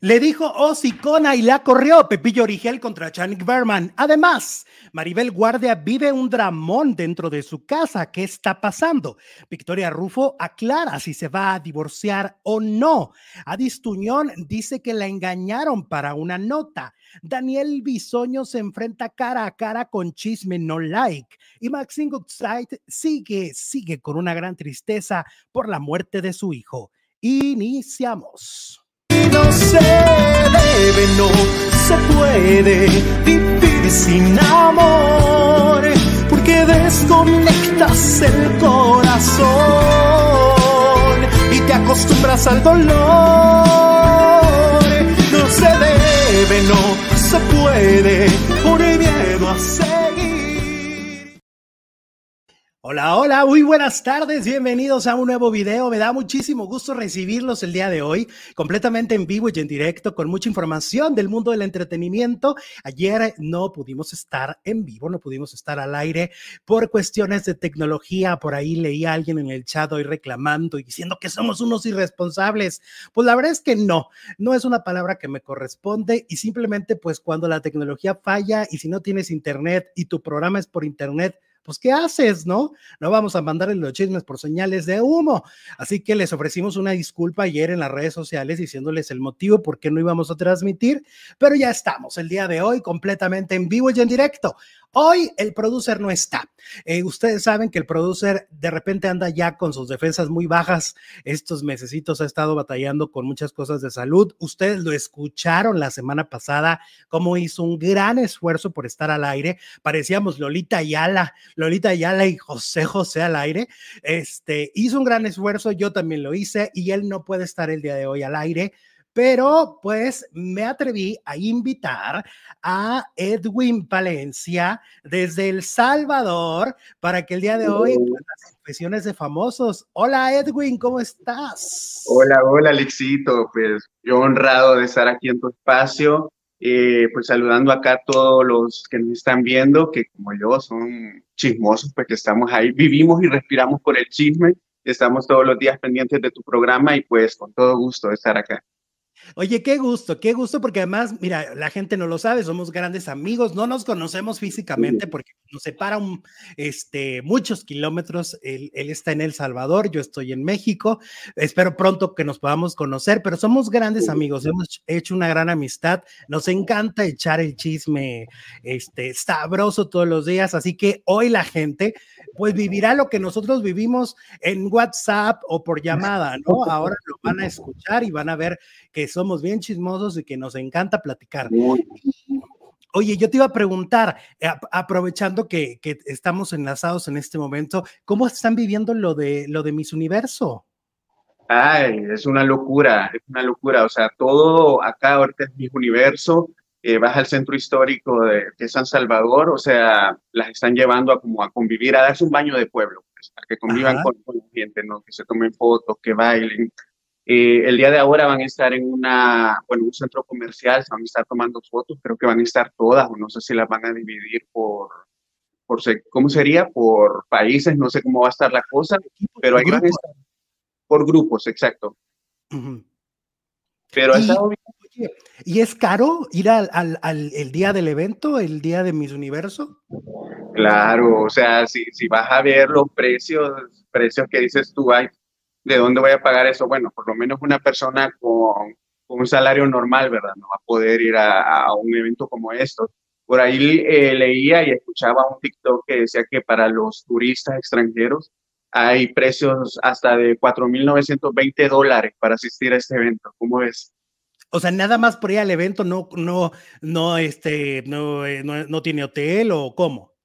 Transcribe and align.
Le 0.00 0.20
dijo 0.20 0.52
Osicona 0.52 1.34
y 1.34 1.42
la 1.42 1.64
corrió 1.64 2.08
Pepillo 2.08 2.44
Origel 2.44 2.78
contra 2.78 3.10
Chanik 3.10 3.44
Berman. 3.44 3.92
Además, 3.96 4.64
Maribel 4.92 5.32
Guardia 5.32 5.74
vive 5.74 6.12
un 6.12 6.30
dramón 6.30 6.94
dentro 6.94 7.28
de 7.28 7.42
su 7.42 7.66
casa. 7.66 8.08
¿Qué 8.12 8.22
está 8.22 8.60
pasando? 8.60 9.16
Victoria 9.50 9.90
Rufo 9.90 10.36
aclara 10.38 11.00
si 11.00 11.14
se 11.14 11.26
va 11.26 11.54
a 11.54 11.58
divorciar 11.58 12.38
o 12.44 12.60
no. 12.60 13.10
Adis 13.44 13.82
Tuñón 13.82 14.30
dice 14.46 14.80
que 14.80 14.94
la 14.94 15.08
engañaron 15.08 15.88
para 15.88 16.14
una 16.14 16.38
nota. 16.38 16.94
Daniel 17.20 17.82
Bisoño 17.82 18.44
se 18.44 18.60
enfrenta 18.60 19.08
cara 19.08 19.46
a 19.46 19.56
cara 19.56 19.86
con 19.86 20.12
Chisme 20.12 20.60
No 20.60 20.78
Like. 20.78 21.38
Y 21.58 21.70
Maxine 21.70 22.12
Goodside 22.12 22.82
sigue, 22.86 23.52
sigue 23.52 24.00
con 24.00 24.16
una 24.16 24.32
gran 24.32 24.54
tristeza 24.54 25.24
por 25.50 25.68
la 25.68 25.80
muerte 25.80 26.22
de 26.22 26.32
su 26.32 26.52
hijo. 26.52 26.92
Iniciamos 27.20 28.84
no 29.08 29.52
se 29.52 29.78
debe, 29.78 31.06
no 31.16 31.28
se 31.86 31.96
puede 32.12 32.76
vivir 33.24 33.90
sin 33.90 34.38
amor, 34.38 35.82
porque 36.28 36.64
desconectas 36.64 38.22
el 38.22 38.58
corazón 38.58 39.48
y 41.52 41.60
te 41.60 41.72
acostumbras 41.74 42.46
al 42.46 42.62
dolor. 42.62 42.88
No 45.32 45.48
se 45.48 45.68
debe, 45.86 46.62
no 46.68 46.82
se 47.16 47.38
puede, 47.54 48.26
por 48.62 48.80
miedo 48.80 49.48
a 49.48 49.58
seguir. 49.58 49.87
Hola, 52.80 53.16
hola, 53.16 53.44
muy 53.44 53.62
buenas 53.62 54.04
tardes, 54.04 54.44
bienvenidos 54.44 55.08
a 55.08 55.16
un 55.16 55.26
nuevo 55.26 55.50
video. 55.50 55.90
Me 55.90 55.98
da 55.98 56.12
muchísimo 56.12 56.66
gusto 56.66 56.94
recibirlos 56.94 57.64
el 57.64 57.72
día 57.72 57.90
de 57.90 58.02
hoy, 58.02 58.28
completamente 58.54 59.16
en 59.16 59.26
vivo 59.26 59.48
y 59.52 59.58
en 59.58 59.66
directo, 59.66 60.14
con 60.14 60.28
mucha 60.28 60.48
información 60.48 61.16
del 61.16 61.28
mundo 61.28 61.50
del 61.50 61.62
entretenimiento. 61.62 62.54
Ayer 62.84 63.34
no 63.38 63.72
pudimos 63.72 64.12
estar 64.12 64.60
en 64.62 64.84
vivo, 64.84 65.10
no 65.10 65.18
pudimos 65.18 65.54
estar 65.54 65.80
al 65.80 65.92
aire 65.96 66.30
por 66.64 66.88
cuestiones 66.88 67.44
de 67.46 67.56
tecnología. 67.56 68.36
Por 68.36 68.54
ahí 68.54 68.76
leí 68.76 69.04
a 69.04 69.12
alguien 69.12 69.40
en 69.40 69.50
el 69.50 69.64
chat 69.64 69.90
hoy 69.90 70.04
reclamando 70.04 70.78
y 70.78 70.84
diciendo 70.84 71.18
que 71.20 71.30
somos 71.30 71.60
unos 71.60 71.84
irresponsables. 71.84 72.80
Pues 73.12 73.26
la 73.26 73.34
verdad 73.34 73.50
es 73.50 73.60
que 73.60 73.74
no, 73.74 74.06
no 74.38 74.54
es 74.54 74.64
una 74.64 74.84
palabra 74.84 75.18
que 75.18 75.26
me 75.26 75.40
corresponde 75.40 76.26
y 76.28 76.36
simplemente 76.36 76.94
pues 76.94 77.18
cuando 77.18 77.48
la 77.48 77.60
tecnología 77.60 78.14
falla 78.14 78.68
y 78.70 78.78
si 78.78 78.88
no 78.88 79.00
tienes 79.02 79.32
internet 79.32 79.88
y 79.96 80.04
tu 80.04 80.22
programa 80.22 80.60
es 80.60 80.68
por 80.68 80.84
internet, 80.84 81.40
pues 81.68 81.78
¿qué 81.78 81.92
haces, 81.92 82.46
no? 82.46 82.72
No 82.98 83.10
vamos 83.10 83.36
a 83.36 83.42
mandarle 83.42 83.74
los 83.74 83.92
chismes 83.92 84.24
por 84.24 84.38
señales 84.38 84.86
de 84.86 85.02
humo. 85.02 85.44
Así 85.76 86.00
que 86.00 86.14
les 86.14 86.32
ofrecimos 86.32 86.78
una 86.78 86.92
disculpa 86.92 87.42
ayer 87.42 87.68
en 87.68 87.78
las 87.78 87.90
redes 87.90 88.14
sociales 88.14 88.56
diciéndoles 88.56 89.10
el 89.10 89.20
motivo 89.20 89.62
por 89.62 89.78
qué 89.78 89.90
no 89.90 90.00
íbamos 90.00 90.30
a 90.30 90.36
transmitir, 90.36 91.04
pero 91.36 91.54
ya 91.56 91.68
estamos 91.68 92.16
el 92.16 92.30
día 92.30 92.48
de 92.48 92.62
hoy 92.62 92.80
completamente 92.80 93.54
en 93.54 93.68
vivo 93.68 93.90
y 93.90 94.00
en 94.00 94.08
directo. 94.08 94.56
Hoy 94.92 95.30
el 95.36 95.52
producer 95.52 96.00
no 96.00 96.10
está. 96.10 96.50
Eh, 96.86 97.02
ustedes 97.02 97.42
saben 97.42 97.68
que 97.68 97.78
el 97.78 97.84
producer 97.84 98.48
de 98.50 98.70
repente 98.70 99.06
anda 99.06 99.28
ya 99.28 99.58
con 99.58 99.74
sus 99.74 99.86
defensas 99.86 100.30
muy 100.30 100.46
bajas. 100.46 100.94
Estos 101.24 101.62
mesecitos 101.62 102.22
ha 102.22 102.24
estado 102.24 102.54
batallando 102.54 103.12
con 103.12 103.26
muchas 103.26 103.52
cosas 103.52 103.82
de 103.82 103.90
salud. 103.90 104.34
Ustedes 104.38 104.80
lo 104.80 104.92
escucharon 104.92 105.78
la 105.78 105.90
semana 105.90 106.30
pasada, 106.30 106.80
cómo 107.08 107.36
hizo 107.36 107.62
un 107.64 107.78
gran 107.78 108.18
esfuerzo 108.18 108.70
por 108.70 108.86
estar 108.86 109.10
al 109.10 109.24
aire. 109.24 109.58
Parecíamos 109.82 110.38
Lolita 110.38 110.78
Ayala, 110.78 111.34
Lolita 111.54 111.90
Ayala 111.90 112.26
y 112.26 112.38
José 112.38 112.86
José 112.86 113.20
al 113.22 113.36
aire. 113.36 113.68
Este 114.02 114.72
hizo 114.74 114.98
un 114.98 115.04
gran 115.04 115.26
esfuerzo, 115.26 115.70
yo 115.70 115.92
también 115.92 116.22
lo 116.22 116.32
hice 116.32 116.70
y 116.72 116.92
él 116.92 117.08
no 117.08 117.26
puede 117.26 117.44
estar 117.44 117.68
el 117.68 117.82
día 117.82 117.94
de 117.94 118.06
hoy 118.06 118.22
al 118.22 118.34
aire 118.34 118.72
pero 119.18 119.80
pues 119.82 120.24
me 120.30 120.62
atreví 120.62 121.18
a 121.24 121.36
invitar 121.36 122.24
a 122.62 123.04
Edwin 123.16 123.88
Palencia 123.88 124.80
desde 125.02 125.48
El 125.48 125.64
Salvador 125.64 126.76
para 127.00 127.26
que 127.26 127.34
el 127.34 127.40
día 127.40 127.58
de 127.58 127.68
hoy 127.68 127.96
las 127.98 128.52
confesiones 128.54 129.02
de 129.02 129.14
famosos. 129.14 129.88
Hola 129.92 130.38
Edwin, 130.38 130.78
¿cómo 130.78 131.00
estás? 131.00 132.04
Hola, 132.06 132.38
hola 132.44 132.70
Alexito, 132.70 133.50
pues 133.52 133.84
yo 134.04 134.20
honrado 134.20 134.76
de 134.76 134.84
estar 134.84 135.08
aquí 135.08 135.30
en 135.30 135.40
tu 135.40 135.48
espacio, 135.48 136.30
eh, 136.60 137.08
pues 137.12 137.26
saludando 137.26 137.72
acá 137.72 137.94
a 137.94 138.02
todos 138.06 138.46
los 138.46 138.84
que 138.88 139.00
nos 139.00 139.18
están 139.18 139.42
viendo, 139.42 139.90
que 139.90 140.04
como 140.14 140.30
yo 140.40 140.60
son 140.60 141.24
chismosos, 141.34 141.92
pues 141.92 142.06
que 142.06 142.14
estamos 142.14 142.52
ahí, 142.52 142.70
vivimos 142.70 143.20
y 143.20 143.26
respiramos 143.26 143.80
por 143.82 143.98
el 143.98 144.06
chisme, 144.10 144.54
estamos 144.84 145.26
todos 145.26 145.44
los 145.44 145.58
días 145.58 145.76
pendientes 145.80 146.20
de 146.22 146.30
tu 146.30 146.40
programa 146.44 146.94
y 146.94 147.00
pues 147.00 147.34
con 147.34 147.52
todo 147.52 147.76
gusto 147.76 148.06
de 148.06 148.14
estar 148.14 148.38
acá. 148.38 148.62
Oye, 149.34 149.62
qué 149.62 149.78
gusto, 149.78 150.20
qué 150.20 150.32
gusto, 150.32 150.60
porque 150.60 150.80
además, 150.80 151.14
mira, 151.20 151.54
la 151.54 151.70
gente 151.70 151.96
no 151.96 152.06
lo 152.06 152.18
sabe, 152.18 152.42
somos 152.42 152.72
grandes 152.72 153.08
amigos, 153.08 153.54
no 153.54 153.66
nos 153.66 153.84
conocemos 153.84 154.38
físicamente 154.38 155.06
porque 155.06 155.32
nos 155.52 155.62
separan 155.62 156.22
este, 156.56 157.22
muchos 157.22 157.64
kilómetros. 157.64 158.38
Él, 158.42 158.70
está 158.74 159.12
en 159.12 159.20
El 159.20 159.32
Salvador, 159.32 159.90
yo 159.90 160.00
estoy 160.00 160.32
en 160.32 160.44
México. 160.44 161.00
Espero 161.36 161.76
pronto 161.76 162.14
que 162.14 162.24
nos 162.24 162.38
podamos 162.38 162.74
conocer, 162.74 163.22
pero 163.22 163.36
somos 163.36 163.70
grandes 163.70 164.08
amigos, 164.08 164.46
hemos 164.46 164.82
hecho 164.86 165.14
una 165.14 165.28
gran 165.28 165.48
amistad. 165.48 166.02
Nos 166.28 166.48
encanta 166.48 167.04
echar 167.04 167.40
el 167.40 167.56
chisme 167.56 168.28
este, 168.62 169.14
sabroso 169.14 169.88
todos 169.88 170.08
los 170.08 170.26
días, 170.26 170.54
así 170.54 170.76
que 170.76 171.02
hoy 171.04 171.28
la 171.28 171.44
gente 171.44 171.94
pues 172.36 172.54
vivirá 172.54 172.94
lo 172.94 173.08
que 173.08 173.18
nosotros 173.18 173.62
vivimos 173.62 174.14
en 174.40 174.68
WhatsApp 174.70 175.40
o 175.48 175.64
por 175.64 175.82
llamada, 175.82 176.36
¿no? 176.46 176.64
Ahora 176.64 176.96
lo 177.06 177.16
van 177.22 177.40
a 177.40 177.46
escuchar 177.46 178.04
y 178.04 178.10
van 178.10 178.28
a 178.28 178.36
ver 178.36 178.58
que 178.98 179.06
somos 179.06 179.42
bien 179.42 179.60
chismosos 179.60 180.18
y 180.18 180.24
que 180.24 180.36
nos 180.36 180.56
encanta 180.56 181.00
platicar. 181.00 181.48
Oye, 182.92 183.16
yo 183.16 183.30
te 183.30 183.36
iba 183.36 183.46
a 183.46 183.52
preguntar, 183.52 184.16
eh, 184.40 184.48
aprovechando 184.72 185.46
que, 185.46 185.78
estamos 186.04 186.52
enlazados 186.52 187.06
en 187.06 187.16
este 187.16 187.38
momento, 187.38 187.84
¿cómo 188.04 188.26
están 188.26 188.56
viviendo 188.56 188.94
lo 188.94 189.14
de, 189.14 189.46
lo 189.48 189.62
de 189.62 189.70
Miss 189.70 189.92
Universo? 189.92 190.66
Ay, 191.46 192.06
es 192.12 192.26
una 192.26 192.42
locura, 192.42 193.12
es 193.14 193.22
una 193.28 193.44
locura. 193.44 193.84
O 193.84 193.88
sea, 193.88 194.10
todo 194.18 194.82
acá 194.82 195.14
ahorita 195.14 195.44
es 195.44 195.54
Miss 195.54 195.70
Universo. 195.72 196.50
Eh, 196.82 196.98
vas 196.98 197.16
al 197.16 197.26
centro 197.26 197.54
histórico 197.54 198.24
de, 198.24 198.68
San 198.68 198.84
Salvador, 198.84 199.50
o 199.50 199.58
sea, 199.58 200.18
las 200.32 200.48
están 200.48 200.74
llevando 200.74 201.12
a 201.12 201.20
como 201.20 201.44
a 201.44 201.52
convivir, 201.52 201.94
a 201.94 202.02
darse 202.02 202.24
un 202.24 202.30
baño 202.30 202.56
de 202.56 202.66
pueblo, 202.66 203.04
pues, 203.14 203.32
a 203.36 203.42
que 203.48 203.58
convivan 203.58 204.02
con, 204.02 204.14
con, 204.24 204.38
la 204.38 204.44
gente, 204.52 204.82
¿no? 204.82 205.02
Que 205.02 205.12
se 205.12 205.24
tomen 205.24 205.54
fotos, 205.54 205.98
que 206.02 206.14
bailen. 206.14 206.72
Eh, 207.30 207.68
el 207.68 207.76
día 207.76 207.90
de 207.90 207.98
ahora 207.98 208.26
van 208.26 208.40
a 208.40 208.46
estar 208.46 208.72
en 208.72 208.90
una, 208.90 209.60
bueno, 209.68 209.84
un 209.84 209.92
centro 209.92 210.24
comercial, 210.24 210.82
se 210.82 210.88
van 210.90 211.02
a 211.02 211.04
estar 211.04 211.26
tomando 211.26 211.60
fotos, 211.70 211.98
creo 212.02 212.16
que 212.16 212.24
van 212.24 212.40
a 212.40 212.42
estar 212.42 212.72
todas, 212.74 213.06
o 213.10 213.16
no 213.18 213.28
sé 213.28 213.42
si 213.42 213.52
las 213.52 213.68
van 213.68 213.84
a 213.84 213.92
dividir 213.92 214.48
por, 214.50 214.88
por 215.66 215.78
¿cómo 216.08 216.30
sería? 216.30 216.70
Por 216.70 217.26
países, 217.28 217.76
no 217.76 217.90
sé 217.90 218.02
cómo 218.02 218.20
va 218.20 218.28
a 218.28 218.30
estar 218.30 218.50
la 218.50 218.62
cosa, 218.62 218.96
pero 219.42 219.58
ahí 219.58 219.70
van 219.70 219.84
a 219.84 219.88
estar 219.88 220.10
por 220.86 221.04
grupos, 221.06 221.46
exacto. 221.48 221.98
Pero 223.92 224.14
¿Y, 224.94 225.06
¿Y 225.44 225.60
es 225.60 225.74
caro 225.74 226.28
ir 226.32 226.48
al, 226.48 226.70
al, 226.72 226.98
al, 227.02 227.30
el 227.34 227.52
día 227.52 227.74
del 227.74 227.88
evento, 227.88 228.38
el 228.38 228.62
día 228.62 228.82
de 228.82 228.94
Miss 228.94 229.12
Universo? 229.12 229.82
Claro, 230.54 231.24
o 231.24 231.28
sea, 231.28 231.66
si, 231.66 231.84
si 231.92 232.08
vas 232.08 232.26
a 232.30 232.40
ver 232.40 232.70
los 232.70 232.86
precios, 232.94 233.50
precios 233.90 234.26
que 234.30 234.40
dices 234.40 234.72
tú, 234.72 234.90
hay 234.90 235.08
¿de 235.68 235.76
dónde 235.76 236.00
voy 236.00 236.10
a 236.10 236.22
pagar 236.22 236.46
eso? 236.46 236.66
Bueno, 236.66 236.90
por 236.90 237.06
lo 237.06 237.14
menos 237.14 237.38
una 237.42 237.58
persona 237.58 238.10
con, 238.18 238.74
un 239.08 239.26
salario 239.26 239.66
normal, 239.66 240.10
¿verdad? 240.10 240.32
No 240.36 240.48
va 240.48 240.56
a 240.56 240.64
poder 240.64 241.00
ir 241.00 241.16
a, 241.16 241.72
un 241.74 241.94
evento 241.94 242.26
como 242.28 242.52
esto. 242.52 242.90
Por 243.26 243.40
ahí 243.40 243.84
eh, 243.86 244.14
leía 244.14 244.66
y 244.66 244.70
escuchaba 244.70 245.26
un 245.30 245.38
TikTok 245.40 245.84
que 245.86 246.00
decía 246.00 246.24
que 246.30 246.40
para 246.40 246.68
los 246.68 247.04
turistas 247.06 247.58
extranjeros 247.58 248.32
hay 248.70 249.12
precios 249.12 249.78
hasta 249.82 250.16
de 250.16 250.38
4.920 250.38 251.68
dólares 251.68 252.14
para 252.18 252.34
asistir 252.34 252.72
a 252.72 252.76
este 252.76 252.96
evento. 252.96 253.32
¿Cómo 253.38 253.58
ves? 253.58 253.92
O 254.50 254.60
sea, 254.60 254.70
nada 254.70 254.96
más 254.96 255.16
por 255.16 255.30
ir 255.30 255.40
al 255.40 255.50
evento 255.50 255.84
no, 255.84 256.08
no, 256.16 256.52
no, 256.80 257.18
este, 257.18 257.82
no, 257.86 258.24
eh, 258.26 258.42
no, 258.42 258.64
no 258.64 258.82
tiene 258.82 259.04
hotel 259.04 259.52
o 259.52 259.74
cómo? 259.74 260.17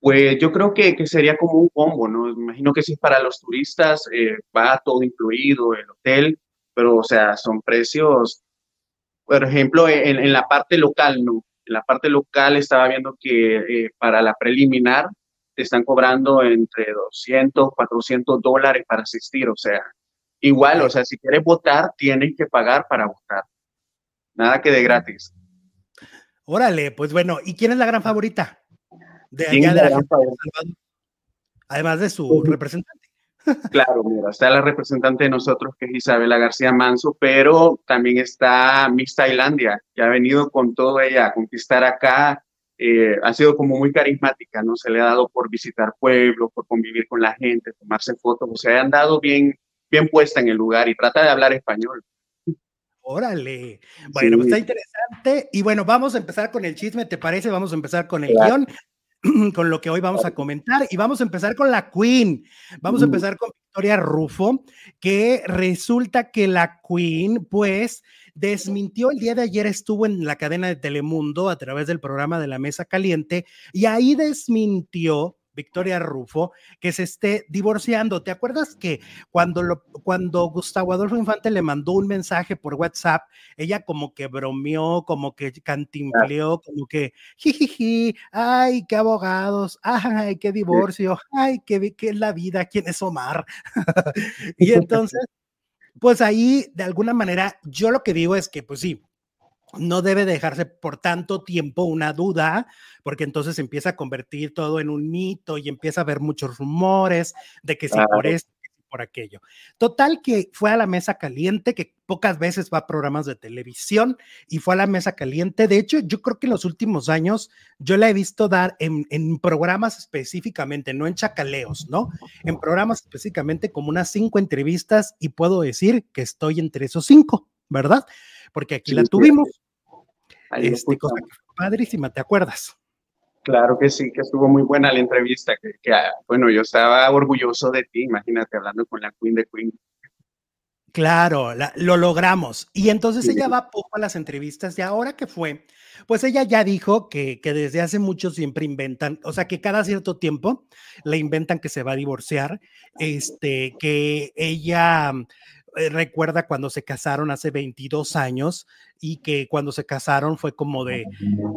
Pues 0.00 0.38
yo 0.38 0.52
creo 0.52 0.74
que, 0.74 0.94
que, 0.94 1.06
sería 1.06 1.36
como 1.36 1.54
un 1.54 1.68
combo, 1.70 2.06
¿no? 2.08 2.28
Imagino 2.28 2.72
que 2.72 2.82
si 2.82 2.92
es 2.92 2.98
para 2.98 3.20
los 3.20 3.40
turistas, 3.40 4.04
eh, 4.12 4.36
va 4.56 4.80
todo 4.84 5.02
incluido, 5.02 5.74
el 5.74 5.90
hotel, 5.90 6.38
pero 6.74 6.98
o 6.98 7.02
sea, 7.02 7.36
son 7.36 7.60
precios, 7.62 8.42
por 9.24 9.44
ejemplo, 9.44 9.88
en, 9.88 10.18
en 10.18 10.32
la 10.32 10.46
parte 10.46 10.78
local, 10.78 11.24
¿no? 11.24 11.44
En 11.66 11.74
la 11.74 11.82
parte 11.82 12.08
local 12.08 12.56
estaba 12.56 12.88
viendo 12.88 13.16
que 13.20 13.56
eh, 13.56 13.90
para 13.98 14.22
la 14.22 14.34
preliminar 14.34 15.08
te 15.54 15.62
están 15.62 15.82
cobrando 15.82 16.42
entre 16.44 16.92
200, 16.92 17.70
400 17.74 18.40
dólares 18.40 18.84
para 18.86 19.02
asistir, 19.02 19.48
o 19.48 19.56
sea, 19.56 19.82
igual, 20.40 20.82
o 20.82 20.90
sea, 20.90 21.04
si 21.04 21.18
quieres 21.18 21.42
votar, 21.42 21.92
tienes 21.96 22.34
que 22.36 22.46
pagar 22.46 22.86
para 22.88 23.06
votar. 23.06 23.42
Nada 24.34 24.62
que 24.62 24.70
de 24.70 24.84
gratis. 24.84 25.34
Órale, 26.44 26.92
pues 26.92 27.12
bueno, 27.12 27.38
¿y 27.44 27.56
quién 27.56 27.72
es 27.72 27.78
la 27.78 27.86
gran 27.86 28.02
favorita? 28.02 28.62
De 29.30 29.46
allá 29.46 29.74
de 29.74 29.90
la 29.90 30.00
Además 31.68 32.00
de 32.00 32.10
su 32.10 32.42
representante. 32.42 33.08
Claro, 33.70 34.04
mira, 34.04 34.30
está 34.30 34.50
la 34.50 34.60
representante 34.60 35.24
de 35.24 35.30
nosotros 35.30 35.74
que 35.78 35.86
es 35.86 35.94
Isabela 35.94 36.36
García 36.36 36.72
Manso, 36.72 37.16
pero 37.18 37.80
también 37.86 38.18
está 38.18 38.88
Miss 38.90 39.14
Tailandia, 39.14 39.80
que 39.94 40.02
ha 40.02 40.08
venido 40.08 40.50
con 40.50 40.74
todo 40.74 41.00
ella 41.00 41.26
a 41.26 41.32
conquistar 41.32 41.82
acá. 41.82 42.44
Eh, 42.76 43.16
ha 43.22 43.32
sido 43.32 43.56
como 43.56 43.78
muy 43.78 43.90
carismática, 43.90 44.62
¿no? 44.62 44.76
Se 44.76 44.90
le 44.90 45.00
ha 45.00 45.04
dado 45.04 45.28
por 45.28 45.48
visitar 45.48 45.94
pueblos, 45.98 46.50
por 46.52 46.66
convivir 46.66 47.08
con 47.08 47.20
la 47.20 47.34
gente, 47.34 47.72
tomarse 47.72 48.14
fotos, 48.16 48.48
o 48.52 48.56
sea, 48.56 48.82
han 48.82 48.90
dado 48.90 49.18
bien, 49.18 49.58
bien 49.90 50.08
puesta 50.08 50.40
en 50.40 50.48
el 50.48 50.56
lugar 50.56 50.88
y 50.88 50.94
trata 50.94 51.22
de 51.22 51.30
hablar 51.30 51.52
español. 51.52 52.04
Órale. 53.10 53.80
Bueno, 54.10 54.36
pues 54.36 54.48
está 54.48 54.58
interesante. 54.58 55.48
Y 55.50 55.62
bueno, 55.62 55.86
vamos 55.86 56.14
a 56.14 56.18
empezar 56.18 56.50
con 56.50 56.66
el 56.66 56.74
chisme, 56.74 57.06
¿te 57.06 57.16
parece? 57.16 57.48
Vamos 57.48 57.72
a 57.72 57.74
empezar 57.74 58.06
con 58.06 58.22
el 58.22 58.34
guion, 58.34 58.66
con 59.54 59.70
lo 59.70 59.80
que 59.80 59.90
hoy 59.90 60.00
vamos 60.00 60.24
a 60.24 60.34
comentar. 60.34 60.86
Y 60.90 60.96
vamos 60.96 61.20
a 61.20 61.24
empezar 61.24 61.54
con 61.54 61.70
la 61.70 61.90
Queen. 61.90 62.44
Vamos 62.80 63.02
a 63.02 63.06
empezar 63.06 63.36
con 63.36 63.50
Victoria 63.66 63.96
Rufo, 63.96 64.64
que 65.00 65.42
resulta 65.46 66.30
que 66.30 66.48
la 66.48 66.80
Queen, 66.86 67.46
pues, 67.50 68.02
desmintió 68.34 69.10
el 69.10 69.18
día 69.18 69.34
de 69.34 69.42
ayer, 69.42 69.66
estuvo 69.66 70.06
en 70.06 70.24
la 70.24 70.36
cadena 70.36 70.68
de 70.68 70.76
Telemundo 70.76 71.48
a 71.48 71.58
través 71.58 71.86
del 71.86 72.00
programa 72.00 72.38
de 72.38 72.46
la 72.46 72.58
Mesa 72.58 72.84
Caliente, 72.84 73.46
y 73.72 73.86
ahí 73.86 74.14
desmintió 74.14 75.37
Victoria 75.58 75.98
Rufo, 75.98 76.52
que 76.78 76.92
se 76.92 77.02
esté 77.02 77.44
divorciando. 77.48 78.22
¿Te 78.22 78.30
acuerdas 78.30 78.76
que 78.76 79.00
cuando, 79.30 79.62
lo, 79.62 79.82
cuando 80.04 80.46
Gustavo 80.46 80.92
Adolfo 80.92 81.16
Infante 81.16 81.50
le 81.50 81.62
mandó 81.62 81.92
un 81.92 82.06
mensaje 82.06 82.54
por 82.54 82.76
WhatsApp, 82.76 83.22
ella 83.56 83.84
como 83.84 84.14
que 84.14 84.28
bromeó, 84.28 85.04
como 85.04 85.34
que 85.34 85.52
cantinfleó, 85.52 86.60
como 86.60 86.86
que 86.86 87.12
jijiji, 87.36 88.16
ay, 88.30 88.86
qué 88.88 88.94
abogados, 88.94 89.80
ay, 89.82 90.36
qué 90.36 90.52
divorcio, 90.52 91.18
ay, 91.32 91.58
qué, 91.66 91.94
qué 91.96 92.10
es 92.10 92.16
la 92.16 92.32
vida, 92.32 92.66
quién 92.66 92.86
es 92.86 93.02
Omar. 93.02 93.44
y 94.56 94.72
entonces, 94.72 95.26
pues 96.00 96.20
ahí, 96.20 96.66
de 96.74 96.84
alguna 96.84 97.14
manera, 97.14 97.58
yo 97.64 97.90
lo 97.90 98.04
que 98.04 98.14
digo 98.14 98.36
es 98.36 98.48
que, 98.48 98.62
pues 98.62 98.78
sí, 98.78 99.02
no 99.76 100.02
debe 100.02 100.24
dejarse 100.24 100.66
por 100.66 100.96
tanto 100.96 101.42
tiempo 101.42 101.84
una 101.84 102.12
duda, 102.12 102.66
porque 103.02 103.24
entonces 103.24 103.58
empieza 103.58 103.90
a 103.90 103.96
convertir 103.96 104.54
todo 104.54 104.80
en 104.80 104.90
un 104.90 105.10
mito 105.10 105.58
y 105.58 105.68
empieza 105.68 106.00
a 106.00 106.04
haber 106.04 106.20
muchos 106.20 106.58
rumores 106.58 107.34
de 107.62 107.76
que 107.76 107.88
sí 107.88 107.98
por 108.10 108.26
esto, 108.26 108.50
por 108.88 109.02
aquello. 109.02 109.40
Total 109.76 110.20
que 110.22 110.50
fue 110.52 110.70
a 110.70 110.76
la 110.76 110.86
mesa 110.86 111.14
caliente, 111.14 111.74
que 111.74 111.94
pocas 112.06 112.38
veces 112.38 112.70
va 112.72 112.78
a 112.78 112.86
programas 112.86 113.26
de 113.26 113.36
televisión 113.36 114.16
y 114.48 114.58
fue 114.58 114.74
a 114.74 114.78
la 114.78 114.86
mesa 114.86 115.12
caliente. 115.12 115.68
De 115.68 115.78
hecho, 115.78 115.98
yo 116.00 116.22
creo 116.22 116.38
que 116.38 116.46
en 116.46 116.52
los 116.52 116.64
últimos 116.64 117.08
años 117.08 117.50
yo 117.78 117.96
la 117.96 118.08
he 118.08 118.14
visto 118.14 118.48
dar 118.48 118.76
en, 118.78 119.06
en 119.10 119.38
programas 119.38 119.98
específicamente, 119.98 120.94
no 120.94 121.06
en 121.06 121.14
chacaleos, 121.14 121.88
¿no? 121.88 122.08
En 122.44 122.58
programas 122.58 123.02
específicamente 123.02 123.70
como 123.70 123.90
unas 123.90 124.10
cinco 124.10 124.38
entrevistas 124.38 125.14
y 125.18 125.30
puedo 125.30 125.60
decir 125.60 126.06
que 126.12 126.22
estoy 126.22 126.60
entre 126.60 126.86
esos 126.86 127.06
cinco, 127.06 127.48
¿verdad? 127.68 128.04
porque 128.52 128.76
aquí 128.76 128.92
la 128.92 129.04
tuvimos. 129.04 129.48
Este, 130.56 130.96
cosa 130.96 131.16
que 131.16 131.34
fue 131.34 131.54
padrísima, 131.56 132.10
¿te 132.10 132.20
acuerdas? 132.20 132.76
Claro 133.42 133.78
que 133.78 133.90
sí, 133.90 134.10
que 134.12 134.22
estuvo 134.22 134.48
muy 134.48 134.62
buena 134.62 134.92
la 134.92 134.98
entrevista, 134.98 135.54
que, 135.60 135.92
ah, 135.92 136.10
bueno, 136.26 136.50
yo 136.50 136.62
estaba 136.62 137.08
orgulloso 137.10 137.70
de 137.70 137.84
ti, 137.84 138.04
imagínate, 138.04 138.56
hablando 138.56 138.84
con 138.86 139.00
la 139.00 139.12
Queen 139.20 139.34
de 139.34 139.46
Queen. 139.52 139.72
Claro, 140.92 141.52
lo 141.76 141.96
logramos. 141.96 142.68
Y 142.72 142.88
entonces 142.88 143.28
ella 143.28 143.46
va 143.46 143.70
poco 143.70 143.90
a 143.92 144.00
las 144.00 144.16
entrevistas 144.16 144.78
y 144.78 144.82
ahora 144.82 145.14
que 145.14 145.26
fue, 145.26 145.66
pues 146.06 146.24
ella 146.24 146.42
ya 146.42 146.64
dijo 146.64 147.08
que, 147.08 147.40
que, 147.40 147.52
desde 147.52 147.82
hace 147.82 147.98
mucho 147.98 148.30
siempre 148.30 148.64
inventan, 148.64 149.20
o 149.22 149.32
sea, 149.32 149.46
que 149.46 149.60
cada 149.60 149.84
cierto 149.84 150.16
tiempo 150.16 150.66
le 151.04 151.18
inventan 151.18 151.58
que 151.58 151.68
se 151.68 151.82
va 151.82 151.92
a 151.92 151.96
divorciar, 151.96 152.60
este, 152.98 153.76
que 153.78 154.32
ella 154.34 155.12
eh, 155.76 155.88
recuerda 155.88 156.46
cuando 156.46 156.70
se 156.70 156.84
casaron 156.84 157.30
hace 157.30 157.50
22 157.50 158.16
años 158.16 158.66
y 159.00 159.18
que 159.18 159.48
cuando 159.48 159.72
se 159.72 159.86
casaron 159.86 160.38
fue 160.38 160.54
como 160.54 160.84
de, 160.84 161.04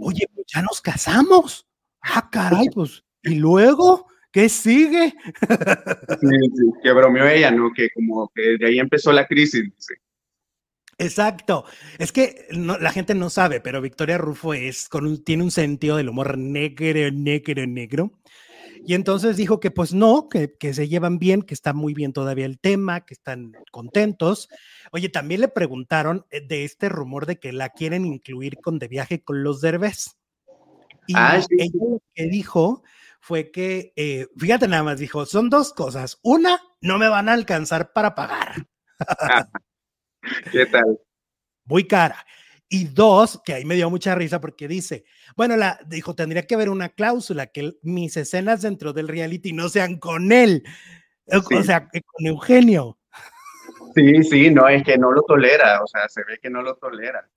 oye, 0.02 0.28
pues 0.34 0.48
ya 0.54 0.62
nos 0.62 0.81
casamos. 0.81 1.68
Ah, 2.02 2.30
caray, 2.31 2.69
pues, 2.74 3.04
¿y 3.24 3.36
luego? 3.36 4.08
¿Qué 4.31 4.48
sigue? 4.48 5.13
Sí, 6.22 6.28
sí, 6.56 6.72
que 6.81 6.92
bromeó 6.94 7.28
ella, 7.28 7.52
¿no? 7.52 7.72
Que 7.75 7.90
como 7.90 8.31
que 8.34 8.58
de 8.58 8.66
ahí 8.66 8.80
empezó 8.80 9.12
la 9.12 9.28
crisis. 9.28 9.69
Exacto. 10.98 11.66
Es 11.98 12.12
que 12.12 12.48
la 12.52 12.92
gente 12.92 13.16
no 13.16 13.30
sabe, 13.30 13.60
pero 13.60 13.81
Victoria 13.81 14.18
Rufo 14.18 14.54
es 14.54 14.88
con 14.88 15.07
un, 15.07 15.24
tiene 15.24 15.44
un 15.44 15.52
sentido 15.52 15.98
del 15.98 16.10
humor 16.10 16.38
negro, 16.38 17.12
negro, 17.12 17.66
negro. 17.66 18.12
Y 18.86 18.95
entonces 18.95 19.38
dijo 19.38 19.60
que 19.60 19.72
pues 19.72 19.94
no, 19.94 20.28
que, 20.28 20.54
que, 20.57 20.74
se 20.74 20.88
llevan 20.88 21.19
bien, 21.19 21.44
que 21.44 21.54
está 21.54 21.74
muy 21.74 21.94
bien 21.94 22.13
todavía 22.13 22.45
el 22.45 22.60
tema, 22.60 23.06
que 23.06 23.13
están 23.13 23.54
contentos. 23.72 24.50
Oye, 24.92 25.10
también 25.10 25.42
le 25.42 25.48
preguntaron 25.48 26.25
eh, 26.31 26.42
de 26.45 26.63
este 26.63 26.89
rumor 26.89 27.25
de 27.25 27.39
que 27.39 27.51
la 27.54 27.69
quieren 27.69 28.06
incluir 28.06 28.57
con 28.60 28.80
de 28.80 28.88
viaje 28.88 29.24
con 29.24 29.44
los 29.44 29.62
derbés. 29.62 30.18
Y 31.07 31.13
ah, 31.16 31.39
ella 31.57 31.72
lo 31.74 32.01
que 32.13 32.25
dijo 32.25 32.83
fue 33.19 33.51
que, 33.51 33.94
eh, 33.95 34.28
fíjate 34.38 34.68
nada 34.68 34.83
más, 34.83 35.00
dijo, 35.00 35.25
son 35.25 35.50
dos 35.50 35.74
cosas. 35.74 36.19
Una, 36.24 36.60
no 36.81 36.98
me 36.98 37.07
van 37.07 37.30
a 37.30 37.33
alcanzar 37.33 37.94
para 37.94 38.16
pagar. 38.16 38.68
¿Qué 40.51 40.66
tal? 40.66 41.00
Muy 41.66 41.86
cara. 41.88 42.25
Y 42.73 42.85
dos, 42.85 43.41
que 43.44 43.53
ahí 43.53 43.65
me 43.65 43.75
dio 43.75 43.89
mucha 43.89 44.15
risa 44.15 44.39
porque 44.39 44.65
dice, 44.69 45.03
bueno, 45.35 45.57
la 45.57 45.77
dijo, 45.88 46.15
tendría 46.15 46.47
que 46.47 46.56
haber 46.56 46.69
una 46.69 46.88
cláusula 46.88 47.47
que 47.47 47.73
mis 47.81 48.15
escenas 48.15 48.62
dentro 48.62 48.94
del 48.94 49.09
reality 49.09 49.51
no 49.51 49.68
sean 49.68 49.97
con 49.97 50.31
él, 50.31 50.63
o 51.27 51.63
sea, 51.63 51.89
con 51.89 52.25
Eugenio. 52.25 52.97
Sí, 53.94 54.23
sí, 54.23 54.50
no, 54.51 54.69
es 54.69 54.85
que 54.85 54.97
no 54.97 55.12
lo 55.12 55.21
tolera, 55.23 55.83
o 55.83 55.88
sea, 55.88 56.07
se 56.07 56.21
ve 56.23 56.39
que 56.41 56.50
no 56.50 56.62
lo 56.62 56.77
tolera. 56.77 57.29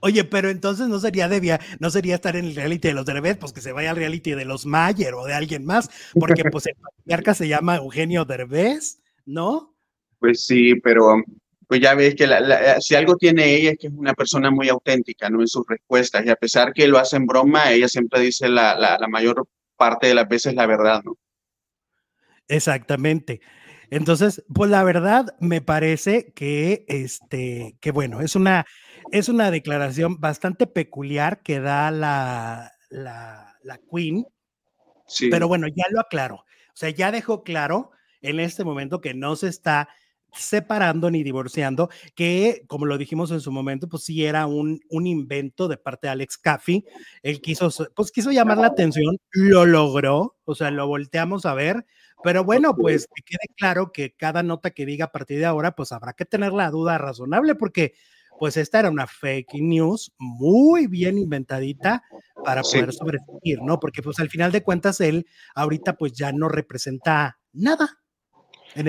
Oye, 0.00 0.24
pero 0.24 0.48
entonces 0.48 0.88
no 0.88 0.98
sería 1.00 1.28
debía, 1.28 1.60
no 1.78 1.90
sería 1.90 2.14
estar 2.14 2.34
en 2.34 2.46
el 2.46 2.56
reality 2.56 2.88
de 2.88 2.94
los 2.94 3.04
Derbez, 3.04 3.36
pues 3.36 3.52
que 3.52 3.60
se 3.60 3.72
vaya 3.72 3.90
al 3.90 3.96
reality 3.96 4.30
de 4.30 4.46
los 4.46 4.64
Mayer 4.64 5.12
o 5.12 5.26
de 5.26 5.34
alguien 5.34 5.66
más, 5.66 5.90
porque 6.18 6.44
pues 6.50 6.64
el 6.66 6.76
patriarca 6.76 7.34
se 7.34 7.46
llama 7.46 7.76
Eugenio 7.76 8.24
Derbez, 8.24 9.02
¿no? 9.26 9.76
Pues 10.18 10.46
sí, 10.46 10.76
pero 10.76 11.22
pues 11.66 11.80
ya 11.80 11.94
ves 11.94 12.14
que 12.14 12.28
si 12.80 12.94
algo 12.94 13.16
tiene 13.16 13.54
ella 13.54 13.72
es 13.72 13.78
que 13.78 13.88
es 13.88 13.92
una 13.92 14.14
persona 14.14 14.50
muy 14.50 14.68
auténtica, 14.68 15.28
¿no? 15.28 15.40
En 15.40 15.48
sus 15.48 15.66
respuestas, 15.66 16.24
y 16.24 16.30
a 16.30 16.36
pesar 16.36 16.72
que 16.72 16.86
lo 16.86 16.98
hace 16.98 17.16
en 17.16 17.26
broma, 17.26 17.72
ella 17.72 17.88
siempre 17.88 18.20
dice 18.20 18.48
la, 18.48 18.76
la, 18.76 19.08
mayor 19.08 19.48
parte 19.76 20.06
de 20.06 20.14
las 20.14 20.28
veces 20.28 20.54
la 20.54 20.66
verdad, 20.66 21.02
¿no? 21.04 21.16
Exactamente. 22.48 23.40
Entonces, 23.90 24.44
pues 24.52 24.70
la 24.70 24.84
verdad 24.84 25.36
me 25.40 25.60
parece 25.60 26.32
que, 26.34 26.84
este, 26.88 27.76
que 27.80 27.90
bueno, 27.90 28.20
es 28.20 28.36
una, 28.36 28.66
es 29.10 29.28
una 29.28 29.50
declaración 29.50 30.20
bastante 30.20 30.66
peculiar 30.66 31.42
que 31.42 31.60
da 31.60 31.90
la, 31.90 32.72
la, 32.90 33.56
la 33.62 33.80
Queen, 33.92 34.24
sí. 35.06 35.28
pero 35.30 35.48
bueno, 35.48 35.66
ya 35.68 35.84
lo 35.90 36.00
aclaró. 36.00 36.36
O 36.36 36.78
sea, 36.78 36.90
ya 36.90 37.10
dejó 37.10 37.42
claro 37.42 37.90
en 38.22 38.38
este 38.38 38.64
momento 38.64 39.00
que 39.00 39.14
no 39.14 39.34
se 39.34 39.48
está 39.48 39.88
separando 40.38 41.10
ni 41.10 41.22
divorciando, 41.22 41.88
que 42.14 42.64
como 42.66 42.86
lo 42.86 42.98
dijimos 42.98 43.30
en 43.30 43.40
su 43.40 43.52
momento, 43.52 43.88
pues 43.88 44.04
sí 44.04 44.24
era 44.24 44.46
un, 44.46 44.80
un 44.90 45.06
invento 45.06 45.68
de 45.68 45.76
parte 45.76 46.06
de 46.06 46.12
Alex 46.12 46.38
Caffey. 46.38 46.84
Él 47.22 47.40
quiso, 47.40 47.70
pues 47.94 48.10
quiso 48.10 48.30
llamar 48.30 48.58
la 48.58 48.68
atención, 48.68 49.16
lo 49.32 49.66
logró, 49.66 50.36
o 50.44 50.54
sea, 50.54 50.70
lo 50.70 50.86
volteamos 50.86 51.46
a 51.46 51.54
ver, 51.54 51.86
pero 52.22 52.44
bueno, 52.44 52.74
pues 52.74 53.06
que 53.14 53.22
quede 53.22 53.54
claro 53.56 53.92
que 53.92 54.14
cada 54.14 54.42
nota 54.42 54.70
que 54.70 54.86
diga 54.86 55.06
a 55.06 55.12
partir 55.12 55.38
de 55.38 55.46
ahora, 55.46 55.72
pues 55.72 55.92
habrá 55.92 56.12
que 56.12 56.24
tener 56.24 56.52
la 56.52 56.70
duda 56.70 56.98
razonable, 56.98 57.54
porque 57.54 57.94
pues 58.38 58.56
esta 58.56 58.80
era 58.80 58.90
una 58.90 59.06
fake 59.06 59.54
news 59.54 60.12
muy 60.18 60.86
bien 60.86 61.18
inventadita 61.18 62.02
para 62.44 62.62
poder 62.62 62.92
sobrevivir, 62.92 63.62
¿no? 63.62 63.80
Porque 63.80 64.02
pues 64.02 64.18
al 64.18 64.30
final 64.30 64.52
de 64.52 64.62
cuentas 64.62 65.00
él 65.00 65.26
ahorita 65.54 65.94
pues 65.96 66.12
ya 66.12 66.32
no 66.32 66.48
representa 66.48 67.38
nada, 67.52 67.98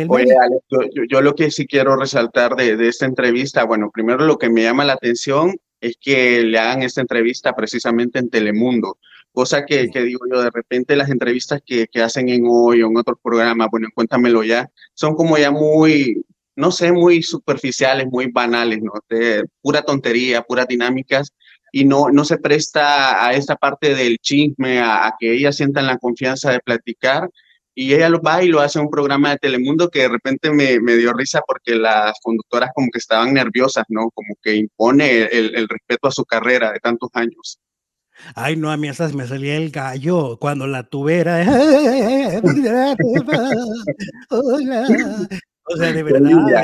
Oye, 0.09 0.33
Alex, 0.37 0.65
yo, 1.09 1.21
lo 1.21 1.33
que 1.33 1.49
sí 1.49 1.65
quiero 1.65 1.95
resaltar 1.95 2.55
de, 2.55 2.87
esta 2.87 3.05
entrevista, 3.05 3.63
bueno, 3.63 3.89
primero 3.93 4.25
lo 4.25 4.37
que 4.37 4.49
me 4.49 4.63
llama 4.63 4.83
la 4.83 4.93
atención 4.93 5.55
es 5.79 5.95
que 6.01 6.43
le 6.43 6.59
hagan 6.59 6.83
esta 6.83 7.01
entrevista 7.01 7.53
precisamente 7.55 8.19
en 8.19 8.29
Telemundo, 8.29 8.97
cosa 9.31 9.65
que, 9.65 9.87
digo 9.87 10.21
yo, 10.29 10.41
de 10.41 10.49
repente 10.51 10.95
las 10.97 11.09
entrevistas 11.09 11.61
que, 11.65 11.87
hacen 12.01 12.27
en 12.27 12.43
hoy 12.49 12.81
o 12.81 12.87
en 12.87 12.97
otros 12.97 13.17
programas, 13.23 13.69
bueno, 13.71 13.87
cuéntamelo 13.93 14.43
ya, 14.43 14.69
son 14.93 15.15
como 15.15 15.37
ya 15.37 15.51
muy, 15.51 16.21
no 16.55 16.71
sé, 16.71 16.91
muy 16.91 17.23
superficiales, 17.23 18.07
muy 18.07 18.27
banales, 18.29 18.81
¿no? 18.81 18.91
De 19.07 19.45
pura 19.61 19.83
tontería, 19.83 20.41
puras 20.41 20.67
dinámicas, 20.67 21.33
y 21.71 21.85
no, 21.85 22.09
no 22.09 22.25
se 22.25 22.37
presta 22.39 23.25
a 23.25 23.33
esta 23.33 23.55
parte 23.55 23.95
del 23.95 24.17
chisme, 24.17 24.79
a, 24.79 25.07
a 25.07 25.15
que 25.17 25.33
ellas 25.33 25.55
sientan 25.55 25.87
la 25.87 25.97
confianza 25.97 26.51
de 26.51 26.59
platicar 26.59 27.29
y 27.79 27.93
ella 27.93 28.09
lo 28.09 28.19
va 28.19 28.43
y 28.43 28.47
lo 28.47 28.59
hace 28.59 28.79
en 28.79 28.85
un 28.85 28.91
programa 28.91 29.29
de 29.29 29.37
Telemundo 29.37 29.87
que 29.87 29.99
de 29.99 30.09
repente 30.09 30.51
me, 30.51 30.79
me, 30.79 30.95
dio 30.95 31.13
risa 31.13 31.41
porque 31.45 31.75
las 31.75 32.17
conductoras 32.23 32.71
como 32.73 32.87
que 32.91 32.97
estaban 32.97 33.35
nerviosas, 33.35 33.85
¿no? 33.89 34.09
Como 34.15 34.33
que 34.41 34.55
impone 34.55 35.25
el, 35.25 35.55
el, 35.55 35.69
respeto 35.69 36.07
a 36.07 36.11
su 36.11 36.25
carrera 36.25 36.71
de 36.71 36.79
tantos 36.79 37.11
años. 37.13 37.59
Ay, 38.33 38.55
no, 38.55 38.71
a 38.71 38.77
mí 38.77 38.87
esas 38.87 39.13
me 39.13 39.27
salía 39.27 39.57
el 39.57 39.69
gallo 39.69 40.39
cuando 40.39 40.65
la 40.65 40.89
tuviera. 40.89 41.45
O 45.69 45.75
sea, 45.75 45.91
de 45.91 46.01
verdad, 46.01 46.63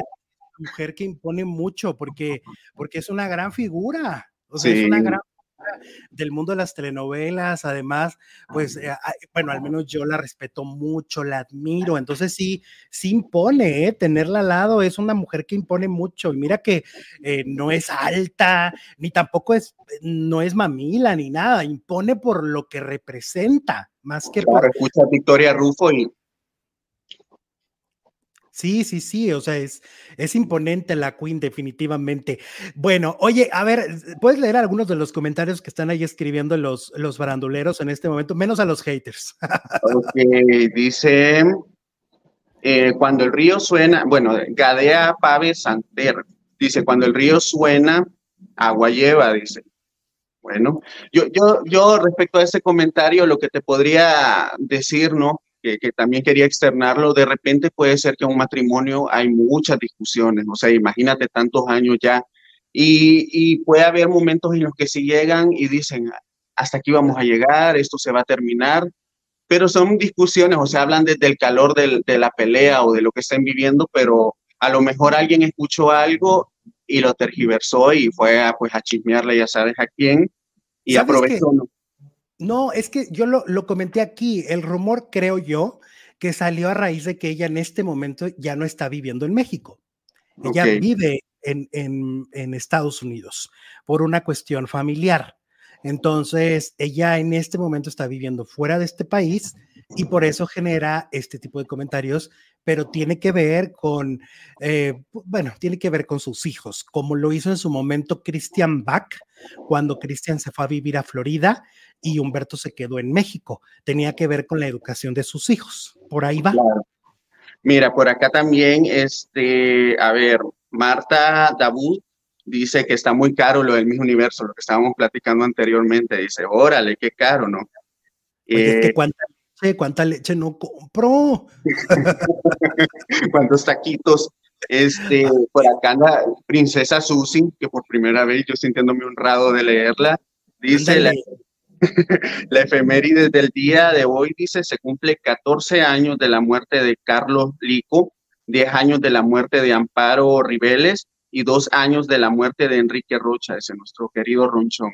mujer 0.58 0.96
que 0.96 1.03
impone 1.03 1.43
mucho 1.43 1.98
porque, 1.98 2.41
porque 2.74 3.00
es 3.00 3.10
una 3.10 3.27
gran 3.27 3.51
figura. 3.51 4.25
O 4.48 4.58
sea, 4.58 4.74
es 4.74 4.86
una 4.86 5.01
gran 5.01 5.20
del 6.12 6.32
mundo 6.32 6.51
de 6.51 6.58
las 6.58 6.74
telenovelas, 6.74 7.65
además, 7.65 8.17
pues, 8.48 8.77
eh, 8.77 8.91
bueno, 9.34 9.51
al 9.51 9.62
menos 9.62 9.86
yo 9.86 10.05
la 10.05 10.17
respeto 10.17 10.63
mucho, 10.63 11.24
la 11.24 11.39
admiro, 11.39 11.98
entonces 11.98 12.34
sí, 12.34 12.63
sí 12.89 13.12
impone, 13.12 13.88
¿eh? 13.88 13.93
tenerla 13.93 14.39
al 14.39 14.50
lado, 14.50 14.82
es 14.82 14.98
una 14.98 15.13
mujer 15.13 15.46
que 15.46 15.55
impone 15.55 15.88
mucho, 15.88 16.34
y 16.34 16.38
mira 16.38 16.60
que 16.60 16.84
eh, 17.24 17.43
no 17.46 17.72
es 17.72 17.89
alta, 17.89 18.74
ni 18.98 19.12
tampoco 19.12 19.53
es, 19.53 19.75
no 20.01 20.41
es 20.41 20.55
mamila, 20.55 21.15
ni 21.15 21.29
nada, 21.29 21.63
impone 21.63 22.15
por 22.15 22.46
lo 22.48 22.67
que 22.67 22.79
representa, 22.79 23.91
más 24.01 24.29
que 24.29 24.41
por... 24.41 24.65
Escucha 24.65 25.03
Victoria 25.12 25.53
Rufo 25.53 25.91
y 25.91 26.12
Sí, 28.53 28.83
sí, 28.83 29.01
sí, 29.01 29.33
o 29.33 29.41
sea, 29.41 29.57
es, 29.57 29.81
es 30.15 30.36
imponente 30.36 30.95
la 30.95 31.17
Queen, 31.17 31.39
definitivamente. 31.39 32.38
Bueno, 32.75 33.17
oye, 33.19 33.50
a 33.51 33.63
ver, 33.63 33.88
¿puedes 34.22 34.39
leer 34.39 34.57
algunos 34.57 34.88
de 34.88 34.95
los 34.95 35.12
comentarios 35.12 35.60
que 35.60 35.72
están 35.72 35.89
ahí 35.89 36.03
escribiendo 36.03 36.55
los, 36.55 36.93
los 36.95 37.17
baranduleros 37.17 37.81
en 37.81 37.89
este 37.89 38.10
momento? 38.10 38.36
Menos 38.36 38.60
a 38.60 38.65
los 38.65 38.83
haters. 38.83 39.36
Ok, 39.81 40.13
dice, 40.75 41.43
eh, 42.62 42.93
cuando 42.95 43.24
el 43.24 43.33
río 43.33 43.60
suena, 43.60 44.03
bueno, 44.05 44.38
Gadea 44.50 45.15
Pave 45.19 45.55
Santer, 45.55 46.24
dice, 46.60 46.86
cuando 46.86 47.07
el 47.07 47.15
río 47.15 47.39
suena, 47.39 48.05
agua 48.55 48.91
lleva, 48.91 49.33
dice. 49.33 49.63
Bueno, 50.43 50.81
yo, 51.12 51.24
yo, 51.31 51.63
yo 51.65 51.98
respecto 51.98 52.38
a 52.38 52.43
ese 52.43 52.62
comentario, 52.62 53.25
lo 53.25 53.39
que 53.39 53.48
te 53.48 53.62
podría 53.62 54.51
decir, 54.60 55.13
¿no? 55.13 55.41
Que, 55.63 55.91
también 55.93 56.24
quería 56.24 56.46
externarlo, 56.46 57.13
de 57.13 57.25
repente 57.25 57.72
puede 57.72 57.98
ser 57.98 58.15
que 58.17 58.25
en 58.25 58.32
un 58.32 58.38
matrimonio 58.38 59.08
hay 59.10 59.29
muchas 59.29 59.79
discusiones, 59.79 60.46
o 60.51 60.55
sea, 60.55 60.70
imagínate 60.70 61.27
tantos 61.27 61.63
años 61.67 61.98
ya, 62.01 62.22
y, 62.74 63.27
y 63.32 63.60
puede 63.60 63.84
haber 63.84 64.10
momentos 64.10 64.53
en 64.53 64.63
los 64.63 64.74
que 64.77 64.88
sí 64.88 65.03
llegan 65.03 65.53
y 65.53 65.67
dicen, 65.67 66.12
hasta 66.55 66.77
aquí 66.77 66.91
vamos 66.91 67.17
a 67.17 67.24
llegar, 67.24 67.77
esto 67.77 67.98
se 67.98 68.12
va 68.12 68.22
a 68.22 68.25
terminar, 68.25 68.84
pero 69.48 69.67
son 69.67 69.98
discusiones, 69.98 70.58
o 70.60 70.65
sea, 70.65 70.82
hablan 70.82 71.05
desde 71.05 71.27
el 71.27 71.38
calor 71.38 71.74
de 71.74 72.17
la 72.17 72.32
pelea 72.32 72.84
o 72.84 72.91
de 72.91 73.01
lo 73.01 73.12
que 73.12 73.22
estén 73.22 73.43
viviendo, 73.43 73.89
pero 73.91 74.36
a 74.60 74.70
lo 74.70 74.82
mejor 74.82 75.13
alguien 75.13 75.43
escuchó 75.43 75.91
algo 75.91 76.51
y 76.88 77.00
lo 77.00 77.13
tergiversó 77.13 77.93
y 77.93 78.10
fue 78.12 78.41
a, 78.41 78.53
pues, 78.53 78.74
a 78.74 78.82
chismearle, 78.82 79.38
ya 79.38 79.48
sabes 79.48 79.75
a 79.77 79.88
quién, 79.88 80.29
y 80.84 80.96
aprovechó. 80.96 81.51
No, 82.43 82.73
es 82.73 82.89
que 82.89 83.07
yo 83.09 83.25
lo, 83.25 83.65
comenté 83.65 84.01
aquí, 84.01 84.43
el 84.50 84.62
rumor 84.62 85.07
creo 85.09 85.38
yo 85.38 85.79
que 86.19 86.33
salió 86.33 86.69
a 86.69 86.73
raíz 86.73 87.05
de 87.05 87.17
que 87.17 87.29
ella 87.29 87.45
en 87.45 87.57
este 87.57 87.83
momento 87.83 88.27
ya 88.38 88.55
no 88.55 88.65
está 88.65 88.89
viviendo 88.89 89.25
en 89.25 89.33
México. 89.33 89.79
Ella 90.43 90.65
vive 90.65 91.21
en, 91.41 91.69
en, 91.71 92.53
Estados 92.53 93.01
Unidos 93.01 93.50
por 93.85 94.01
una 94.01 94.23
cuestión 94.23 94.67
familiar. 94.67 95.38
Entonces, 95.83 96.75
ella 96.77 97.17
en 97.17 97.33
este 97.33 97.57
momento 97.57 97.89
está 97.89 98.07
viviendo 98.07 98.45
fuera 98.45 98.77
de 98.77 98.85
este 98.85 99.05
país 99.05 99.55
y 99.95 100.05
por 100.05 100.23
eso 100.23 100.47
genera 100.47 101.09
este 101.12 101.39
tipo 101.39 101.59
de 101.59 101.65
comentarios, 101.65 102.31
pero 102.63 102.89
tiene 102.89 103.19
que 103.19 103.31
ver 103.31 103.71
con, 103.71 104.21
eh, 104.59 105.03
bueno, 105.12 105.53
tiene 105.59 105.77
que 105.77 105.89
ver 105.89 106.05
con 106.05 106.19
sus 106.19 106.45
hijos, 106.45 106.83
como 106.83 107.15
lo 107.15 107.31
hizo 107.31 107.50
en 107.50 107.57
su 107.57 107.69
momento 107.69 108.23
Christian 108.23 108.83
Bach, 108.83 109.15
cuando 109.67 110.00
Christian 110.00 110.39
se 110.39 110.51
fue 110.51 110.65
a 110.65 110.69
vivir 110.69 110.97
a 110.97 111.03
Florida 111.03 111.63
y 112.01 112.19
Humberto 112.19 112.57
se 112.57 112.73
quedó 112.73 113.00
en 113.00 113.12
México. 113.12 113.62
Tenía 113.83 114.13
que 114.13 114.27
ver 114.27 114.45
con 114.45 114.59
la 114.59 114.67
educación 114.67 115.13
de 115.13 115.23
sus 115.23 115.50
hijos. 115.50 116.00
Por 116.09 116.25
ahí 116.25 116.41
va. 116.41 116.53
Mira, 117.63 117.93
por 117.93 118.09
acá 118.09 118.29
también, 118.29 118.85
este, 118.85 120.00
a 120.00 120.12
ver, 120.12 120.39
Marta 120.69 121.55
Dabud 121.57 122.00
dice 122.45 122.85
que 122.85 122.93
está 122.93 123.13
muy 123.13 123.33
caro 123.33 123.63
lo 123.63 123.73
del 123.73 123.85
mismo 123.85 124.03
universo, 124.03 124.45
lo 124.45 124.53
que 124.53 124.59
estábamos 124.59 124.93
platicando 124.97 125.45
anteriormente. 125.45 126.17
Dice, 126.17 126.43
órale, 126.50 126.97
qué 126.97 127.12
caro, 127.12 127.47
¿no? 127.47 127.69
Eh, 128.45 128.91
¿cuánta, 128.93 129.23
¿Cuánta 129.77 130.03
leche 130.03 130.36
no 130.36 130.58
compró? 130.58 131.48
¿Cuántos 133.32 133.63
taquitos? 133.63 134.29
Este, 134.70 135.27
por 135.51 135.65
acá 135.67 135.91
anda 135.91 136.24
Princesa 136.46 137.01
Susi, 137.01 137.43
que 137.60 137.70
por 137.70 137.84
primera 137.88 138.25
vez 138.25 138.46
yo 138.48 138.55
sintiéndome 138.55 139.05
honrado 139.05 139.51
de 139.51 139.63
leerla, 139.63 140.17
dice, 140.60 141.00
la, 141.00 141.12
la 142.50 142.62
efeméride 142.62 143.29
del 143.29 143.50
día 143.53 143.91
de 143.91 144.05
hoy 144.05 144.34
dice, 144.38 144.63
se 144.63 144.77
cumple 144.77 145.17
14 145.22 145.82
años 145.82 146.17
de 146.17 146.29
la 146.29 146.41
muerte 146.41 146.84
de 146.84 146.98
Carlos 147.03 147.51
Lico, 147.62 148.13
10 148.48 148.74
años 148.74 149.01
de 149.01 149.10
la 149.10 149.22
muerte 149.22 149.62
de 149.62 149.74
Amparo 149.74 150.43
Ribeles 150.43 151.08
y 151.32 151.43
dos 151.43 151.70
años 151.72 152.08
de 152.08 152.20
la 152.20 152.29
muerte 152.29 152.67
de 152.67 152.77
Enrique 152.77 153.17
Rocha, 153.17 153.58
ese 153.58 153.75
nuestro 153.75 154.10
querido 154.13 154.50
Ronchón. 154.50 154.91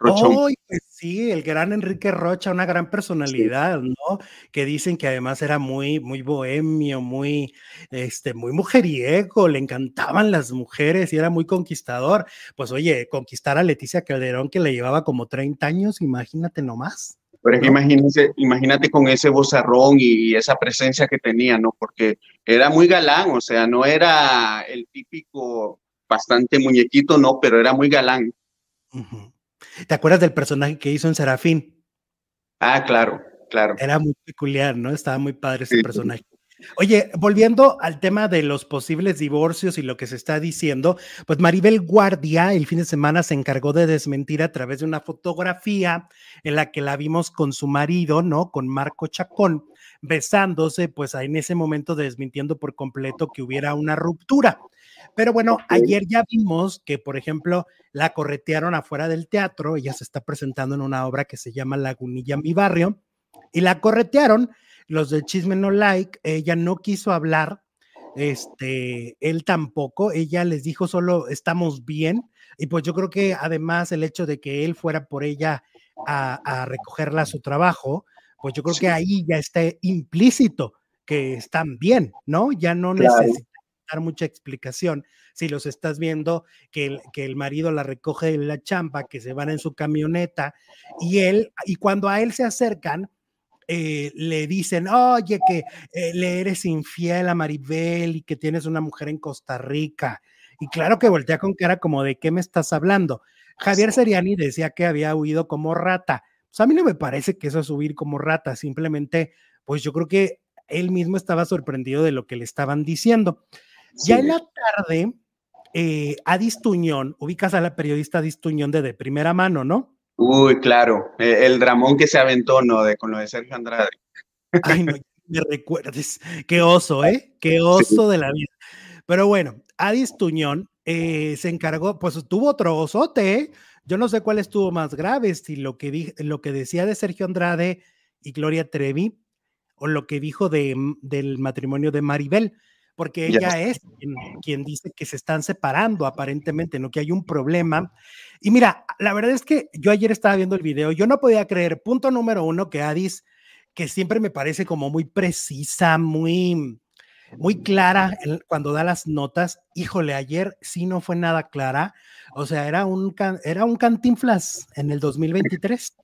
Rochón. 0.00 0.54
pues 0.66 0.80
sí, 0.88 1.30
el 1.30 1.42
gran 1.42 1.74
Enrique 1.74 2.10
Rocha, 2.10 2.50
una 2.50 2.64
gran 2.64 2.88
personalidad, 2.88 3.80
¿no? 3.82 4.18
Que 4.50 4.64
dicen 4.64 4.96
que 4.96 5.06
además 5.06 5.42
era 5.42 5.58
muy, 5.58 6.00
muy 6.00 6.22
bohemio, 6.22 7.02
muy, 7.02 7.52
este, 7.90 8.32
muy 8.32 8.52
mujeriego, 8.52 9.46
le 9.46 9.58
encantaban 9.58 10.30
las 10.30 10.52
mujeres 10.52 11.12
y 11.12 11.18
era 11.18 11.28
muy 11.28 11.44
conquistador. 11.44 12.24
Pues 12.56 12.72
oye, 12.72 13.08
conquistar 13.10 13.58
a 13.58 13.62
Leticia 13.62 14.02
Calderón 14.02 14.48
que 14.48 14.60
le 14.60 14.72
llevaba 14.72 15.04
como 15.04 15.26
30 15.26 15.66
años, 15.66 16.00
imagínate 16.00 16.62
nomás. 16.62 17.18
Pero 17.42 17.56
es 17.56 17.62
que 17.62 17.68
imagínate, 17.68 18.32
imagínate 18.36 18.90
con 18.90 19.06
ese 19.08 19.28
bozarrón 19.28 19.96
y 19.98 20.34
esa 20.34 20.56
presencia 20.56 21.06
que 21.08 21.18
tenía, 21.18 21.58
¿no? 21.58 21.74
Porque 21.78 22.18
era 22.44 22.70
muy 22.70 22.86
galán, 22.86 23.30
o 23.30 23.40
sea, 23.40 23.66
no 23.66 23.84
era 23.84 24.62
el 24.62 24.88
típico 24.90 25.80
bastante 26.08 26.58
muñequito, 26.58 27.18
no, 27.18 27.38
pero 27.40 27.60
era 27.60 27.72
muy 27.72 27.88
galán. 27.88 28.32
¿Te 29.86 29.94
acuerdas 29.94 30.20
del 30.20 30.32
personaje 30.32 30.78
que 30.78 30.90
hizo 30.90 31.08
en 31.08 31.14
Serafín? 31.14 31.84
Ah, 32.60 32.84
claro, 32.84 33.22
claro. 33.48 33.74
Era 33.78 33.98
muy 33.98 34.14
peculiar, 34.24 34.76
¿no? 34.76 34.90
Estaba 34.90 35.18
muy 35.18 35.32
padre 35.32 35.64
ese 35.64 35.82
personaje. 35.82 36.22
Oye, 36.76 37.10
volviendo 37.16 37.78
al 37.80 38.00
tema 38.00 38.28
de 38.28 38.42
los 38.42 38.64
posibles 38.64 39.18
divorcios 39.18 39.78
y 39.78 39.82
lo 39.82 39.96
que 39.96 40.06
se 40.06 40.16
está 40.16 40.40
diciendo, 40.40 40.98
pues 41.26 41.38
Maribel 41.38 41.80
Guardia 41.80 42.52
el 42.52 42.66
fin 42.66 42.78
de 42.78 42.84
semana 42.84 43.22
se 43.22 43.34
encargó 43.34 43.72
de 43.72 43.86
desmentir 43.86 44.42
a 44.42 44.52
través 44.52 44.80
de 44.80 44.84
una 44.84 45.00
fotografía 45.00 46.08
en 46.42 46.56
la 46.56 46.70
que 46.70 46.80
la 46.80 46.96
vimos 46.96 47.30
con 47.30 47.52
su 47.52 47.66
marido, 47.66 48.22
¿no? 48.22 48.50
Con 48.50 48.68
Marco 48.68 49.06
Chacón, 49.06 49.64
besándose, 50.02 50.88
pues 50.88 51.14
en 51.14 51.36
ese 51.36 51.54
momento 51.54 51.94
desmintiendo 51.94 52.58
por 52.58 52.74
completo 52.74 53.28
que 53.28 53.42
hubiera 53.42 53.74
una 53.74 53.96
ruptura. 53.96 54.60
Pero 55.14 55.32
bueno, 55.32 55.58
ayer 55.68 56.04
ya 56.06 56.24
vimos 56.30 56.80
que, 56.84 56.98
por 56.98 57.16
ejemplo, 57.16 57.66
la 57.92 58.10
corretearon 58.10 58.74
afuera 58.74 59.08
del 59.08 59.28
teatro, 59.28 59.76
ella 59.76 59.92
se 59.92 60.04
está 60.04 60.20
presentando 60.20 60.74
en 60.74 60.80
una 60.80 61.06
obra 61.06 61.24
que 61.24 61.36
se 61.36 61.52
llama 61.52 61.76
Lagunilla, 61.76 62.36
mi 62.36 62.54
barrio, 62.54 63.00
y 63.52 63.60
la 63.60 63.80
corretearon, 63.80 64.50
los 64.86 65.10
del 65.10 65.24
chisme 65.24 65.56
no 65.56 65.70
like, 65.70 66.20
ella 66.22 66.56
no 66.56 66.76
quiso 66.76 67.12
hablar, 67.12 67.62
este, 68.16 69.16
él 69.20 69.44
tampoco, 69.44 70.12
ella 70.12 70.44
les 70.44 70.62
dijo 70.64 70.88
solo 70.88 71.28
estamos 71.28 71.84
bien, 71.84 72.30
y 72.58 72.66
pues 72.66 72.82
yo 72.82 72.94
creo 72.94 73.10
que 73.10 73.34
además 73.34 73.92
el 73.92 74.04
hecho 74.04 74.26
de 74.26 74.40
que 74.40 74.64
él 74.64 74.74
fuera 74.74 75.06
por 75.06 75.24
ella 75.24 75.62
a, 76.06 76.64
recogerla 76.66 77.22
a 77.22 77.26
su 77.26 77.40
trabajo, 77.40 78.04
pues 78.40 78.54
yo 78.54 78.62
creo 78.62 78.76
que 78.78 78.88
ahí 78.88 79.24
ya 79.28 79.36
está 79.36 79.60
implícito 79.82 80.74
que 81.04 81.34
están 81.34 81.78
bien, 81.78 82.12
¿no? 82.26 82.52
Ya 82.52 82.74
no 82.74 82.94
necesitan 82.94 83.49
mucha 83.98 84.24
explicación. 84.24 85.04
Si 85.34 85.48
los 85.48 85.66
estás 85.66 85.98
viendo, 85.98 86.44
que 86.70 86.86
el, 86.86 87.00
que 87.12 87.24
el 87.24 87.34
marido 87.34 87.72
la 87.72 87.82
recoge 87.82 88.26
de 88.30 88.38
la 88.38 88.62
champa, 88.62 89.08
que 89.08 89.20
se 89.20 89.32
van 89.32 89.50
en 89.50 89.58
su 89.58 89.74
camioneta 89.74 90.54
y 91.00 91.20
él, 91.20 91.52
y 91.66 91.74
cuando 91.74 92.08
a 92.08 92.20
él 92.20 92.32
se 92.32 92.44
acercan, 92.44 93.10
eh, 93.72 94.10
le 94.14 94.46
dicen, 94.48 94.88
oye, 94.88 95.38
que 95.46 95.62
eh, 95.92 96.12
le 96.12 96.40
eres 96.40 96.64
infiel 96.64 97.28
a 97.28 97.36
Maribel 97.36 98.16
y 98.16 98.22
que 98.22 98.36
tienes 98.36 98.66
una 98.66 98.80
mujer 98.80 99.08
en 99.08 99.18
Costa 99.18 99.58
Rica. 99.58 100.20
Y 100.58 100.66
claro 100.68 100.98
que 100.98 101.08
voltea 101.08 101.38
con 101.38 101.54
cara 101.54 101.78
como 101.78 102.02
de 102.02 102.18
qué 102.18 102.30
me 102.32 102.40
estás 102.40 102.72
hablando. 102.72 103.22
Javier 103.58 103.92
Seriani 103.92 104.34
decía 104.36 104.70
que 104.70 104.86
había 104.86 105.14
huido 105.14 105.46
como 105.46 105.74
rata. 105.74 106.24
Pues 106.48 106.58
a 106.60 106.66
mí 106.66 106.74
no 106.74 106.82
me 106.82 106.96
parece 106.96 107.38
que 107.38 107.46
eso 107.46 107.60
es 107.60 107.70
huir 107.70 107.94
como 107.94 108.18
rata, 108.18 108.56
simplemente, 108.56 109.34
pues 109.64 109.82
yo 109.82 109.92
creo 109.92 110.08
que 110.08 110.40
él 110.66 110.90
mismo 110.90 111.16
estaba 111.16 111.44
sorprendido 111.44 112.02
de 112.02 112.10
lo 112.10 112.26
que 112.26 112.34
le 112.34 112.44
estaban 112.44 112.82
diciendo. 112.84 113.44
Ya 114.06 114.18
en 114.18 114.28
la 114.28 114.38
tarde, 114.38 115.12
eh, 115.74 116.16
Adis 116.24 116.60
Tuñón, 116.60 117.16
ubicas 117.18 117.54
a 117.54 117.60
la 117.60 117.76
periodista 117.76 118.18
Adis 118.18 118.40
Tuñón 118.40 118.70
de, 118.70 118.82
de 118.82 118.94
primera 118.94 119.34
mano, 119.34 119.64
¿no? 119.64 119.96
Uy, 120.16 120.60
claro, 120.60 121.12
e, 121.18 121.46
el 121.46 121.58
dramón 121.58 121.96
que 121.96 122.06
se 122.06 122.18
aventó, 122.18 122.62
¿no? 122.62 122.82
De, 122.82 122.96
con 122.96 123.10
lo 123.10 123.18
de 123.18 123.28
Sergio 123.28 123.56
Andrade. 123.56 123.88
Ay, 124.62 124.84
no, 124.84 124.94
me 125.26 125.40
recuerdes. 125.48 126.20
Qué 126.46 126.60
oso, 126.60 127.04
¿eh? 127.04 127.36
Qué 127.40 127.60
oso 127.60 128.08
de 128.08 128.18
la 128.18 128.30
vida. 128.32 128.52
Pero 129.06 129.26
bueno, 129.26 129.62
Adis 129.78 130.16
Tuñón 130.16 130.68
eh, 130.84 131.36
se 131.36 131.48
encargó, 131.48 131.98
pues 131.98 132.22
tuvo 132.28 132.48
otro 132.48 132.76
osote, 132.76 133.34
¿eh? 133.34 133.50
yo 133.84 133.98
no 133.98 134.08
sé 134.08 134.20
cuál 134.20 134.38
estuvo 134.38 134.70
más 134.70 134.94
grave, 134.94 135.34
si 135.34 135.56
lo 135.56 135.78
que, 135.78 136.14
lo 136.18 136.40
que 136.40 136.52
decía 136.52 136.86
de 136.86 136.94
Sergio 136.94 137.26
Andrade 137.26 137.82
y 138.22 138.32
Gloria 138.32 138.70
Trevi 138.70 139.20
o 139.74 139.86
lo 139.86 140.06
que 140.06 140.20
dijo 140.20 140.48
de, 140.48 140.74
del 141.02 141.38
matrimonio 141.38 141.90
de 141.90 142.02
Maribel, 142.02 142.52
porque 143.00 143.28
ella 143.28 143.58
es 143.58 143.80
quien, 144.42 144.62
dice 144.62 144.92
que 144.94 145.06
se 145.06 145.16
están 145.16 145.42
separando 145.42 146.04
aparentemente, 146.04 146.78
no 146.78 146.90
que 146.90 147.00
hay 147.00 147.10
un 147.10 147.24
problema. 147.24 147.94
Y 148.42 148.50
mira, 148.50 148.84
la 148.98 149.14
verdad 149.14 149.30
es 149.30 149.40
que 149.40 149.70
yo 149.72 149.90
ayer 149.90 150.12
estaba 150.12 150.36
viendo 150.36 150.54
el 150.54 150.60
video, 150.60 150.92
yo 150.92 151.06
no 151.06 151.18
podía 151.18 151.46
creer, 151.46 151.80
punto 151.82 152.10
número 152.10 152.44
uno, 152.44 152.68
que 152.68 152.82
Adis, 152.82 153.24
que 153.72 153.88
siempre 153.88 154.20
me 154.20 154.28
parece 154.28 154.66
como 154.66 154.90
muy 154.90 155.06
precisa, 155.06 155.96
muy, 155.96 156.78
muy 157.38 157.62
clara 157.62 158.18
cuando 158.46 158.74
da 158.74 158.84
las 158.84 159.06
notas. 159.06 159.60
Híjole, 159.74 160.12
ayer 160.12 160.58
sí 160.60 160.84
no 160.84 161.00
fue 161.00 161.16
nada 161.16 161.48
clara. 161.48 161.94
O 162.34 162.44
sea, 162.44 162.68
era 162.68 162.84
un, 162.84 163.14
era 163.44 163.64
un 163.64 163.76
cantinflas 163.76 164.66
en 164.76 164.90
el 164.90 165.00
2023 165.00 165.96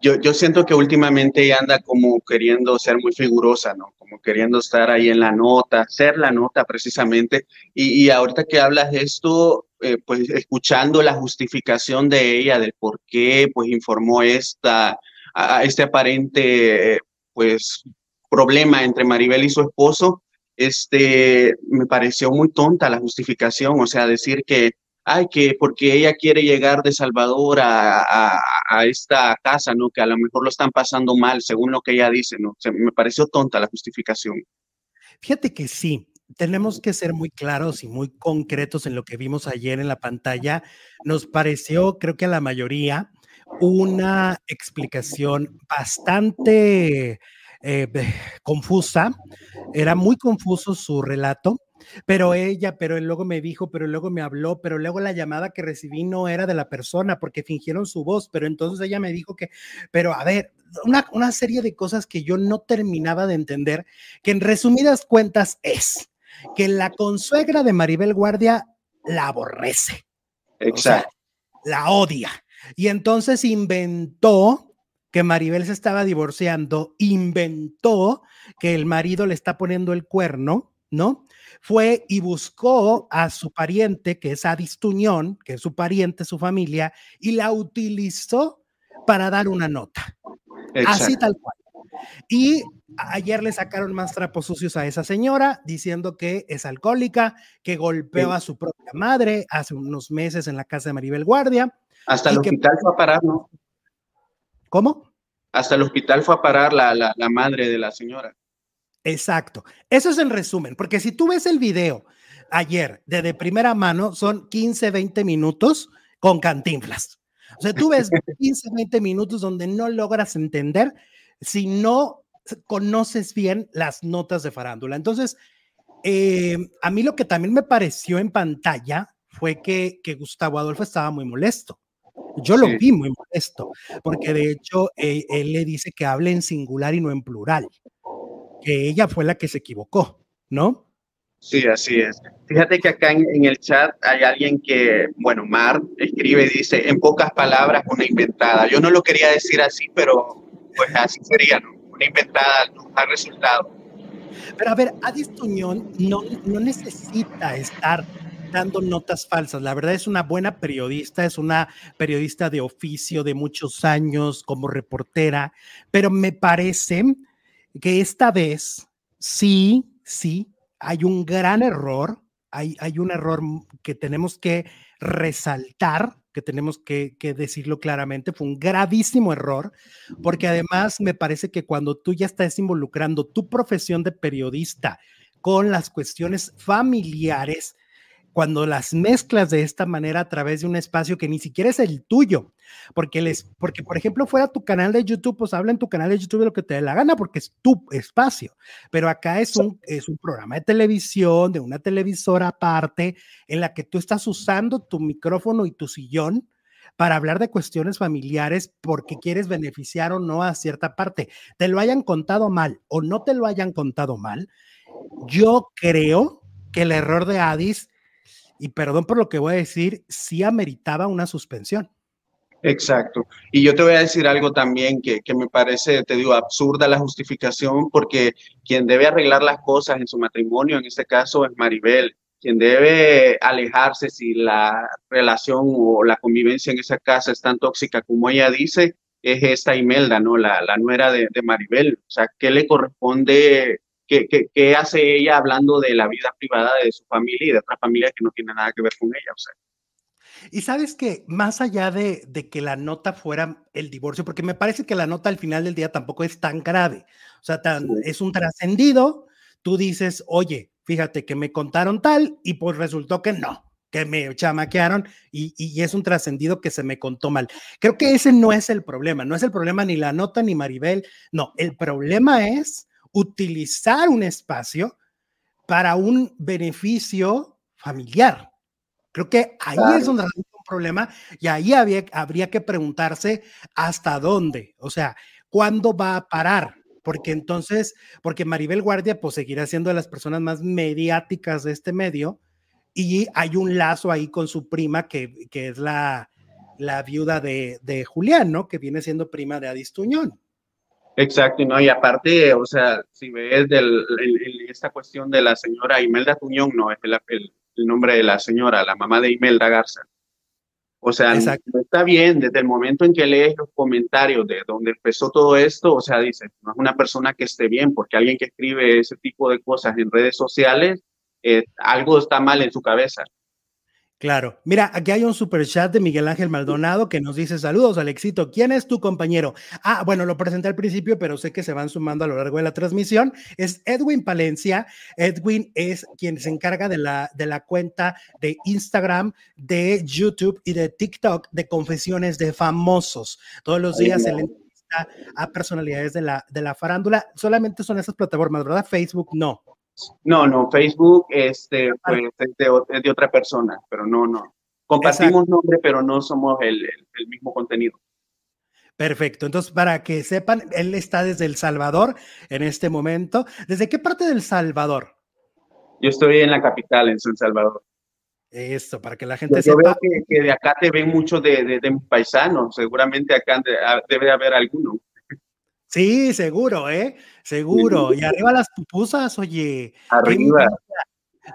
yo, 0.00 0.20
yo 0.20 0.34
siento 0.34 0.64
que 0.64 0.74
últimamente 0.74 1.52
anda 1.52 1.78
como 1.80 2.20
queriendo 2.20 2.78
ser 2.78 2.96
muy 2.98 3.12
figurosa, 3.12 3.74
¿no? 3.74 3.94
Como 3.98 4.20
queriendo 4.20 4.58
estar 4.58 4.90
ahí 4.90 5.08
en 5.10 5.20
la 5.20 5.32
nota, 5.32 5.86
ser 5.88 6.16
la 6.18 6.30
nota 6.30 6.64
precisamente. 6.64 7.46
Y, 7.74 8.04
y 8.04 8.10
ahorita 8.10 8.44
que 8.44 8.60
hablas 8.60 8.90
de 8.90 9.02
esto, 9.02 9.66
eh, 9.80 9.98
pues 10.04 10.28
escuchando 10.30 11.02
la 11.02 11.14
justificación 11.14 12.08
de 12.08 12.38
ella 12.38 12.58
del 12.58 12.74
por 12.78 13.00
qué, 13.06 13.48
pues 13.52 13.68
informó 13.68 14.22
esta, 14.22 14.98
a 15.34 15.64
este 15.64 15.82
aparente, 15.82 16.98
pues, 17.32 17.84
problema 18.30 18.84
entre 18.84 19.04
Maribel 19.04 19.44
y 19.44 19.50
su 19.50 19.62
esposo, 19.62 20.22
este, 20.56 21.54
me 21.68 21.86
pareció 21.86 22.30
muy 22.30 22.50
tonta 22.50 22.90
la 22.90 22.98
justificación, 22.98 23.80
o 23.80 23.86
sea, 23.86 24.06
decir 24.06 24.44
que 24.46 24.72
ay, 25.04 25.26
que 25.30 25.56
porque 25.58 25.92
ella 25.92 26.14
quiere 26.14 26.42
llegar 26.42 26.82
de 26.82 26.92
Salvador 26.92 27.58
a, 27.62 28.40
esta 28.84 29.36
casa, 29.42 29.74
¿no? 29.74 29.90
Que 29.90 30.00
a 30.00 30.06
lo 30.06 30.16
mejor 30.16 30.44
lo 30.44 30.48
están 30.48 30.70
pasando 30.70 31.16
mal, 31.16 31.42
según 31.42 31.72
lo 31.72 31.80
que 31.80 31.92
ella 31.92 32.08
dice, 32.08 32.36
¿no? 32.38 32.56
me 32.72 32.92
pareció 32.92 33.26
tonta 33.26 33.58
la 33.58 33.66
justificación. 33.66 34.36
Fíjate 35.20 35.52
que 35.52 35.66
sí, 35.66 36.08
tenemos 36.36 36.80
que 36.80 36.92
ser 36.92 37.12
muy 37.12 37.30
claros 37.30 37.82
y 37.82 37.88
muy 37.88 38.10
concretos 38.18 38.86
en 38.86 38.94
lo 38.94 39.04
que 39.04 39.16
vimos 39.16 39.46
ayer 39.46 39.80
en 39.80 39.88
la 39.88 39.98
pantalla. 39.98 40.62
Nos 41.04 41.26
pareció, 41.26 41.98
creo 41.98 42.16
que 42.16 42.26
a 42.26 42.28
la 42.28 42.40
mayoría, 42.40 43.10
una 43.60 44.38
explicación 44.46 45.58
bastante 45.68 47.18
eh, 47.62 47.88
confusa. 48.42 49.12
Era 49.74 49.94
muy 49.94 50.16
confuso 50.16 50.74
su 50.74 51.02
relato 51.02 51.58
pero 52.06 52.34
ella, 52.34 52.76
pero 52.78 52.96
él 52.96 53.04
luego 53.04 53.24
me 53.24 53.40
dijo, 53.40 53.70
pero 53.70 53.86
luego 53.86 54.10
me 54.10 54.22
habló, 54.22 54.60
pero 54.60 54.78
luego 54.78 55.00
la 55.00 55.12
llamada 55.12 55.50
que 55.50 55.62
recibí 55.62 56.04
no 56.04 56.28
era 56.28 56.46
de 56.46 56.54
la 56.54 56.68
persona 56.68 57.18
porque 57.18 57.42
fingieron 57.42 57.86
su 57.86 58.04
voz, 58.04 58.28
pero 58.28 58.46
entonces 58.46 58.86
ella 58.86 59.00
me 59.00 59.12
dijo 59.12 59.36
que, 59.36 59.50
pero 59.90 60.12
a 60.12 60.24
ver, 60.24 60.52
una, 60.84 61.06
una 61.12 61.32
serie 61.32 61.62
de 61.62 61.74
cosas 61.74 62.06
que 62.06 62.22
yo 62.22 62.36
no 62.36 62.60
terminaba 62.60 63.26
de 63.26 63.34
entender, 63.34 63.86
que 64.22 64.30
en 64.30 64.40
resumidas 64.40 65.04
cuentas 65.04 65.58
es 65.62 66.10
que 66.56 66.68
la 66.68 66.90
consuegra 66.90 67.62
de 67.62 67.72
Maribel 67.72 68.14
Guardia 68.14 68.66
la 69.04 69.28
aborrece. 69.28 70.06
Exacto. 70.58 71.08
la 71.64 71.90
odia. 71.90 72.30
Y 72.76 72.88
entonces 72.88 73.44
inventó 73.44 74.74
que 75.10 75.22
Maribel 75.22 75.66
se 75.66 75.72
estaba 75.72 76.04
divorciando, 76.04 76.94
inventó 76.98 78.22
que 78.60 78.74
el 78.74 78.86
marido 78.86 79.26
le 79.26 79.34
está 79.34 79.58
poniendo 79.58 79.92
el 79.92 80.04
cuerno, 80.04 80.72
¿no? 80.90 81.26
Fue 81.60 82.04
y 82.08 82.20
buscó 82.20 83.06
a 83.10 83.30
su 83.30 83.52
pariente, 83.52 84.18
que 84.18 84.32
es 84.32 84.44
Adis 84.44 84.78
Tuñón, 84.78 85.38
que 85.44 85.54
es 85.54 85.60
su 85.60 85.74
pariente, 85.74 86.24
su 86.24 86.38
familia, 86.38 86.92
y 87.18 87.32
la 87.32 87.52
utilizó 87.52 88.64
para 89.06 89.30
dar 89.30 89.46
una 89.48 89.68
nota. 89.68 90.16
Así 90.86 91.16
tal 91.16 91.36
cual. 91.40 91.56
Y 92.28 92.62
ayer 92.96 93.42
le 93.42 93.52
sacaron 93.52 93.92
más 93.92 94.14
trapos 94.14 94.46
sucios 94.46 94.76
a 94.76 94.86
esa 94.86 95.04
señora 95.04 95.60
diciendo 95.64 96.16
que 96.16 96.46
es 96.48 96.64
alcohólica, 96.64 97.34
que 97.62 97.76
golpeó 97.76 98.32
a 98.32 98.40
su 98.40 98.56
propia 98.56 98.90
madre 98.94 99.46
hace 99.50 99.74
unos 99.74 100.10
meses 100.10 100.46
en 100.48 100.56
la 100.56 100.64
casa 100.64 100.88
de 100.88 100.94
Maribel 100.94 101.24
Guardia. 101.24 101.74
Hasta 102.06 102.30
el 102.30 102.38
hospital 102.38 102.72
fue 102.80 102.92
a 102.92 102.96
parar, 102.96 103.22
¿no? 103.22 103.50
¿Cómo? 104.68 105.12
Hasta 105.52 105.74
el 105.74 105.82
hospital 105.82 106.22
fue 106.22 106.36
a 106.36 106.42
parar 106.42 106.72
la, 106.72 106.94
la 106.94 107.28
madre 107.28 107.68
de 107.68 107.78
la 107.78 107.90
señora. 107.90 108.34
Exacto. 109.04 109.64
Eso 109.88 110.10
es 110.10 110.18
el 110.18 110.30
resumen, 110.30 110.76
porque 110.76 111.00
si 111.00 111.12
tú 111.12 111.28
ves 111.28 111.46
el 111.46 111.58
video 111.58 112.04
ayer 112.50 113.02
de, 113.06 113.22
de 113.22 113.34
primera 113.34 113.74
mano, 113.74 114.14
son 114.14 114.48
15, 114.48 114.90
20 114.90 115.24
minutos 115.24 115.88
con 116.18 116.40
cantinflas. 116.40 117.18
O 117.58 117.62
sea, 117.62 117.72
tú 117.72 117.90
ves 117.90 118.10
15, 118.38 118.68
20 118.72 119.00
minutos 119.00 119.40
donde 119.40 119.66
no 119.66 119.88
logras 119.88 120.36
entender 120.36 120.92
si 121.40 121.66
no 121.66 122.24
conoces 122.66 123.34
bien 123.34 123.68
las 123.72 124.02
notas 124.02 124.42
de 124.42 124.50
farándula. 124.50 124.96
Entonces, 124.96 125.36
eh, 126.04 126.58
a 126.82 126.90
mí 126.90 127.02
lo 127.02 127.16
que 127.16 127.24
también 127.24 127.54
me 127.54 127.62
pareció 127.62 128.18
en 128.18 128.30
pantalla 128.30 129.14
fue 129.28 129.62
que, 129.62 130.00
que 130.02 130.14
Gustavo 130.14 130.58
Adolfo 130.58 130.82
estaba 130.82 131.10
muy 131.10 131.24
molesto. 131.24 131.80
Yo 132.44 132.56
lo 132.56 132.68
vi 132.78 132.92
muy 132.92 133.10
molesto, 133.16 133.72
porque 134.02 134.32
de 134.34 134.52
hecho 134.52 134.90
eh, 134.96 135.24
él 135.30 135.52
le 135.52 135.64
dice 135.64 135.92
que 135.92 136.06
hable 136.06 136.30
en 136.32 136.42
singular 136.42 136.94
y 136.94 137.00
no 137.00 137.10
en 137.10 137.22
plural 137.22 137.68
que 138.62 138.88
ella 138.88 139.08
fue 139.08 139.24
la 139.24 139.36
que 139.36 139.48
se 139.48 139.58
equivocó, 139.58 140.24
¿no? 140.48 140.90
Sí, 141.40 141.66
así 141.66 142.00
es. 142.00 142.20
Fíjate 142.46 142.78
que 142.80 142.88
acá 142.88 143.12
en, 143.12 143.44
el 143.44 143.58
chat 143.58 143.92
hay 144.02 144.22
alguien 144.24 144.60
que, 144.60 145.06
bueno, 145.16 145.46
Mar 145.46 145.80
escribe 145.96 146.48
dice, 146.48 146.88
en 146.88 147.00
pocas 147.00 147.30
palabras, 147.32 147.82
una 147.86 148.04
inventada. 148.04 148.68
Yo 148.68 148.78
no 148.78 148.90
lo 148.90 149.02
quería 149.02 149.30
decir 149.30 149.60
así, 149.62 149.86
pero 149.94 150.44
pues 150.76 150.94
así 150.94 151.20
sería, 151.22 151.58
¿no? 151.60 151.72
Una 151.90 152.04
inventada 152.04 152.66
no 152.74 152.92
ha 152.94 153.06
resultado. 153.06 153.74
Pero 154.58 154.70
a 154.70 154.74
ver, 154.74 154.92
Adis 155.02 155.34
Tuñón 155.34 155.90
no, 155.98 156.22
no 156.44 156.60
necesita 156.60 157.56
estar 157.56 158.04
dando 158.52 158.80
notas 158.80 159.26
falsas. 159.26 159.62
La 159.62 159.74
verdad 159.74 159.94
es 159.94 160.06
una 160.06 160.22
buena 160.22 160.60
periodista, 160.60 161.24
es 161.24 161.38
una 161.38 161.68
periodista 161.96 162.50
de 162.50 162.60
oficio 162.60 163.24
de 163.24 163.34
muchos 163.34 163.84
años 163.84 164.42
como 164.42 164.68
reportera, 164.68 165.52
pero 165.90 166.10
me 166.10 166.32
parece 166.32 167.04
que 167.80 168.00
esta 168.00 168.30
vez 168.30 168.88
sí, 169.18 169.92
sí, 170.04 170.52
hay 170.78 171.04
un 171.04 171.24
gran 171.24 171.62
error, 171.62 172.22
hay, 172.50 172.76
hay 172.80 172.98
un 172.98 173.10
error 173.10 173.40
que 173.82 173.94
tenemos 173.94 174.38
que 174.38 174.66
resaltar, 174.98 176.16
que 176.32 176.42
tenemos 176.42 176.78
que, 176.78 177.16
que, 177.18 177.34
decirlo 177.34 177.80
claramente, 177.80 178.32
fue 178.32 178.46
un 178.46 178.58
gravísimo 178.58 179.32
error, 179.32 179.72
porque 180.22 180.48
además 180.48 181.00
me 181.00 181.14
parece 181.14 181.50
que 181.50 181.66
cuando 181.66 181.96
tú 181.96 182.14
ya 182.14 182.26
estás 182.26 182.58
involucrando 182.58 183.26
tu 183.26 183.48
profesión 183.48 184.02
de 184.02 184.12
periodista 184.12 184.98
con 185.40 185.70
las 185.70 185.90
cuestiones 185.90 186.54
familiares, 186.56 187.76
cuando 188.32 188.66
las 188.66 188.94
mezclas 188.94 189.50
de 189.50 189.62
esta 189.62 189.86
manera 189.86 190.20
a 190.20 190.28
través 190.28 190.60
de 190.60 190.66
un 190.66 190.76
espacio 190.76 191.18
que 191.18 191.28
ni 191.28 191.38
siquiera 191.38 191.70
es 191.70 191.80
el 191.80 192.04
tuyo, 192.04 192.52
porque, 192.94 193.20
les, 193.20 193.50
porque 193.58 193.82
por 193.82 193.96
ejemplo, 193.96 194.26
fuera 194.26 194.48
tu 194.48 194.64
canal 194.64 194.92
de 194.92 195.04
YouTube, 195.04 195.36
pues 195.36 195.52
habla 195.54 195.72
en 195.72 195.78
tu 195.78 195.88
canal 195.88 196.10
de 196.10 196.18
YouTube 196.18 196.40
de 196.40 196.46
lo 196.46 196.52
que 196.52 196.62
te 196.62 196.74
dé 196.74 196.80
la 196.80 196.94
gana, 196.94 197.16
porque 197.16 197.40
es 197.40 197.54
tu 197.62 197.86
espacio, 197.90 198.56
pero 198.90 199.08
acá 199.08 199.40
es 199.40 199.56
un, 199.56 199.80
es 199.82 200.08
un 200.08 200.16
programa 200.16 200.56
de 200.56 200.60
televisión, 200.62 201.52
de 201.52 201.60
una 201.60 201.78
televisora 201.78 202.48
aparte, 202.48 203.16
en 203.48 203.60
la 203.60 203.74
que 203.74 203.84
tú 203.84 203.98
estás 203.98 204.26
usando 204.26 204.80
tu 204.80 205.00
micrófono 205.00 205.66
y 205.66 205.72
tu 205.72 205.88
sillón 205.88 206.48
para 206.96 207.16
hablar 207.16 207.38
de 207.38 207.50
cuestiones 207.50 207.98
familiares 207.98 208.72
porque 208.80 209.16
quieres 209.20 209.48
beneficiar 209.48 210.12
o 210.12 210.18
no 210.18 210.42
a 210.42 210.54
cierta 210.54 210.96
parte. 210.96 211.28
Te 211.56 211.68
lo 211.68 211.80
hayan 211.80 212.02
contado 212.02 212.50
mal 212.50 212.80
o 212.88 213.00
no 213.00 213.22
te 213.22 213.34
lo 213.34 213.46
hayan 213.46 213.72
contado 213.72 214.16
mal. 214.18 214.48
Yo 215.26 215.68
creo 215.74 216.42
que 216.72 216.82
el 216.82 216.92
error 216.92 217.26
de 217.26 217.38
Addis 217.38 217.89
y 218.60 218.68
perdón 218.68 219.04
por 219.04 219.16
lo 219.16 219.28
que 219.28 219.38
voy 219.38 219.54
a 219.54 219.56
decir, 219.56 220.04
sí 220.08 220.42
ameritaba 220.42 221.06
una 221.06 221.26
suspensión. 221.26 221.90
Exacto. 222.62 223.26
Y 223.52 223.62
yo 223.62 223.74
te 223.74 223.82
voy 223.82 223.94
a 223.94 224.00
decir 224.00 224.26
algo 224.26 224.52
también 224.52 225.00
que, 225.00 225.22
me 225.34 225.48
parece, 225.48 226.02
te 226.04 226.14
digo, 226.14 226.34
absurda 226.34 226.88
la 226.88 226.98
justificación, 226.98 227.88
porque 227.90 228.34
quien 228.64 228.86
debe 228.86 229.06
arreglar 229.06 229.42
las 229.42 229.60
cosas 229.62 229.98
en 229.98 230.06
su 230.06 230.18
matrimonio, 230.18 230.78
en 230.78 230.84
este 230.84 231.06
caso, 231.06 231.44
es 231.46 231.52
Maribel. 231.56 232.14
Quien 232.38 232.58
debe 232.58 233.38
alejarse 233.40 234.08
si 234.08 234.34
la 234.34 234.88
relación 235.08 235.60
o 235.64 236.04
la 236.04 236.16
convivencia 236.16 236.72
en 236.72 236.78
esa 236.78 236.98
casa 236.98 237.32
es 237.32 237.40
tan 237.40 237.58
tóxica 237.58 238.02
como 238.02 238.30
ella 238.30 238.50
dice, 238.50 238.94
es 239.22 239.42
esta 239.42 239.76
Imelda, 239.76 240.20
¿no? 240.20 240.36
La, 240.36 240.62
la 240.62 240.76
nuera 240.76 241.12
de, 241.12 241.28
de 241.30 241.42
Maribel. 241.42 241.98
O 242.00 242.10
sea, 242.10 242.28
¿qué 242.38 242.50
le 242.50 242.66
corresponde 242.66 243.80
¿Qué, 244.10 244.74
hace 244.74 245.16
ella 245.16 245.36
hablando 245.36 245.78
de 245.78 245.94
la 245.94 246.08
vida 246.08 246.34
privada 246.36 246.72
de 246.82 246.90
su 246.90 247.04
familia 247.04 247.38
y 247.40 247.52
de 247.52 247.58
otra 247.58 247.76
familia 247.78 248.10
que 248.10 248.24
no 248.24 248.32
tiene 248.32 248.52
nada 248.52 248.72
que 248.74 248.82
ver 248.82 248.92
con 248.98 249.08
ella? 249.08 249.32
O 249.32 249.38
sea. 249.38 249.54
Y 250.50 250.62
sabes 250.62 250.94
que 250.94 251.24
más 251.28 251.60
allá 251.60 251.92
de, 251.92 252.48
que 252.50 252.60
la 252.60 252.74
nota 252.74 253.12
fuera 253.12 253.62
el 253.72 253.88
divorcio, 253.88 254.24
porque 254.24 254.42
me 254.42 254.54
parece 254.54 254.84
que 254.84 254.96
la 254.96 255.06
nota 255.06 255.28
al 255.28 255.38
final 255.38 255.62
del 255.62 255.76
día 255.76 255.92
tampoco 255.92 256.24
es 256.24 256.40
tan 256.40 256.60
grave, 256.60 257.04
o 257.40 257.44
sea, 257.44 257.62
tan, 257.62 257.86
es 258.02 258.20
un 258.20 258.32
trascendido, 258.32 259.26
tú 259.62 259.76
dices, 259.76 260.24
oye, 260.26 260.72
fíjate 260.82 261.24
que 261.24 261.36
me 261.36 261.52
contaron 261.52 262.02
tal 262.02 262.38
y 262.42 262.54
pues 262.54 262.78
resultó 262.78 263.22
que 263.22 263.32
no, 263.32 263.70
que 263.90 264.06
me 264.06 264.34
chamaquearon 264.34 265.06
y, 265.30 265.54
y 265.56 265.82
es 265.82 265.94
un 265.94 266.02
trascendido 266.02 266.60
que 266.60 266.70
se 266.70 266.82
me 266.82 266.98
contó 266.98 267.30
mal. 267.30 267.46
Creo 267.78 267.96
que 267.96 268.14
ese 268.14 268.32
no 268.32 268.52
es 268.52 268.70
el 268.70 268.82
problema, 268.82 269.24
no 269.24 269.36
es 269.36 269.42
el 269.44 269.52
problema 269.52 269.84
ni 269.84 269.96
la 269.96 270.12
nota 270.12 270.42
ni 270.42 270.56
Maribel, 270.56 271.06
no, 271.30 271.52
el 271.58 271.76
problema 271.76 272.48
es 272.48 272.88
utilizar 273.12 274.08
un 274.08 274.22
espacio 274.22 274.96
para 275.66 275.94
un 275.96 276.34
beneficio 276.38 277.58
familiar. 277.76 278.50
Creo 279.12 279.28
que 279.28 279.56
ahí 279.60 279.78
es 279.98 280.06
donde 280.06 280.22
hay 280.22 280.30
un 280.36 280.44
problema 280.66 281.08
y 281.38 281.48
ahí 281.48 281.72
había, 281.72 282.04
habría 282.12 282.50
que 282.50 282.60
preguntarse 282.60 283.42
hasta 283.74 284.20
dónde, 284.20 284.74
o 284.78 284.90
sea, 284.90 285.16
¿cuándo 285.48 285.96
va 285.96 286.16
a 286.16 286.28
parar? 286.28 286.74
Porque 287.02 287.32
entonces, 287.32 287.94
porque 288.22 288.44
Maribel 288.44 288.82
Guardia 288.82 289.20
pues 289.20 289.34
seguirá 289.34 289.66
siendo 289.66 289.88
de 289.88 289.94
las 289.94 290.06
personas 290.06 290.40
más 290.40 290.62
mediáticas 290.62 291.64
de 291.64 291.72
este 291.72 291.92
medio 291.92 292.40
y 292.94 293.26
hay 293.34 293.56
un 293.56 293.78
lazo 293.78 294.10
ahí 294.10 294.28
con 294.28 294.48
su 294.48 294.68
prima 294.68 295.08
que, 295.08 295.32
que 295.50 295.68
es 295.68 295.78
la, 295.78 296.30
la 296.78 297.02
viuda 297.02 297.40
de, 297.40 297.78
de, 297.82 298.04
Julián, 298.04 298.52
¿no? 298.52 298.68
Que 298.68 298.78
viene 298.78 299.02
siendo 299.02 299.30
prima 299.30 299.60
de 299.60 299.68
Adis 299.68 299.92
Tuñón. 299.92 300.38
Exacto, 301.16 301.64
¿no? 301.64 301.80
Y 301.80 301.88
aparte, 301.88 302.54
o 302.54 302.64
sea, 302.64 303.02
si 303.10 303.30
ves 303.30 303.68
del, 303.68 304.06
esta 304.68 304.90
cuestión 304.90 305.30
de 305.30 305.42
la 305.42 305.56
señora 305.56 306.00
Imelda 306.00 306.36
Tuñón, 306.36 306.70
no, 306.74 306.90
es 306.90 306.98
el, 307.02 307.18
el, 307.28 307.86
nombre 307.86 308.14
de 308.14 308.22
la 308.22 308.38
señora, 308.38 308.84
la 308.84 308.94
mamá 308.94 309.20
de 309.20 309.32
Imelda 309.32 309.68
Garza. 309.68 310.02
O 311.02 311.12
sea, 311.12 311.34
no 311.34 311.80
está 311.80 312.04
bien 312.04 312.40
desde 312.40 312.58
el 312.58 312.66
momento 312.66 313.06
en 313.06 313.14
que 313.14 313.26
lees 313.26 313.54
los 313.56 313.70
comentarios 313.74 314.46
de 314.46 314.62
donde 314.66 314.90
empezó 314.90 315.30
todo 315.30 315.56
esto, 315.56 315.94
o 315.94 316.00
sea, 316.00 316.20
dice, 316.20 316.48
no 316.60 316.72
es 316.72 316.78
una 316.78 316.94
persona 316.94 317.32
que 317.32 317.44
esté 317.44 317.68
bien, 317.68 317.94
porque 317.94 318.18
alguien 318.18 318.36
que 318.36 318.46
escribe 318.46 318.98
ese 318.98 319.16
tipo 319.16 319.50
de 319.50 319.60
cosas 319.60 319.96
en 319.96 320.10
redes 320.10 320.36
sociales, 320.36 321.02
eh, 321.42 321.64
algo 321.78 322.18
está 322.18 322.38
mal 322.40 322.60
en 322.60 322.70
su 322.70 322.82
cabeza. 322.82 323.24
Claro. 324.20 324.60
Mira, 324.66 324.90
aquí 324.92 325.12
hay 325.12 325.24
un 325.24 325.32
super 325.32 325.66
chat 325.66 325.90
de 325.90 325.98
Miguel 325.98 326.28
Ángel 326.28 326.50
Maldonado 326.50 327.08
que 327.08 327.22
nos 327.22 327.36
dice 327.36 327.58
saludos, 327.58 327.96
Alexito. 327.96 328.50
¿Quién 328.50 328.70
es 328.70 328.86
tu 328.86 329.00
compañero? 329.00 329.54
Ah, 329.82 330.02
bueno, 330.04 330.26
lo 330.26 330.36
presenté 330.36 330.68
al 330.68 330.74
principio, 330.74 331.18
pero 331.18 331.38
sé 331.38 331.52
que 331.52 331.62
se 331.62 331.72
van 331.72 331.88
sumando 331.88 332.26
a 332.26 332.28
lo 332.28 332.36
largo 332.36 332.58
de 332.58 332.62
la 332.62 332.74
transmisión. 332.74 333.32
Es 333.56 333.80
Edwin 333.86 334.22
Palencia. 334.22 334.86
Edwin 335.16 335.72
es 335.74 336.06
quien 336.18 336.38
se 336.38 336.50
encarga 336.50 336.90
de 336.90 336.98
la, 336.98 337.30
de 337.34 337.46
la 337.46 337.64
cuenta 337.64 338.14
de 338.42 338.58
Instagram, 338.66 339.32
de 339.56 340.02
YouTube 340.04 340.60
y 340.66 340.74
de 340.74 340.90
TikTok 340.90 341.48
de 341.50 341.66
confesiones 341.66 342.36
de 342.36 342.52
famosos. 342.52 343.40
Todos 343.64 343.80
los 343.80 343.96
días 343.96 344.22
se 344.22 344.34
le 344.34 344.42
entrevista 344.42 345.08
a 345.34 345.46
personalidades 345.46 346.12
de 346.12 346.20
la, 346.20 346.44
de 346.50 346.60
la 346.60 346.74
farándula. 346.74 347.24
Solamente 347.36 347.82
son 347.82 347.98
esas 347.98 348.14
plataformas, 348.14 348.64
¿verdad? 348.64 348.86
Facebook 348.86 349.30
no. 349.32 349.62
No, 350.24 350.46
no, 350.46 350.70
Facebook 350.70 351.26
este, 351.30 351.90
pues, 352.04 352.20
es, 352.38 353.02
de, 353.02 353.10
otra 353.10 353.30
persona, 353.30 353.80
pero 353.88 354.06
no, 354.06 354.26
no. 354.26 354.54
Compartimos 354.86 355.48
nombre, 355.48 355.78
pero 355.82 356.02
no 356.02 356.20
somos 356.20 356.58
el, 356.62 356.86
mismo 357.28 357.54
contenido. 357.54 357.98
Perfecto. 358.96 359.46
Entonces, 359.46 359.70
para 359.70 360.02
que 360.02 360.22
sepan, 360.22 360.64
él 360.72 360.94
está 360.94 361.22
desde 361.22 361.46
El 361.46 361.56
Salvador 361.56 362.16
en 362.48 362.62
este 362.62 362.90
momento. 362.90 363.46
¿Desde 363.68 363.88
qué 363.88 363.98
parte 363.98 364.26
del 364.26 364.42
Salvador? 364.42 365.16
Yo 366.00 366.10
estoy 366.10 366.40
en 366.40 366.50
la 366.50 366.60
capital, 366.60 367.08
en 367.08 367.18
San 367.18 367.36
Salvador. 367.36 367.82
Esto, 368.50 369.00
para 369.00 369.16
que 369.16 369.26
la 369.26 369.36
gente 369.36 369.62
sepa. 369.62 369.80
Yo 369.82 369.88
veo 370.02 370.24
que, 370.26 370.42
de 370.42 370.52
acá 370.52 370.74
te 370.80 370.90
ven 370.90 371.08
mucho 371.08 371.40
de, 371.40 371.64
de, 371.64 371.78
de 371.80 371.98
paisanos. 372.08 372.74
Seguramente 372.74 373.34
acá 373.34 373.62
debe 374.08 374.30
haber 374.30 374.54
alguno. 374.54 374.98
Sí, 375.90 376.32
seguro, 376.34 376.88
¿eh? 376.88 377.16
Seguro. 377.42 378.14
Y 378.14 378.22
arriba 378.22 378.52
las 378.52 378.68
pupusas, 378.74 379.36
oye. 379.40 379.92
Arriba. 380.08 380.68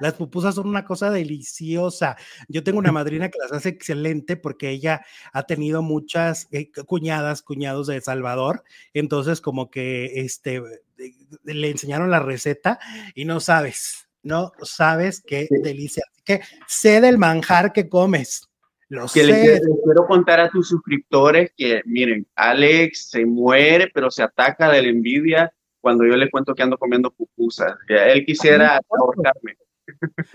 Las 0.02 0.15
pupusas 0.15 0.56
son 0.56 0.67
una 0.67 0.84
cosa 0.84 1.10
deliciosa. 1.10 2.17
Yo 2.50 2.62
tengo 2.62 2.80
una 2.80 2.91
madrina 2.91 3.30
que 3.30 3.39
las 3.39 3.54
hace 3.54 3.69
excelente 3.69 4.36
porque 4.36 4.71
ella 4.71 5.06
ha 5.32 5.43
tenido 5.43 5.82
muchas 5.82 6.50
eh, 6.52 6.69
cuñadas, 6.86 7.43
cuñados 7.43 7.88
de 7.88 8.02
Salvador. 8.02 8.65
Entonces, 8.93 9.39
como 9.39 9.69
que 9.69 10.19
este, 10.19 10.62
le 11.43 11.69
enseñaron 11.69 12.12
la 12.12 12.19
receta 12.19 12.78
y 13.13 13.24
no 13.24 13.39
sabes, 13.39 14.10
no 14.21 14.52
sabes 14.63 15.24
qué 15.26 15.48
delicia. 15.50 16.04
Así 16.12 16.21
que 16.26 16.41
sé 16.67 17.00
del 17.00 17.17
manjar 17.17 17.71
que 17.71 17.88
comes. 17.88 18.50
Lo 18.89 19.08
que 19.08 19.24
Les, 19.24 19.62
quiero 19.84 20.06
contar 20.08 20.39
a 20.39 20.50
tus 20.50 20.69
suscriptores 20.69 21.52
que, 21.58 21.82
miren, 21.86 22.28
Alex 22.36 23.10
se 23.10 23.26
muere, 23.26 23.89
pero 23.93 24.12
se 24.12 24.21
ataca 24.21 24.69
de 24.69 24.84
la 24.84 24.89
envidia 24.89 25.54
cuando 25.82 26.06
yo 26.06 26.15
le 26.15 26.30
cuento 26.30 26.54
que 26.54 26.63
ando 26.63 26.78
comiendo 26.78 27.12
pupusas. 27.12 27.76
Él 27.88 28.26
quisiera 28.26 28.80
ahorcarme. 28.89 29.58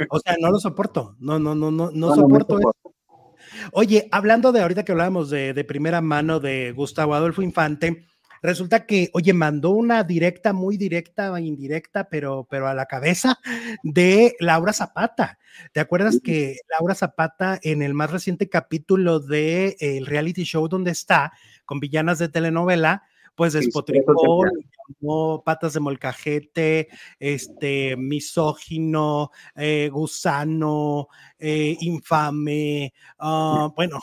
O 0.08 0.18
sea, 0.20 0.36
no 0.40 0.50
lo 0.50 0.58
soporto. 0.58 1.16
No, 1.18 1.38
no, 1.38 1.54
no, 1.54 1.70
no, 1.70 1.90
no, 1.92 2.14
soporto, 2.14 2.58
eso. 2.58 2.74
Oye, 3.72 4.08
hablando 4.12 4.52
de 4.52 4.62
ahorita 4.62 4.84
que 4.84 4.92
hablábamos 4.92 5.30
de, 5.30 5.52
de 5.52 5.64
primera 5.64 6.00
mano 6.00 6.40
de 6.40 6.72
Gustavo 6.72 7.14
Adolfo 7.14 7.42
Infante, 7.42 8.06
Resulta 8.42 8.86
que, 8.86 9.10
oye, 9.12 9.32
mandó 9.32 9.70
una 9.70 10.02
directa, 10.04 10.52
muy 10.52 10.76
directa, 10.76 11.38
indirecta, 11.40 12.08
pero, 12.08 12.46
pero 12.48 12.68
a 12.68 12.74
la 12.74 12.86
cabeza 12.86 13.38
de 13.82 14.34
Laura 14.40 14.72
Zapata. 14.72 15.38
¿Te 15.72 15.80
acuerdas 15.80 16.20
que 16.22 16.56
Laura 16.68 16.94
Zapata 16.94 17.58
en 17.62 17.82
el 17.82 17.94
más 17.94 18.10
reciente 18.10 18.48
capítulo 18.48 19.20
de 19.20 19.76
el 19.80 20.06
reality 20.06 20.44
show 20.44 20.68
donde 20.68 20.90
está, 20.90 21.32
con 21.64 21.80
villanas 21.80 22.18
de 22.18 22.28
telenovela, 22.28 23.04
pues 23.34 23.54
despotricó, 23.54 24.44
llamó 25.00 25.42
patas 25.42 25.72
de 25.72 25.80
molcajete, 25.80 26.88
este, 27.18 27.96
misógino, 27.96 29.30
eh, 29.54 29.88
gusano, 29.90 31.08
eh, 31.38 31.76
infame, 31.80 32.92
ah, 33.18 33.72
bueno, 33.74 34.00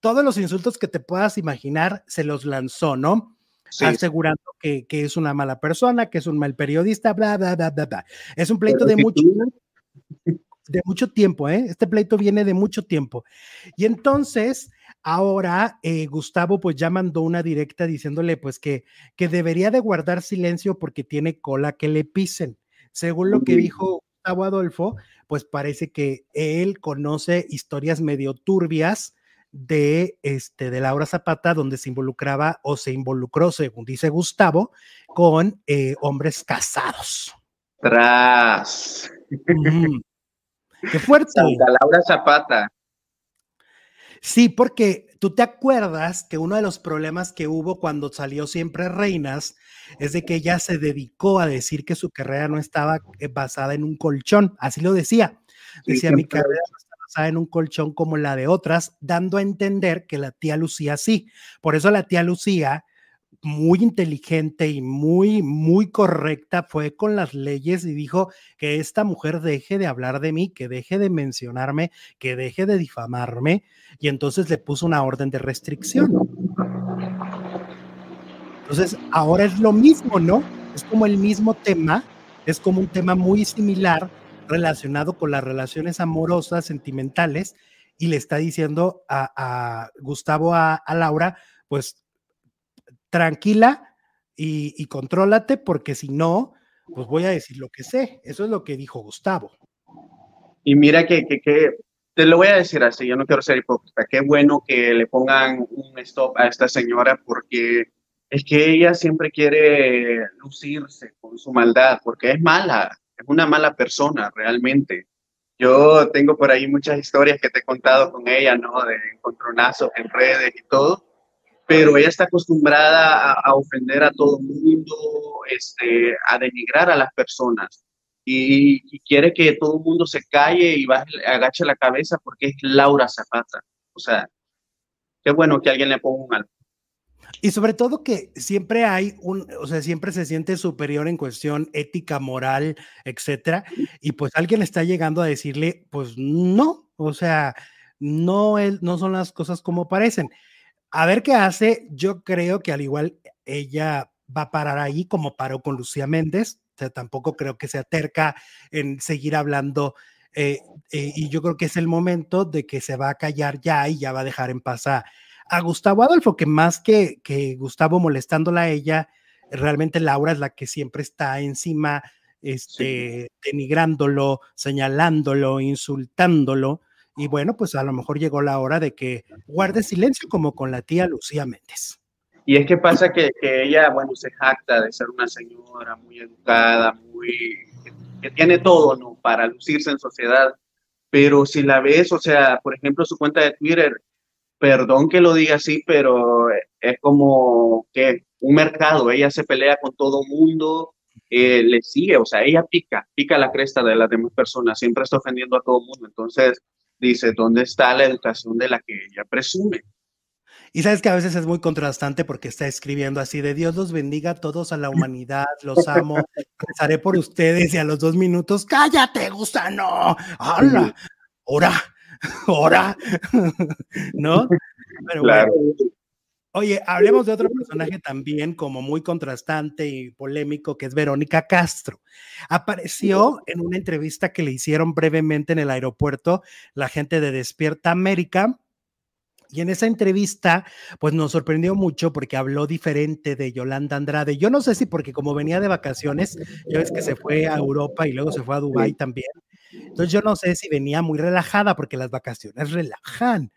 todos 0.00 0.24
los 0.24 0.36
insultos 0.36 0.78
que 0.78 0.88
te 0.88 0.98
puedas 0.98 1.38
imaginar 1.38 2.02
se 2.08 2.24
los 2.24 2.44
lanzó, 2.44 2.96
¿no? 2.96 3.36
Asegurando 3.80 4.42
que, 4.60 4.86
que, 4.86 5.02
es 5.02 5.16
una 5.16 5.34
mala 5.34 5.60
persona, 5.60 6.10
que 6.10 6.18
es 6.18 6.26
un 6.26 6.38
mal 6.38 6.54
periodista, 6.54 7.12
bla, 7.12 7.36
bla, 7.36 7.56
bla, 7.56 7.70
bla, 7.70 7.86
bla. 7.86 8.04
Es 8.36 8.50
un 8.50 8.58
pleito 8.58 8.84
de 8.84 8.96
mucho, 8.96 9.22
de 10.68 10.82
mucho 10.84 11.10
tiempo, 11.10 11.48
¿eh? 11.48 11.66
Este 11.68 11.86
pleito 11.86 12.16
viene 12.16 12.44
de 12.44 12.54
mucho 12.54 12.84
tiempo. 12.84 13.24
Y 13.76 13.84
entonces, 13.84 14.70
ahora 15.02 15.78
eh, 15.82 16.06
Gustavo 16.06 16.60
pues 16.60 16.76
ya 16.76 16.90
mandó 16.90 17.22
una 17.22 17.42
directa 17.42 17.86
diciéndole 17.86 18.36
pues 18.36 18.58
que, 18.58 18.84
que 19.16 19.28
debería 19.28 19.70
de 19.70 19.80
guardar 19.80 20.22
silencio 20.22 20.78
porque 20.78 21.04
tiene 21.04 21.40
cola 21.40 21.72
que 21.72 21.88
le 21.88 22.04
pisen. 22.04 22.58
Según 22.92 23.30
lo 23.30 23.40
que 23.40 23.56
dijo 23.56 24.02
Gustavo 24.16 24.44
Adolfo, 24.44 24.96
pues 25.26 25.44
parece 25.44 25.90
que 25.90 26.26
él 26.34 26.78
conoce 26.78 27.46
historias 27.48 28.00
medio 28.00 28.34
turbias 28.34 29.14
de, 29.52 30.18
este, 30.22 30.70
de 30.70 30.80
Laura 30.80 31.06
Zapata, 31.06 31.54
donde 31.54 31.76
se 31.76 31.90
involucraba 31.90 32.58
o 32.62 32.76
se 32.76 32.92
involucró, 32.92 33.52
según 33.52 33.84
dice 33.84 34.08
Gustavo, 34.08 34.72
con 35.06 35.62
eh, 35.66 35.94
hombres 36.00 36.42
casados. 36.42 37.34
Tras. 37.80 39.10
Qué 40.90 40.98
fuerte. 40.98 41.32
Santa 41.34 41.66
Laura 41.80 42.02
Zapata. 42.06 42.68
Sí, 44.20 44.48
porque 44.48 45.08
tú 45.18 45.34
te 45.34 45.42
acuerdas 45.42 46.22
que 46.22 46.38
uno 46.38 46.54
de 46.54 46.62
los 46.62 46.78
problemas 46.78 47.32
que 47.32 47.48
hubo 47.48 47.80
cuando 47.80 48.12
salió 48.12 48.46
Siempre 48.46 48.88
Reinas 48.88 49.56
es 49.98 50.12
de 50.12 50.24
que 50.24 50.36
ella 50.36 50.60
se 50.60 50.78
dedicó 50.78 51.40
a 51.40 51.46
decir 51.46 51.84
que 51.84 51.96
su 51.96 52.08
carrera 52.10 52.46
no 52.46 52.56
estaba 52.56 53.00
eh, 53.18 53.26
basada 53.26 53.74
en 53.74 53.82
un 53.82 53.96
colchón, 53.96 54.54
así 54.58 54.80
lo 54.80 54.92
decía. 54.92 55.40
Decía, 55.86 56.12
mi 56.12 56.24
carrera 56.24 56.60
en 57.16 57.36
un 57.36 57.46
colchón 57.46 57.92
como 57.92 58.16
la 58.16 58.36
de 58.36 58.46
otras, 58.46 58.96
dando 59.00 59.38
a 59.38 59.42
entender 59.42 60.06
que 60.06 60.18
la 60.18 60.32
tía 60.32 60.56
Lucía 60.56 60.96
sí. 60.96 61.28
Por 61.60 61.76
eso 61.76 61.90
la 61.90 62.04
tía 62.04 62.22
Lucía, 62.22 62.84
muy 63.42 63.80
inteligente 63.80 64.68
y 64.68 64.80
muy, 64.80 65.42
muy 65.42 65.90
correcta, 65.90 66.62
fue 66.62 66.94
con 66.94 67.16
las 67.16 67.34
leyes 67.34 67.84
y 67.84 67.92
dijo 67.92 68.30
que 68.56 68.76
esta 68.76 69.04
mujer 69.04 69.40
deje 69.40 69.78
de 69.78 69.86
hablar 69.86 70.20
de 70.20 70.32
mí, 70.32 70.50
que 70.50 70.68
deje 70.68 70.98
de 70.98 71.10
mencionarme, 71.10 71.90
que 72.18 72.36
deje 72.36 72.66
de 72.66 72.78
difamarme, 72.78 73.64
y 73.98 74.08
entonces 74.08 74.48
le 74.48 74.58
puso 74.58 74.86
una 74.86 75.02
orden 75.02 75.30
de 75.30 75.38
restricción. 75.38 76.12
Entonces, 78.62 78.96
ahora 79.10 79.44
es 79.44 79.58
lo 79.58 79.72
mismo, 79.72 80.20
¿no? 80.20 80.42
Es 80.74 80.84
como 80.84 81.04
el 81.04 81.18
mismo 81.18 81.54
tema, 81.54 82.04
es 82.46 82.60
como 82.60 82.80
un 82.80 82.86
tema 82.86 83.14
muy 83.14 83.44
similar 83.44 84.08
relacionado 84.52 85.18
con 85.18 85.30
las 85.30 85.42
relaciones 85.42 86.00
amorosas, 86.00 86.64
sentimentales, 86.64 87.56
y 87.98 88.08
le 88.08 88.16
está 88.16 88.36
diciendo 88.36 89.02
a, 89.08 89.90
Gustavo, 90.00 90.54
a, 90.54 90.82
Laura, 90.94 91.36
pues 91.68 92.04
tranquila 93.10 93.94
y, 94.36 94.74
y 94.76 94.86
contrólate, 94.86 95.56
porque 95.56 95.94
si 95.94 96.08
no, 96.08 96.54
pues 96.94 97.06
voy 97.06 97.24
a 97.24 97.30
decir 97.30 97.58
lo 97.58 97.68
que 97.68 97.84
sé. 97.84 98.20
Eso 98.24 98.44
es 98.44 98.50
lo 98.50 98.64
que 98.64 98.76
dijo 98.76 99.00
Gustavo. 99.00 99.52
Y 100.64 100.76
mira 100.76 101.06
que, 101.06 101.26
que, 101.26 101.76
te 102.14 102.26
lo 102.26 102.36
voy 102.36 102.48
a 102.48 102.56
decir 102.56 102.82
así, 102.84 103.06
yo 103.06 103.16
no 103.16 103.26
quiero 103.26 103.42
ser 103.42 103.58
hipócrita, 103.58 104.06
qué 104.08 104.20
bueno 104.20 104.62
que 104.66 104.94
le 104.94 105.06
pongan 105.06 105.66
un 105.70 105.98
stop 105.98 106.36
a 106.36 106.46
esta 106.46 106.68
señora 106.68 107.20
porque 107.24 107.84
es 108.30 108.44
que 108.44 108.70
ella 108.70 108.94
siempre 108.94 109.30
quiere 109.30 110.26
lucirse 110.38 111.14
con 111.20 111.38
su 111.38 111.52
maldad, 111.52 111.98
porque 112.04 112.32
es 112.32 112.40
mala, 112.40 112.98
una 113.26 113.46
mala 113.46 113.74
persona 113.74 114.30
realmente. 114.34 115.06
Yo 115.58 116.10
tengo 116.10 116.36
por 116.36 116.50
ahí 116.50 116.66
muchas 116.66 116.98
historias 116.98 117.40
que 117.40 117.50
te 117.50 117.60
he 117.60 117.62
contado 117.62 118.12
con 118.12 118.26
ella, 118.26 118.56
¿no? 118.56 118.84
De 118.84 118.96
encontronazos 119.14 119.90
en 119.96 120.08
redes 120.08 120.52
y 120.56 120.62
todo, 120.68 121.04
pero 121.66 121.96
ella 121.96 122.08
está 122.08 122.24
acostumbrada 122.24 123.32
a, 123.34 123.54
ofender 123.54 124.02
a 124.02 124.10
todo 124.10 124.38
el 124.38 124.44
mundo, 124.46 124.96
este, 125.48 126.16
a 126.26 126.38
denigrar 126.38 126.90
a 126.90 126.96
las 126.96 127.12
personas 127.14 127.84
y, 128.24 129.00
quiere 129.00 129.32
que 129.32 129.56
todo 129.56 129.78
el 129.78 129.84
mundo 129.84 130.06
se 130.06 130.22
calle 130.24 130.76
y 130.76 130.86
agache 131.26 131.64
la 131.64 131.76
cabeza 131.76 132.18
porque 132.22 132.46
es 132.48 132.56
Laura 132.62 133.08
Zapata. 133.08 133.60
O 133.94 133.98
sea, 133.98 134.28
qué 135.22 135.32
bueno 135.32 135.60
que 135.60 135.70
alguien 135.70 135.88
le 135.88 135.98
ponga 135.98 136.24
un 136.24 136.34
alto. 136.34 136.52
Y 137.40 137.50
sobre 137.50 137.74
todo 137.74 138.04
que 138.04 138.32
siempre 138.36 138.84
hay 138.84 139.14
un, 139.20 139.46
o 139.60 139.66
sea, 139.66 139.82
siempre 139.82 140.12
se 140.12 140.26
siente 140.26 140.56
superior 140.56 141.08
en 141.08 141.16
cuestión 141.16 141.70
ética, 141.72 142.20
moral, 142.20 142.76
etcétera. 143.04 143.64
Y 144.00 144.12
pues 144.12 144.32
alguien 144.34 144.62
está 144.62 144.84
llegando 144.84 145.22
a 145.22 145.26
decirle, 145.26 145.86
pues 145.90 146.14
no, 146.16 146.90
o 146.96 147.14
sea, 147.14 147.54
no, 147.98 148.56
no 148.80 148.98
son 148.98 149.12
las 149.12 149.32
cosas 149.32 149.62
como 149.62 149.88
parecen. 149.88 150.28
A 150.90 151.06
ver 151.06 151.22
qué 151.22 151.34
hace. 151.34 151.88
Yo 151.90 152.22
creo 152.22 152.60
que 152.60 152.72
al 152.72 152.80
igual 152.80 153.16
ella 153.44 154.12
va 154.34 154.42
a 154.42 154.50
parar 154.50 154.78
ahí 154.78 155.06
como 155.06 155.36
paró 155.36 155.60
con 155.62 155.76
Lucía 155.76 156.06
Méndez. 156.06 156.60
O 156.74 156.78
sea, 156.78 156.90
tampoco 156.90 157.36
creo 157.36 157.58
que 157.58 157.68
sea 157.68 157.82
terca 157.82 158.36
en 158.70 159.00
seguir 159.00 159.36
hablando. 159.36 159.94
Eh, 160.34 160.60
eh, 160.92 161.12
y 161.14 161.28
yo 161.28 161.42
creo 161.42 161.56
que 161.56 161.66
es 161.66 161.76
el 161.76 161.88
momento 161.88 162.44
de 162.44 162.66
que 162.66 162.80
se 162.80 162.96
va 162.96 163.10
a 163.10 163.14
callar 163.14 163.60
ya 163.60 163.88
y 163.88 163.98
ya 163.98 164.12
va 164.12 164.20
a 164.20 164.24
dejar 164.24 164.50
en 164.50 164.60
paz 164.60 164.86
a, 164.86 165.04
Gustavo 165.60 166.02
Adolfo, 166.02 166.36
que 166.36 166.46
más 166.46 166.80
que, 166.80 167.20
que 167.22 167.56
Gustavo 167.56 168.00
molestándola 168.00 168.62
a 168.62 168.70
ella, 168.70 169.08
realmente 169.50 170.00
Laura 170.00 170.32
es 170.32 170.38
la 170.38 170.50
que 170.50 170.66
siempre 170.66 171.02
está 171.02 171.40
encima, 171.40 172.02
este, 172.40 173.30
denigrándolo, 173.44 174.40
señalándolo, 174.54 175.60
insultándolo. 175.60 176.80
Y 177.16 177.28
bueno, 177.28 177.56
pues 177.56 177.74
a 177.74 177.82
lo 177.82 177.92
mejor 177.92 178.18
llegó 178.18 178.40
la 178.40 178.58
hora 178.58 178.80
de 178.80 178.94
que 178.94 179.24
guarde 179.46 179.82
silencio 179.82 180.28
como 180.28 180.54
con 180.54 180.70
la 180.70 180.82
tía 180.82 181.06
Lucía 181.06 181.44
Méndez. 181.44 182.00
Y 182.44 182.56
es 182.56 182.66
que 182.66 182.78
pasa 182.78 183.12
que, 183.12 183.30
que, 183.40 183.64
ella, 183.64 183.90
bueno, 183.90 184.14
se 184.14 184.30
jacta 184.32 184.82
de 184.82 184.92
ser 184.92 185.10
una 185.10 185.28
señora 185.28 185.94
muy 185.96 186.18
educada, 186.18 186.92
muy 186.92 187.70
que 188.20 188.30
tiene 188.30 188.58
todo, 188.58 188.96
¿no? 188.96 189.18
Para 189.20 189.46
lucirse 189.46 189.90
en 189.90 189.98
sociedad. 189.98 190.54
Pero 191.10 191.44
si 191.44 191.62
la 191.62 191.80
ves, 191.80 192.10
o 192.12 192.18
sea, 192.18 192.58
por 192.62 192.74
ejemplo, 192.74 193.04
su 193.04 193.18
cuenta 193.18 193.42
de 193.42 193.52
Twitter, 193.52 193.92
perdón 194.62 195.08
que 195.08 195.20
lo 195.20 195.34
diga 195.34 195.56
así, 195.56 195.82
pero 195.84 196.46
es 196.80 196.96
como 197.00 197.88
que 197.92 198.26
un 198.38 198.54
mercado, 198.54 199.10
ella 199.10 199.28
se 199.28 199.42
pelea 199.42 199.76
con 199.82 199.92
todo 199.96 200.22
mundo, 200.22 200.94
eh, 201.28 201.64
le 201.64 201.82
sigue, 201.82 202.16
o 202.16 202.24
sea, 202.24 202.44
ella 202.44 202.62
pica, 202.70 203.08
pica 203.12 203.38
la 203.38 203.50
cresta 203.50 203.82
de 203.82 203.96
las 203.96 204.08
demás 204.08 204.30
personas, 204.32 204.78
siempre 204.78 205.02
está 205.02 205.16
ofendiendo 205.16 205.56
a 205.56 205.62
todo 205.62 205.80
mundo. 205.80 206.06
Entonces, 206.06 206.60
dice, 206.96 207.32
¿dónde 207.36 207.62
está 207.62 207.92
la 207.92 208.04
educación 208.04 208.56
de 208.56 208.68
la 208.68 208.78
que 208.78 208.94
ella 208.94 209.24
presume? 209.28 209.80
Y 210.72 210.84
sabes 210.84 211.02
que 211.02 211.08
a 211.08 211.16
veces 211.16 211.34
es 211.34 211.44
muy 211.44 211.58
contrastante 211.58 212.24
porque 212.24 212.46
está 212.46 212.68
escribiendo 212.68 213.18
así 213.18 213.40
de 213.40 213.54
Dios 213.54 213.74
los 213.74 213.90
bendiga 213.90 214.30
a 214.30 214.34
todos 214.36 214.70
a 214.70 214.76
la 214.76 214.90
humanidad, 214.90 215.46
los 215.64 215.88
amo, 215.88 216.22
rezaré 216.56 217.00
por 217.00 217.18
ustedes 217.18 217.74
y 217.74 217.78
a 217.78 217.84
los 217.84 217.98
dos 217.98 218.14
minutos, 218.14 218.64
cállate, 218.64 219.28
gusano, 219.30 220.16
¡Hala! 220.38 220.94
ora, 221.42 221.72
ora, 222.46 222.96
¿no? 224.14 224.48
Pero 225.08 225.22
claro. 225.22 225.52
Oye, 226.54 226.82
hablemos 226.86 227.24
de 227.24 227.32
otro 227.32 227.48
personaje 227.48 227.98
también 227.98 228.54
como 228.54 228.82
muy 228.82 229.00
contrastante 229.00 229.88
y 229.88 230.10
polémico, 230.10 230.76
que 230.76 230.84
es 230.84 230.94
Verónica 230.94 231.46
Castro. 231.46 232.02
Apareció 232.50 233.40
en 233.46 233.60
una 233.60 233.78
entrevista 233.78 234.34
que 234.34 234.42
le 234.42 234.52
hicieron 234.52 234.92
brevemente 234.92 235.54
en 235.54 235.60
el 235.60 235.70
aeropuerto 235.70 236.42
la 236.74 236.90
gente 236.90 237.22
de 237.22 237.32
Despierta 237.32 237.90
América 237.90 238.58
y 239.52 239.60
en 239.60 239.68
esa 239.68 239.86
entrevista, 239.86 240.64
pues 240.98 241.14
nos 241.14 241.32
sorprendió 241.32 241.74
mucho 241.74 242.12
porque 242.12 242.38
habló 242.38 242.66
diferente 242.66 243.36
de 243.36 243.52
Yolanda 243.52 243.96
Andrade. 243.96 244.38
Yo 244.38 244.48
no 244.48 244.62
sé 244.62 244.74
si 244.74 244.86
porque 244.86 245.12
como 245.12 245.34
venía 245.34 245.60
de 245.60 245.68
vacaciones, 245.68 246.38
ya 246.66 246.78
ves 246.78 246.90
que 246.90 247.02
se 247.02 247.16
fue 247.16 247.46
a 247.46 247.56
Europa 247.56 248.08
y 248.08 248.12
luego 248.12 248.32
se 248.32 248.42
fue 248.42 248.56
a 248.56 248.60
Dubái 248.60 248.94
también. 248.94 249.30
Entonces 249.72 250.12
yo 250.12 250.20
no 250.20 250.36
sé 250.36 250.54
si 250.54 250.68
venía 250.68 251.02
muy 251.02 251.18
relajada 251.18 251.74
porque 251.76 251.96
las 251.96 252.10
vacaciones 252.10 252.72
relajan. 252.72 253.50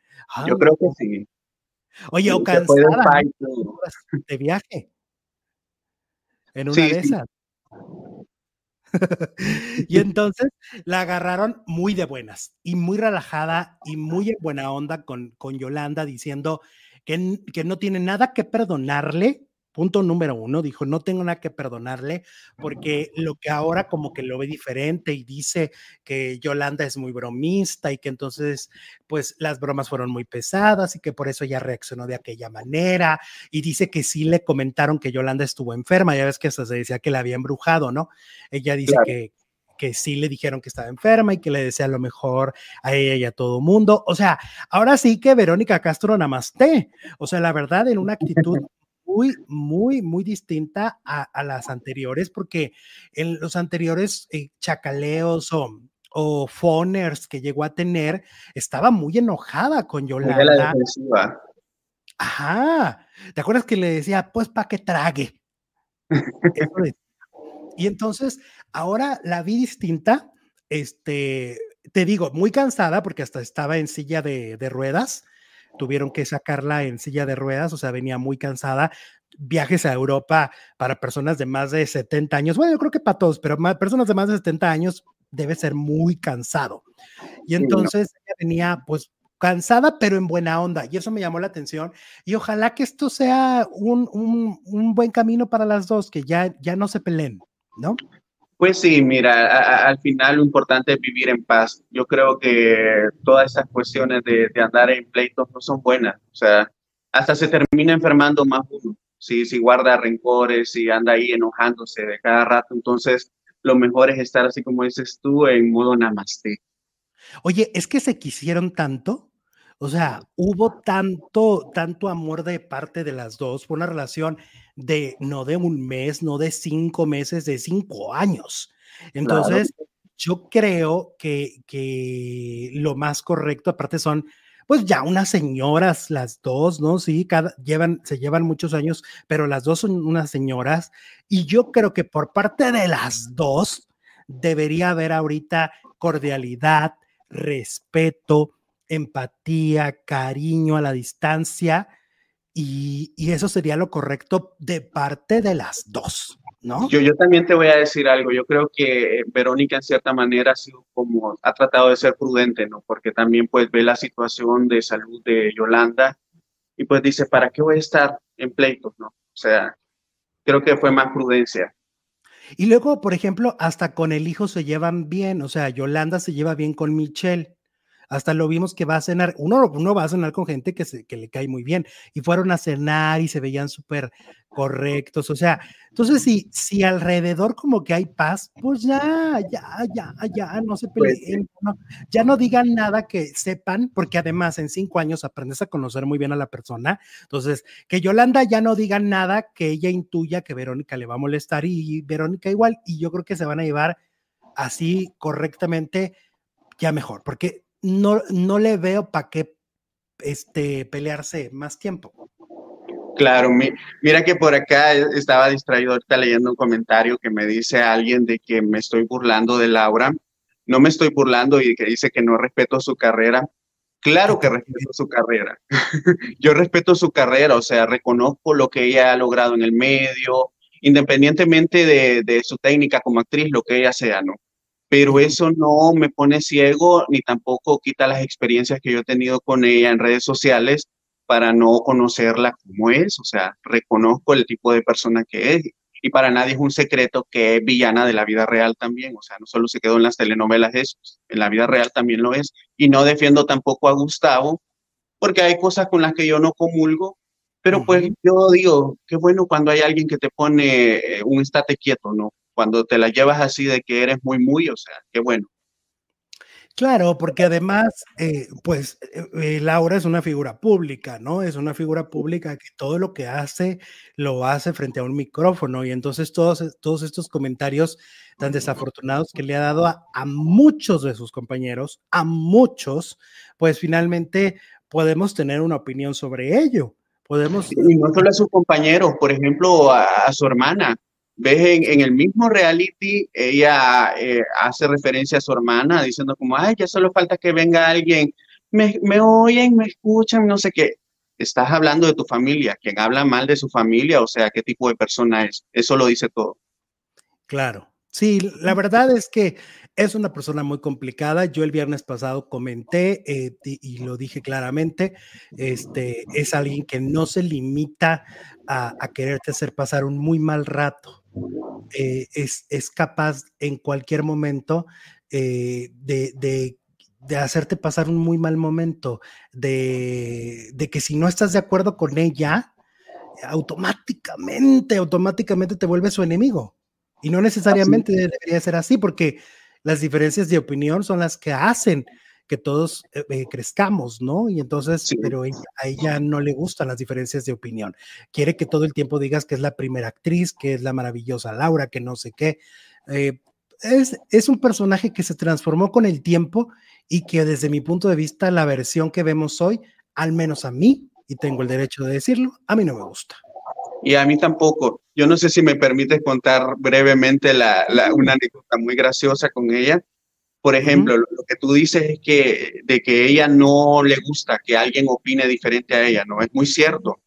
yo 0.47 0.57
creo 0.57 0.77
que 0.77 0.87
sí. 0.97 1.27
Oye, 2.11 2.31
o 2.31 2.43
cansada 2.43 3.21
de 4.27 4.37
viaje. 4.37 4.91
En 6.53 6.69
una 6.69 6.81
de 6.81 6.99
esas. 6.99 7.25
y 9.89 9.97
entonces 9.99 10.49
la 10.85 11.01
agarraron 11.01 11.63
muy 11.67 11.93
de 11.93 12.05
buenas 12.05 12.55
y 12.63 12.75
muy 12.75 12.97
relajada 12.97 13.77
y 13.83 13.97
muy 13.97 14.29
en 14.29 14.37
buena 14.39 14.71
onda 14.71 15.03
con, 15.03 15.31
con 15.37 15.59
Yolanda 15.59 16.05
diciendo 16.05 16.61
que, 17.03 17.41
que 17.53 17.63
no 17.65 17.77
tiene 17.77 17.99
nada 17.99 18.33
que 18.33 18.45
perdonarle 18.45 19.47
punto 19.75 20.01
número 20.03 20.35
uno, 20.35 20.61
dijo, 20.61 20.85
no 20.85 21.01
tengo 21.01 21.21
nada 21.21 21.41
que 21.41 21.49
perdonarle 21.49 22.23
porque 22.55 23.11
lo 23.17 23.35
que 23.35 23.49
ahora 23.49 23.89
como 23.89 24.13
que 24.13 24.23
lo 24.23 24.37
ve 24.37 24.47
diferente 24.47 25.11
y 25.11 25.25
dice 25.25 25.71
que 26.05 26.39
Yolanda 26.39 26.85
es 26.85 26.95
muy 26.95 27.11
bromista 27.11 27.91
y 27.91 27.97
que 27.97 28.07
entonces 28.07 28.69
pues 29.05 29.35
las 29.37 29.59
bromas 29.59 29.89
fueron 29.89 30.09
muy 30.09 30.23
pesadas 30.23 30.95
y 30.95 31.01
que 31.01 31.11
por 31.11 31.27
eso 31.27 31.43
ella 31.43 31.59
reaccionó 31.59 32.07
de 32.07 32.15
aquella 32.15 32.49
manera 32.49 33.19
y 33.51 33.61
dice 33.61 33.89
que 33.89 34.03
sí 34.03 34.23
le 34.23 34.45
comentaron 34.45 34.97
que 34.97 35.11
Yolanda 35.11 35.43
estuvo 35.43 35.73
enferma, 35.73 36.15
ya 36.15 36.23
ves 36.23 36.39
que 36.39 36.47
hasta 36.47 36.65
se 36.65 36.75
decía 36.75 36.99
que 36.99 37.11
la 37.11 37.19
había 37.19 37.35
embrujado, 37.35 37.91
¿no? 37.91 38.07
Ella 38.51 38.77
dice 38.77 38.95
que 39.05 39.33
que 39.77 39.93
sí 39.93 40.15
le 40.15 40.29
dijeron 40.29 40.61
que 40.61 40.69
estaba 40.69 40.87
enferma 40.87 41.33
y 41.33 41.39
que 41.39 41.51
le 41.51 41.63
desea 41.63 41.87
lo 41.87 41.99
mejor 41.99 42.53
a 42.83 42.93
ella 42.93 43.15
y 43.15 43.25
a 43.25 43.31
todo 43.31 43.61
mundo. 43.61 44.03
O 44.07 44.15
sea, 44.15 44.39
ahora 44.69 44.97
sí 44.97 45.19
que 45.19 45.35
Verónica 45.35 45.81
Castro 45.81 46.17
namaste. 46.17 46.89
O 47.19 47.27
sea, 47.27 47.39
la 47.39 47.53
verdad, 47.53 47.87
en 47.87 47.97
una 47.97 48.13
actitud 48.13 48.59
muy, 49.05 49.35
muy, 49.47 50.01
muy 50.01 50.23
distinta 50.23 50.99
a, 51.03 51.43
las 51.43 51.69
anteriores, 51.69 52.29
porque 52.29 52.73
en 53.13 53.39
los 53.39 53.55
anteriores 53.55 54.27
eh, 54.31 54.49
chacaleos 54.59 55.53
o, 55.53 55.81
o 56.17 56.47
phoners 56.47 57.27
que 57.27 57.41
llegó 57.41 57.63
a 57.63 57.75
tener, 57.75 58.23
estaba 58.53 58.89
muy 58.89 59.17
enojada 59.17 59.85
con 59.85 60.07
Yolanda. 60.07 60.73
Ajá. 62.17 63.07
¿Te 63.33 63.41
acuerdas 63.41 63.65
que 63.65 63.75
le 63.75 63.89
decía, 63.89 64.31
pues, 64.31 64.47
para 64.47 64.69
que 64.69 64.77
trague? 64.77 65.41
y 67.77 67.87
entonces, 67.87 68.39
ahora 68.71 69.19
la 69.23 69.43
vi 69.43 69.57
distinta, 69.57 70.31
este, 70.69 71.57
te 71.91 72.05
digo, 72.05 72.31
muy 72.31 72.49
cansada 72.51 73.03
porque 73.03 73.23
hasta 73.23 73.41
estaba 73.41 73.77
en 73.77 73.89
silla 73.89 74.21
de, 74.21 74.55
de 74.55 74.69
ruedas, 74.69 75.25
tuvieron 75.77 76.11
que 76.11 76.25
sacarla 76.25 76.83
en 76.83 76.99
silla 76.99 77.25
de 77.25 77.35
ruedas, 77.35 77.73
o 77.73 77.77
sea, 77.77 77.91
venía 77.91 78.17
muy 78.17 78.37
cansada. 78.37 78.91
Viajes 79.37 79.85
a 79.85 79.93
Europa 79.93 80.51
para 80.77 80.99
personas 80.99 81.37
de 81.37 81.45
más 81.45 81.71
de 81.71 81.85
70 81.85 82.37
años, 82.37 82.57
bueno, 82.57 82.71
yo 82.71 82.79
creo 82.79 82.91
que 82.91 82.99
para 82.99 83.17
todos, 83.17 83.39
pero 83.39 83.57
personas 83.77 84.07
de 84.07 84.13
más 84.13 84.29
de 84.29 84.37
70 84.37 84.71
años 84.71 85.03
debe 85.31 85.55
ser 85.55 85.75
muy 85.75 86.15
cansado. 86.15 86.83
Y 87.45 87.55
entonces 87.55 88.13
ella 88.15 88.35
venía 88.39 88.83
pues 88.87 89.11
cansada, 89.37 89.99
pero 89.99 90.17
en 90.17 90.27
buena 90.27 90.61
onda, 90.61 90.85
y 90.89 90.97
eso 90.97 91.11
me 91.11 91.21
llamó 91.21 91.39
la 91.39 91.47
atención. 91.47 91.91
Y 92.23 92.35
ojalá 92.35 92.73
que 92.73 92.83
esto 92.83 93.09
sea 93.09 93.67
un, 93.71 94.09
un, 94.13 94.59
un 94.65 94.95
buen 94.95 95.11
camino 95.11 95.49
para 95.49 95.65
las 95.65 95.87
dos, 95.87 96.09
que 96.09 96.23
ya, 96.23 96.55
ya 96.61 96.75
no 96.75 96.87
se 96.87 97.01
peleen, 97.01 97.39
¿no? 97.77 97.95
Pues 98.57 98.79
sí, 98.79 99.01
mira, 99.01 99.85
al 99.85 99.99
final 99.99 100.37
lo 100.37 100.43
importante 100.43 100.93
es 100.93 100.99
vivir 100.99 101.27
en 101.29 101.43
paz. 101.43 101.83
Yo 101.89 102.05
creo 102.05 102.39
que 102.39 103.09
todas 103.23 103.51
esas 103.51 103.69
cuestiones 103.69 104.23
de, 104.23 104.49
andar 104.61 104.89
en 104.91 105.09
pleitos 105.11 105.49
no 105.53 105.59
son 105.59 105.81
buenas. 105.81 106.15
O 106.31 106.35
sea, 106.35 106.71
hasta 107.11 107.35
se 107.35 107.49
termina 107.49 107.93
enfermando 107.93 108.45
más 108.45 108.61
uno. 108.69 108.95
Si, 109.17 109.45
si 109.45 109.59
guarda 109.59 109.97
rencores, 109.97 110.71
si 110.71 110.89
anda 110.89 111.13
ahí 111.13 111.31
enojándose 111.31 112.05
de 112.05 112.19
cada 112.19 112.45
rato, 112.45 112.75
entonces 112.75 113.31
lo 113.61 113.75
mejor 113.75 114.11
es 114.11 114.19
estar 114.19 114.45
así 114.45 114.63
como 114.63 114.83
dices 114.83 115.19
tú, 115.21 115.47
en 115.47 115.71
modo 115.71 115.95
namaste. 115.97 116.59
Oye, 117.43 117.71
es 117.73 117.87
que 117.87 117.99
se 117.99 118.19
quisieron 118.19 118.71
tanto 118.71 119.31
o 119.77 119.89
sea, 119.89 120.21
hubo 120.35 120.79
tanto, 120.81 121.71
tanto 121.73 122.07
amor 122.09 122.43
de 122.43 122.59
parte 122.59 123.03
de 123.03 123.11
las 123.11 123.37
dos, 123.37 123.65
fue 123.65 123.75
una 123.75 123.85
relación 123.85 124.37
de 124.75 125.15
no 125.19 125.45
de 125.45 125.57
un 125.57 125.85
mes, 125.85 126.23
no 126.23 126.37
de 126.37 126.51
cinco 126.51 127.05
meses, 127.05 127.45
de 127.45 127.59
cinco 127.59 128.13
años. 128.13 128.71
Entonces, 129.13 129.73
yo 130.17 130.49
creo 130.49 131.15
que, 131.19 131.61
que 131.67 132.71
lo 132.73 132.95
más 132.95 133.21
correcto, 133.21 133.71
aparte 133.71 133.99
son, 133.99 134.25
pues 134.67 134.85
ya 134.85 135.03
unas 135.03 135.29
señoras, 135.29 136.09
las 136.09 136.41
dos, 136.41 136.79
¿no? 136.79 136.97
Sí, 136.99 137.25
cada, 137.25 137.53
llevan, 137.57 138.01
se 138.05 138.17
llevan 138.17 138.43
muchos 138.43 138.73
años, 138.73 139.03
pero 139.27 139.45
las 139.47 139.63
dos 139.63 139.81
son 139.81 139.91
unas 140.05 140.29
señoras. 140.29 140.91
Y 141.27 141.45
yo 141.45 141.71
creo 141.71 141.93
que 141.93 142.03
por 142.05 142.33
parte 142.33 142.71
de 142.71 142.87
las 142.87 143.35
dos 143.35 143.87
debería 144.27 144.91
haber 144.91 145.11
ahorita 145.11 145.73
cordialidad, 145.97 146.95
respeto, 147.29 148.51
empatía, 148.87 150.03
cariño 150.05 150.77
a 150.77 150.81
la 150.81 150.91
distancia 150.91 151.87
y, 152.57 153.13
eso 153.17 153.49
sería 153.49 153.75
lo 153.75 153.89
correcto 153.89 154.55
de 154.59 154.79
parte 154.79 155.41
de 155.41 155.55
las 155.55 155.91
dos, 155.91 156.39
¿no? 156.61 156.87
Yo, 156.89 157.01
yo 157.01 157.13
también 157.15 157.45
te 157.45 157.53
voy 157.53 157.67
a 157.67 157.75
decir 157.75 158.07
algo. 158.07 158.31
Yo 158.31 158.45
creo 158.45 158.71
que 158.73 159.23
Verónica 159.27 159.75
en 159.75 159.81
cierta 159.81 160.13
manera 160.13 160.53
ha 160.53 160.55
sido 160.55 160.85
como, 160.93 161.37
ha 161.41 161.53
tratado 161.53 161.89
de 161.89 161.97
ser 161.97 162.15
prudente, 162.17 162.65
¿no? 162.65 162.81
Porque 162.87 163.11
también 163.11 163.47
pues 163.49 163.69
ve 163.69 163.83
la 163.83 163.97
situación 163.97 164.69
de 164.69 164.81
salud 164.81 165.21
de 165.25 165.51
Yolanda 165.53 166.17
y 166.77 166.85
pues 166.85 167.01
dice, 167.01 167.25
¿para 167.25 167.49
qué 167.49 167.61
voy 167.61 167.75
a 167.75 167.79
estar 167.79 168.19
en 168.37 168.51
pleitos, 168.51 168.93
no? 168.97 169.07
O 169.07 169.37
sea, 169.37 169.75
creo 170.45 170.63
que 170.63 170.77
fue 170.77 170.91
más 170.91 171.11
prudencia. 171.11 171.75
Y 172.55 172.67
luego, 172.67 173.01
por 173.01 173.13
ejemplo, 173.13 173.57
hasta 173.59 173.93
con 173.93 174.13
el 174.13 174.27
hijo 174.29 174.47
se 174.47 174.63
llevan 174.63 175.09
bien, 175.09 175.41
o 175.41 175.49
sea, 175.49 175.67
Yolanda 175.69 176.19
se 176.19 176.33
lleva 176.33 176.55
bien 176.55 176.73
con 176.73 176.95
Michelle. 176.95 177.54
Hasta 178.09 178.33
lo 178.33 178.47
vimos 178.47 178.73
que 178.73 178.85
va 178.85 178.97
a 178.97 179.01
cenar, 179.01 179.33
uno, 179.37 179.69
uno 179.71 179.93
va 179.93 180.03
a 180.03 180.09
cenar 180.09 180.31
con 180.31 180.45
gente 180.45 180.73
que, 180.73 180.85
se, 180.85 181.05
que 181.05 181.17
le 181.17 181.29
cae 181.29 181.47
muy 181.47 181.63
bien 181.63 181.85
y 182.13 182.21
fueron 182.21 182.51
a 182.51 182.57
cenar 182.57 183.21
y 183.21 183.27
se 183.27 183.39
veían 183.39 183.69
súper 183.69 184.11
correctos, 184.55 185.29
o 185.29 185.35
sea, 185.35 185.59
entonces 185.89 186.23
si, 186.23 186.47
si 186.51 186.81
alrededor 186.81 187.55
como 187.55 187.83
que 187.83 187.93
hay 187.93 188.05
paz, 188.05 188.51
pues 188.61 188.81
ya, 188.81 189.39
ya, 189.51 189.61
ya, 189.93 190.13
ya, 190.33 190.61
no 190.61 190.77
se 190.77 190.87
pues 190.87 191.19
peleen, 191.19 191.49
ya 192.09 192.23
no 192.23 192.37
digan 192.37 192.73
nada 192.73 193.05
que 193.05 193.27
sepan, 193.27 193.91
porque 193.93 194.17
además 194.17 194.57
en 194.57 194.69
cinco 194.69 194.99
años 194.99 195.25
aprendes 195.25 195.61
a 195.61 195.65
conocer 195.65 196.05
muy 196.05 196.17
bien 196.17 196.31
a 196.31 196.37
la 196.37 196.47
persona, 196.47 197.01
entonces 197.23 197.65
que 197.87 197.99
Yolanda 197.99 198.43
ya 198.43 198.61
no 198.61 198.75
diga 198.75 198.97
nada 198.97 199.51
que 199.53 199.69
ella 199.69 199.89
intuya 199.89 200.41
que 200.41 200.53
Verónica 200.53 200.95
le 200.95 201.05
va 201.05 201.15
a 201.15 201.19
molestar 201.19 201.65
y 201.65 202.01
Verónica 202.01 202.49
igual, 202.49 202.79
y 202.85 202.97
yo 202.97 203.11
creo 203.11 203.25
que 203.25 203.35
se 203.35 203.45
van 203.45 203.59
a 203.59 203.63
llevar 203.63 203.97
así 204.55 205.13
correctamente 205.17 206.15
ya 206.79 206.93
mejor, 206.93 207.23
porque 207.23 207.64
no, 207.85 208.23
no 208.29 208.57
le 208.57 208.77
veo 208.77 209.11
para 209.11 209.29
qué 209.29 209.55
este, 210.19 210.85
pelearse 210.85 211.49
más 211.53 211.77
tiempo. 211.77 212.31
Claro, 213.15 213.49
mira 214.01 214.23
que 214.25 214.35
por 214.35 214.53
acá 214.55 214.91
estaba 214.93 215.49
distraído 215.49 215.93
ahorita 215.93 216.17
leyendo 216.17 216.49
un 216.49 216.55
comentario 216.55 217.17
que 217.17 217.29
me 217.29 217.45
dice 217.45 217.81
alguien 217.81 218.25
de 218.25 218.39
que 218.39 218.61
me 218.61 218.79
estoy 218.79 219.05
burlando 219.07 219.57
de 219.57 219.69
Laura. 219.69 220.11
No 220.65 220.79
me 220.79 220.89
estoy 220.89 221.09
burlando 221.09 221.61
y 221.61 221.75
que 221.75 221.85
dice 221.85 222.09
que 222.09 222.21
no 222.21 222.37
respeto 222.37 222.79
su 222.81 222.95
carrera. 222.95 223.47
Claro 224.01 224.39
que 224.39 224.49
respeto 224.49 224.89
su 224.91 225.07
carrera. 225.07 225.57
Yo 226.39 226.53
respeto 226.53 226.95
su 226.95 227.11
carrera, 227.11 227.55
o 227.55 227.61
sea, 227.61 227.85
reconozco 227.85 228.53
lo 228.53 228.69
que 228.69 228.83
ella 228.83 229.13
ha 229.13 229.17
logrado 229.17 229.53
en 229.53 229.61
el 229.61 229.71
medio, 229.71 230.51
independientemente 230.81 231.85
de, 231.85 232.23
de 232.23 232.43
su 232.43 232.57
técnica 232.57 232.99
como 232.99 233.21
actriz, 233.21 233.47
lo 233.51 233.61
que 233.61 233.77
ella 233.77 233.93
sea, 233.93 234.21
¿no? 234.21 234.33
Pero 234.95 235.19
eso 235.19 235.51
no 235.51 235.91
me 235.93 236.07
pone 236.07 236.39
ciego 236.39 237.03
ni 237.09 237.19
tampoco 237.19 237.79
quita 237.79 238.07
las 238.07 238.23
experiencias 238.23 238.79
que 238.81 238.93
yo 238.93 238.99
he 238.99 239.03
tenido 239.03 239.41
con 239.41 239.65
ella 239.65 239.91
en 239.91 239.99
redes 239.99 240.23
sociales 240.23 240.87
para 241.25 241.51
no 241.51 241.79
conocerla 241.81 242.53
como 242.63 242.91
es, 242.91 243.19
o 243.19 243.25
sea, 243.25 243.57
reconozco 243.63 244.33
el 244.33 244.45
tipo 244.45 244.71
de 244.71 244.83
persona 244.83 245.25
que 245.27 245.55
es 245.55 245.63
y 246.01 246.09
para 246.11 246.31
nadie 246.31 246.53
es 246.53 246.59
un 246.59 246.71
secreto 246.71 247.27
que 247.29 247.57
es 247.57 247.65
villana 247.65 248.05
de 248.05 248.13
la 248.13 248.23
vida 248.23 248.45
real 248.45 248.75
también, 248.79 249.13
o 249.17 249.21
sea, 249.21 249.35
no 249.37 249.45
solo 249.45 249.67
se 249.67 249.81
quedó 249.81 249.97
en 249.97 250.03
las 250.03 250.15
telenovelas 250.15 250.73
eso, 250.73 250.95
en 251.27 251.39
la 251.39 251.49
vida 251.49 251.67
real 251.67 251.91
también 251.93 252.21
lo 252.21 252.33
es 252.33 252.53
y 252.77 252.87
no 252.87 253.03
defiendo 253.03 253.45
tampoco 253.45 253.89
a 253.89 253.91
Gustavo 253.91 254.61
porque 255.19 255.41
hay 255.41 255.59
cosas 255.59 255.89
con 255.89 256.01
las 256.01 256.13
que 256.13 256.25
yo 256.25 256.39
no 256.39 256.53
comulgo, 256.53 257.17
pero 257.61 257.83
pues 257.83 258.09
yo 258.23 258.49
digo, 258.49 258.97
qué 259.05 259.17
bueno 259.17 259.45
cuando 259.45 259.71
hay 259.71 259.81
alguien 259.81 260.07
que 260.07 260.17
te 260.17 260.29
pone 260.29 260.95
eh, 260.95 261.21
un 261.25 261.41
estate 261.41 261.75
quieto, 261.75 262.13
¿no? 262.13 262.31
Cuando 262.55 262.85
te 262.85 262.97
la 262.97 263.09
llevas 263.09 263.41
así 263.41 263.65
de 263.65 263.81
que 263.81 264.01
eres 264.01 264.17
muy, 264.23 264.39
muy, 264.39 264.69
o 264.69 264.77
sea, 264.77 264.95
qué 265.11 265.19
bueno. 265.19 265.47
Claro, 266.75 267.17
porque 267.17 267.43
además, 267.45 268.03
eh, 268.17 268.49
pues 268.61 268.97
eh, 269.13 269.23
eh, 269.41 269.59
Laura 269.61 269.95
es 269.95 270.03
una 270.03 270.21
figura 270.21 270.59
pública, 270.59 271.19
¿no? 271.19 271.41
Es 271.41 271.55
una 271.55 271.73
figura 271.73 272.09
pública 272.09 272.57
que 272.57 272.67
todo 272.75 272.99
lo 272.99 273.13
que 273.13 273.27
hace 273.27 273.79
lo 274.17 274.45
hace 274.45 274.73
frente 274.73 274.99
a 274.99 275.03
un 275.03 275.15
micrófono 275.15 275.85
y 275.85 275.91
entonces 275.91 276.33
todos, 276.33 276.77
todos 276.81 277.03
estos 277.03 277.29
comentarios 277.29 277.97
tan 278.37 278.51
desafortunados 278.51 279.31
que 279.33 279.43
le 279.43 279.55
ha 279.55 279.61
dado 279.61 279.85
a, 279.85 280.25
muchos 280.25 281.01
de 281.03 281.15
sus 281.15 281.31
compañeros, 281.31 282.01
a 282.11 282.25
muchos, 282.25 283.17
pues 283.57 283.79
finalmente 283.79 284.59
podemos 284.89 285.33
tener 285.33 285.61
una 285.61 285.77
opinión 285.77 286.13
sobre 286.13 286.57
ello. 286.59 286.93
Podemos... 287.25 287.71
Y 287.71 287.95
no 287.95 288.13
solo 288.13 288.29
a 288.29 288.33
sus 288.33 288.49
compañeros, 288.49 289.13
por 289.17 289.31
ejemplo, 289.31 289.93
a 289.93 290.31
su 290.33 290.45
hermana 290.45 290.97
ves 291.35 291.87
en, 291.87 292.01
el 292.01 292.11
mismo 292.11 292.49
reality, 292.49 293.29
ella 293.33 294.13
eh, 294.17 294.41
hace 294.61 294.87
referencia 294.87 295.37
a 295.37 295.41
su 295.41 295.51
hermana 295.51 296.03
diciendo 296.03 296.35
como, 296.35 296.57
ay, 296.57 296.75
ya 296.77 296.87
solo 296.87 297.11
falta 297.11 297.37
que 297.37 297.51
venga 297.51 297.87
alguien, 297.87 298.33
me, 298.71 298.99
me 299.03 299.19
oyen, 299.19 299.75
me 299.75 299.85
escuchan, 299.85 300.47
no 300.47 300.57
sé 300.57 300.71
qué. 300.71 300.95
Estás 301.37 301.69
hablando 301.69 302.07
de 302.07 302.13
tu 302.13 302.23
familia, 302.23 302.77
quien 302.81 302.97
habla 302.97 303.25
mal 303.25 303.45
de 303.47 303.57
su 303.57 303.67
familia, 303.69 304.21
o 304.21 304.27
sea, 304.27 304.49
qué 304.49 304.61
tipo 304.61 304.87
de 304.87 304.95
persona 304.95 305.45
es. 305.45 305.65
Eso 305.73 305.97
lo 305.97 306.05
dice 306.05 306.29
todo. 306.29 306.57
Claro. 307.45 307.91
Sí, 308.15 308.39
la 308.61 308.73
verdad 308.73 309.11
es 309.11 309.27
que 309.27 309.57
es 309.97 310.15
una 310.15 310.31
persona 310.31 310.63
muy 310.63 310.79
complicada. 310.79 311.43
Yo 311.43 311.65
el 311.65 311.71
viernes 311.71 312.01
pasado 312.01 312.47
comenté 312.47 313.23
eh, 313.29 313.57
y 313.61 313.97
lo 313.97 314.15
dije 314.15 314.41
claramente, 314.41 315.15
este, 315.57 316.23
es 316.33 316.53
alguien 316.53 316.85
que 316.85 317.01
no 317.01 317.25
se 317.25 317.43
limita 317.43 318.23
a, 318.67 318.95
a, 319.01 319.07
quererte 319.09 319.51
hacer 319.51 319.75
pasar 319.75 320.05
un 320.05 320.17
muy 320.17 320.39
mal 320.39 320.65
rato. 320.65 321.24
Eh, 321.93 322.27
es, 322.33 322.65
es, 322.69 322.89
capaz 322.89 323.43
en 323.59 323.77
cualquier 323.77 324.23
momento 324.23 324.85
eh, 325.29 325.91
de, 325.93 326.33
de, 326.35 326.77
de, 327.19 327.37
hacerte 327.37 327.75
pasar 327.77 328.09
un 328.09 328.17
muy 328.17 328.37
mal 328.37 328.57
momento, 328.57 329.21
de, 329.53 330.71
de, 330.73 330.89
que 330.89 331.01
si 331.01 331.15
no 331.15 331.27
estás 331.27 331.53
de 331.53 331.59
acuerdo 331.59 331.97
con 331.97 332.17
ella, 332.17 332.73
automáticamente, 333.43 334.97
automáticamente 334.97 335.75
te 335.75 335.85
vuelve 335.85 336.11
su 336.11 336.23
enemigo. 336.23 336.75
Y 337.21 337.29
no 337.29 337.41
necesariamente 337.41 338.11
debería 338.11 338.59
ser 338.59 338.75
así, 338.75 338.97
porque 338.97 339.39
las 339.83 340.01
diferencias 340.01 340.49
de 340.49 340.57
opinión 340.57 341.03
son 341.03 341.19
las 341.19 341.37
que 341.37 341.53
hacen 341.53 342.05
que 342.47 342.57
todos 342.57 343.03
eh, 343.13 343.23
eh, 343.29 343.45
crezcamos, 343.49 344.21
¿no? 344.21 344.49
Y 344.49 344.59
entonces, 344.59 345.09
pero 345.21 345.43
a 345.43 345.87
ella 345.87 346.19
no 346.19 346.39
le 346.39 346.53
gustan 346.53 346.87
las 346.87 346.97
diferencias 346.97 347.45
de 347.45 347.53
opinión. 347.53 347.95
Quiere 348.31 348.55
que 348.55 348.65
todo 348.65 348.85
el 348.85 348.93
tiempo 348.93 349.19
digas 349.19 349.45
que 349.45 349.55
es 349.55 349.61
la 349.61 349.75
primera 349.75 350.07
actriz, 350.07 350.53
que 350.53 350.73
es 350.73 350.81
la 350.81 350.93
maravillosa 350.93 351.53
Laura, 351.53 351.87
que 351.87 352.01
no 352.01 352.15
sé 352.15 352.31
qué. 352.35 352.59
Eh, 353.07 353.39
es, 353.81 354.19
es 354.29 354.49
un 354.49 354.59
personaje 354.59 355.11
que 355.11 355.23
se 355.23 355.35
transformó 355.35 355.91
con 355.91 356.05
el 356.05 356.21
tiempo 356.21 356.69
y 357.07 357.25
que 357.25 357.45
desde 357.45 357.69
mi 357.69 357.81
punto 357.81 358.09
de 358.09 358.15
vista, 358.15 358.51
la 358.51 358.65
versión 358.65 359.11
que 359.11 359.23
vemos 359.23 359.61
hoy, 359.61 359.81
al 360.15 360.31
menos 360.31 360.65
a 360.65 360.71
mí, 360.71 361.09
y 361.27 361.35
tengo 361.35 361.61
el 361.61 361.67
derecho 361.67 362.03
de 362.03 362.13
decirlo, 362.13 362.53
a 362.67 362.75
mí 362.75 362.85
no 362.85 362.93
me 362.93 363.03
gusta. 363.03 363.35
Y 364.03 364.15
a 364.15 364.25
mí 364.25 364.37
tampoco. 364.37 365.01
Yo 365.15 365.25
no 365.27 365.37
sé 365.37 365.49
si 365.49 365.61
me 365.61 365.75
permites 365.75 366.21
contar 366.23 366.75
brevemente 366.77 367.53
la, 367.53 367.85
una 368.13 368.33
anécdota 368.33 368.77
muy 368.77 368.95
graciosa 368.95 369.49
con 369.49 369.73
ella. 369.73 370.03
Por 370.65 370.73
ejemplo, 370.73 371.15
lo, 371.15 371.27
que 371.47 371.57
tú 371.57 371.73
dices 371.73 372.01
es 372.09 372.19
que 372.19 372.81
de 372.85 372.99
que 373.01 373.27
ella 373.27 373.47
no 373.47 374.01
le 374.01 374.15
gusta 374.15 374.59
que 374.65 374.75
alguien 374.75 375.05
opine 375.07 375.45
diferente 375.47 375.93
a 375.93 376.07
ella, 376.07 376.23
¿no? 376.25 376.41
Es 376.41 376.47
muy 376.53 376.65
cierto. 376.65 377.21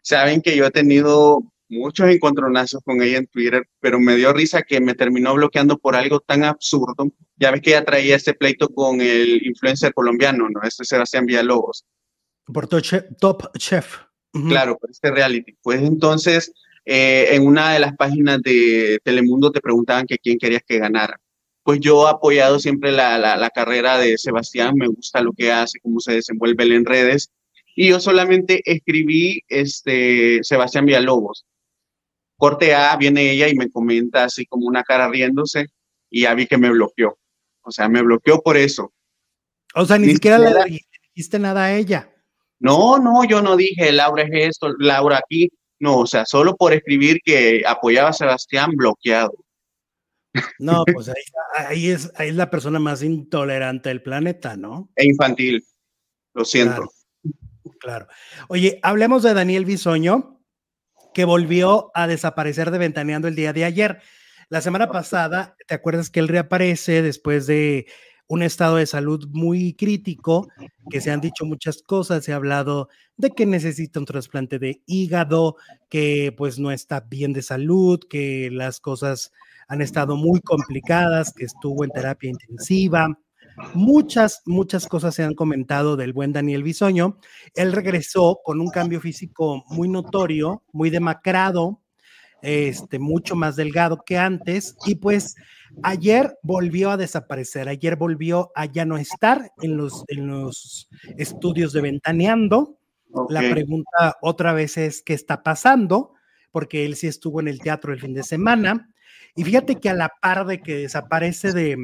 Saben 0.00 0.40
que 0.40 0.56
yo 0.56 0.64
he 0.64 0.70
tenido 0.70 1.42
muchos 1.68 2.08
encontronazos 2.08 2.82
con 2.82 3.02
ella 3.02 3.18
en 3.18 3.26
Twitter, 3.26 3.68
pero 3.78 4.00
me 4.00 4.16
dio 4.16 4.32
risa 4.32 4.62
que 4.62 4.80
me 4.80 4.94
terminó 4.94 5.34
bloqueando 5.34 5.76
por 5.76 5.96
algo 5.96 6.20
tan 6.20 6.44
absurdo. 6.44 7.12
Ya 7.36 7.50
ves 7.50 7.60
que 7.60 7.72
ella 7.72 7.84
traía 7.84 8.16
este 8.16 8.32
pleito 8.32 8.70
con 8.70 9.02
el 9.02 9.46
influencer 9.46 9.92
colombiano, 9.92 10.48
¿no? 10.48 10.62
Este 10.62 10.86
Sebastián 10.86 11.26
Villalobos. 11.26 11.84
Por 12.46 12.68
Top 13.20 13.54
Chef. 13.58 13.98
Claro, 14.32 14.78
por 14.78 14.90
este 14.90 15.10
reality. 15.10 15.58
Pues 15.60 15.82
entonces, 15.82 16.54
eh, 16.86 17.28
en 17.32 17.46
una 17.46 17.74
de 17.74 17.80
las 17.80 17.94
páginas 17.96 18.40
de 18.40 18.98
Telemundo 19.04 19.52
te 19.52 19.60
preguntaban 19.60 20.06
que 20.06 20.16
quién 20.16 20.38
querías 20.38 20.62
que 20.66 20.78
ganara 20.78 21.20
pues 21.68 21.80
yo 21.80 22.08
he 22.08 22.10
apoyado 22.10 22.58
siempre 22.58 22.92
la, 22.92 23.18
la, 23.18 23.50
carrera 23.50 23.98
de 23.98 24.16
Sebastián, 24.16 24.74
me 24.74 24.86
gusta 24.86 25.20
lo 25.20 25.34
que 25.34 25.52
hace, 25.52 25.78
cómo 25.80 26.00
se 26.00 26.14
desenvuelve 26.14 26.64
en 26.64 26.86
redes, 26.86 27.30
y 27.76 27.88
yo 27.88 28.00
solamente 28.00 28.62
escribí 28.64 29.42
este, 29.48 30.42
Sebastián 30.44 30.86
Villalobos. 30.86 31.44
Corte 32.38 32.74
A, 32.74 32.96
viene 32.96 33.32
ella 33.32 33.48
y 33.48 33.54
me 33.54 33.68
comenta 33.68 34.24
así 34.24 34.46
como 34.46 34.66
una 34.66 34.82
cara 34.82 35.10
riéndose, 35.10 35.66
y 36.08 36.22
ya 36.22 36.32
vi 36.32 36.46
que 36.46 36.56
me 36.56 36.70
bloqueó. 36.70 37.18
O 37.60 37.70
sea, 37.70 37.86
me 37.90 38.00
bloqueó 38.00 38.40
por 38.40 38.56
eso. 38.56 38.94
O 39.74 39.84
sea, 39.84 39.98
ni, 39.98 40.12
siquiera 40.12 40.38
le 40.38 40.80
dijiste 41.14 41.38
nada 41.38 41.64
a 41.64 41.76
ella. 41.76 42.10
No, 42.60 42.96
no, 42.96 43.24
yo 43.24 43.42
no 43.42 43.58
dije, 43.58 43.92
Laura 43.92 44.22
es 44.22 44.30
esto, 44.32 44.72
Laura 44.78 45.18
aquí. 45.18 45.50
No, 45.80 45.98
o 45.98 46.06
sea, 46.06 46.24
solo 46.24 46.56
por 46.56 46.72
escribir 46.72 47.18
que 47.22 47.62
apoyaba 47.66 48.08
a 48.08 48.14
Sebastián, 48.14 48.70
bloqueado. 48.74 49.34
No, 50.58 50.84
pues 50.94 51.10
ahí, 51.54 51.88
es, 51.90 52.10
ahí 52.16 52.28
es 52.28 52.34
la 52.34 52.50
persona 52.50 52.78
más 52.78 53.02
intolerante 53.02 53.88
del 53.88 54.02
planeta, 54.02 54.56
¿no? 54.56 54.90
E 54.96 55.06
infantil, 55.06 55.64
lo 56.34 56.44
siento. 56.44 56.90
Claro, 57.80 58.08
Oye, 58.48 58.80
hablemos 58.82 59.22
de 59.22 59.34
Daniel 59.34 59.64
Bisoño, 59.64 60.40
que 61.14 61.24
volvió 61.24 61.90
a 61.94 62.06
desaparecer 62.06 62.70
de 62.70 62.78
Ventaneando 62.78 63.28
el 63.28 63.36
día 63.36 63.52
de 63.52 63.64
ayer. 63.64 64.00
La 64.48 64.60
semana 64.60 64.88
pasada, 64.88 65.56
¿te 65.66 65.74
acuerdas 65.74 66.10
que 66.10 66.20
él 66.20 66.28
reaparece 66.28 67.02
después 67.02 67.46
de 67.46 67.86
un 68.28 68.42
estado 68.42 68.76
de 68.76 68.86
salud 68.86 69.26
muy 69.32 69.74
crítico, 69.74 70.48
que 70.90 71.00
se 71.00 71.10
han 71.10 71.20
dicho 71.20 71.46
muchas 71.46 71.82
cosas, 71.82 72.24
se 72.24 72.32
ha 72.32 72.36
hablado 72.36 72.88
de 73.16 73.30
que 73.30 73.46
necesita 73.46 73.98
un 73.98 74.06
trasplante 74.06 74.58
de 74.58 74.82
hígado, 74.86 75.56
que 75.88 76.34
pues 76.36 76.58
no 76.58 76.70
está 76.70 77.00
bien 77.00 77.32
de 77.32 77.42
salud, 77.42 78.00
que 78.08 78.50
las 78.52 78.80
cosas 78.80 79.32
han 79.68 79.82
estado 79.82 80.16
muy 80.16 80.40
complicadas, 80.40 81.32
que 81.32 81.44
estuvo 81.44 81.84
en 81.84 81.90
terapia 81.90 82.30
intensiva. 82.30 83.18
Muchas, 83.74 84.42
muchas 84.46 84.86
cosas 84.86 85.14
se 85.14 85.22
han 85.22 85.34
comentado 85.34 85.96
del 85.96 86.12
buen 86.12 86.32
Daniel 86.32 86.62
Bisoño. 86.62 87.18
Él 87.54 87.72
regresó 87.72 88.40
con 88.42 88.60
un 88.60 88.70
cambio 88.70 89.00
físico 89.00 89.64
muy 89.68 89.88
notorio, 89.88 90.62
muy 90.72 90.90
demacrado, 90.90 91.80
este, 92.40 92.98
mucho 92.98 93.34
más 93.34 93.56
delgado 93.56 94.04
que 94.06 94.16
antes 94.16 94.76
y 94.86 94.94
pues 94.94 95.34
ayer 95.82 96.38
volvió 96.42 96.90
a 96.90 96.96
desaparecer, 96.96 97.68
ayer 97.68 97.96
volvió 97.96 98.52
a 98.54 98.66
ya 98.66 98.84
no 98.84 98.96
estar 98.96 99.50
en 99.60 99.76
los, 99.76 100.04
en 100.06 100.28
los 100.28 100.88
estudios 101.16 101.72
de 101.72 101.80
Ventaneando. 101.80 102.78
La 103.28 103.40
pregunta 103.40 104.16
otra 104.22 104.52
vez 104.52 104.76
es, 104.76 105.02
¿qué 105.02 105.14
está 105.14 105.42
pasando? 105.42 106.12
Porque 106.52 106.84
él 106.84 106.94
sí 106.94 107.06
estuvo 107.06 107.40
en 107.40 107.48
el 107.48 107.58
teatro 107.60 107.92
el 107.92 108.00
fin 108.00 108.14
de 108.14 108.22
semana. 108.22 108.88
Y 109.38 109.44
fíjate 109.44 109.76
que 109.76 109.88
a 109.88 109.94
la 109.94 110.10
par 110.20 110.46
de 110.46 110.60
que 110.60 110.78
desaparece 110.78 111.52
de, 111.52 111.76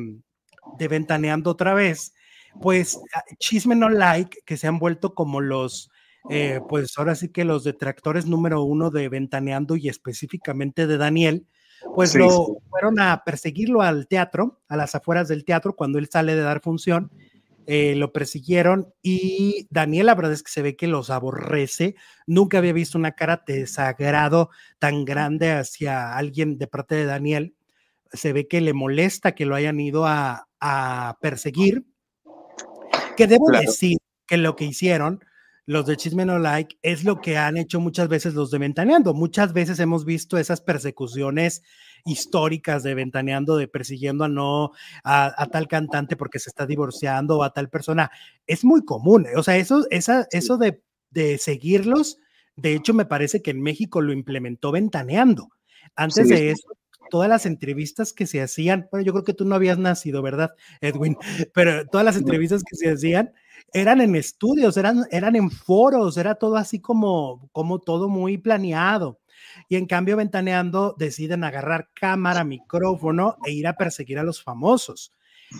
de 0.76 0.88
Ventaneando 0.88 1.50
otra 1.50 1.72
vez, 1.72 2.12
pues 2.60 2.98
Chisme 3.38 3.76
No 3.76 3.88
Like, 3.88 4.38
que 4.44 4.56
se 4.56 4.66
han 4.66 4.80
vuelto 4.80 5.14
como 5.14 5.40
los 5.40 5.88
eh, 6.30 6.58
pues 6.68 6.98
ahora 6.98 7.14
sí 7.14 7.28
que 7.28 7.44
los 7.44 7.62
detractores 7.62 8.26
número 8.26 8.64
uno 8.64 8.90
de 8.90 9.08
Ventaneando 9.08 9.76
y 9.76 9.88
específicamente 9.88 10.88
de 10.88 10.96
Daniel, 10.96 11.46
pues 11.94 12.16
lo 12.16 12.56
fueron 12.70 12.98
a 12.98 13.22
perseguirlo 13.24 13.82
al 13.82 14.08
teatro, 14.08 14.60
a 14.66 14.76
las 14.76 14.96
afueras 14.96 15.28
del 15.28 15.44
teatro, 15.44 15.76
cuando 15.76 16.00
él 16.00 16.08
sale 16.10 16.34
de 16.34 16.42
dar 16.42 16.60
función, 16.60 17.12
eh, 17.66 17.94
lo 17.96 18.12
persiguieron 18.12 18.92
y 19.02 19.66
Daniel, 19.70 20.06
la 20.06 20.14
verdad 20.14 20.32
es 20.32 20.42
que 20.42 20.50
se 20.50 20.62
ve 20.62 20.76
que 20.76 20.86
los 20.86 21.10
aborrece. 21.10 21.94
Nunca 22.26 22.58
había 22.58 22.72
visto 22.72 22.98
una 22.98 23.12
cara 23.12 23.42
de 23.46 23.60
desagrado 23.60 24.50
tan 24.78 25.04
grande 25.04 25.52
hacia 25.52 26.16
alguien 26.16 26.58
de 26.58 26.66
parte 26.66 26.94
de 26.94 27.06
Daniel. 27.06 27.54
Se 28.12 28.32
ve 28.32 28.46
que 28.48 28.60
le 28.60 28.72
molesta 28.72 29.34
que 29.34 29.46
lo 29.46 29.54
hayan 29.54 29.80
ido 29.80 30.06
a, 30.06 30.46
perseguir. 31.20 31.84
Que 33.16 33.26
debo 33.26 33.50
decir 33.50 33.98
que 34.26 34.38
lo 34.38 34.56
que 34.56 34.64
hicieron 34.64 35.20
los 35.66 35.86
de 35.86 35.96
Chisme 35.96 36.26
No 36.26 36.38
Like 36.38 36.78
es 36.82 37.04
lo 37.04 37.20
que 37.20 37.38
han 37.38 37.56
hecho 37.56 37.80
muchas 37.80 38.08
veces 38.08 38.34
los 38.34 38.50
de 38.50 38.58
Ventaneando. 38.58 39.14
Muchas 39.14 39.52
veces 39.52 39.78
hemos 39.78 40.04
visto 40.04 40.36
esas 40.38 40.60
persecuciones 40.60 41.62
históricas 42.04 42.82
de 42.82 42.94
Ventaneando, 42.94 43.56
de 43.56 43.68
persiguiendo 43.68 44.24
a 44.24 44.28
no 44.28 44.72
a, 45.02 45.48
tal 45.50 45.68
cantante 45.68 46.16
porque 46.16 46.38
se 46.38 46.50
está 46.50 46.66
divorciando 46.66 47.38
o 47.38 47.42
a 47.42 47.52
tal 47.52 47.70
persona. 47.70 48.10
Es 48.46 48.64
muy 48.64 48.84
común. 48.84 49.26
O 49.36 49.42
sea, 49.42 49.56
eso, 49.56 49.86
esa, 49.90 50.26
eso 50.30 50.58
de, 50.58 50.82
de 51.10 51.38
seguirlos, 51.38 52.18
de 52.56 52.74
hecho, 52.74 52.94
me 52.94 53.06
parece 53.06 53.42
que 53.42 53.50
en 53.50 53.62
México 53.62 54.00
lo 54.00 54.12
implementó 54.12 54.70
Ventaneando. 54.72 55.50
Antes 55.96 56.28
de 56.28 56.50
eso, 56.50 56.68
todas 57.10 57.28
las 57.28 57.46
entrevistas 57.46 58.12
que 58.12 58.26
se 58.26 58.40
hacían, 58.40 58.88
bueno, 58.90 59.04
yo 59.04 59.12
creo 59.12 59.24
que 59.24 59.34
tú 59.34 59.44
no 59.44 59.54
habías 59.54 59.78
nacido, 59.78 60.22
¿verdad, 60.22 60.52
Edwin? 60.80 61.16
Pero 61.54 61.86
todas 61.86 62.04
las 62.04 62.16
entrevistas 62.16 62.62
que 62.62 62.76
se 62.76 62.90
hacían 62.90 63.32
eran 63.72 64.00
en 64.00 64.14
estudios, 64.14 64.76
eran, 64.76 65.04
eran 65.10 65.36
en 65.36 65.50
foros, 65.50 66.16
era 66.16 66.36
todo 66.36 66.56
así 66.56 66.80
como, 66.80 67.48
como 67.52 67.80
todo 67.80 68.08
muy 68.08 68.38
planeado. 68.38 69.20
Y 69.68 69.76
en 69.76 69.86
cambio, 69.86 70.16
Ventaneando 70.16 70.94
deciden 70.98 71.44
agarrar 71.44 71.90
cámara, 71.94 72.44
micrófono 72.44 73.36
e 73.44 73.52
ir 73.52 73.66
a 73.66 73.74
perseguir 73.74 74.18
a 74.18 74.22
los 74.22 74.42
famosos. 74.42 75.12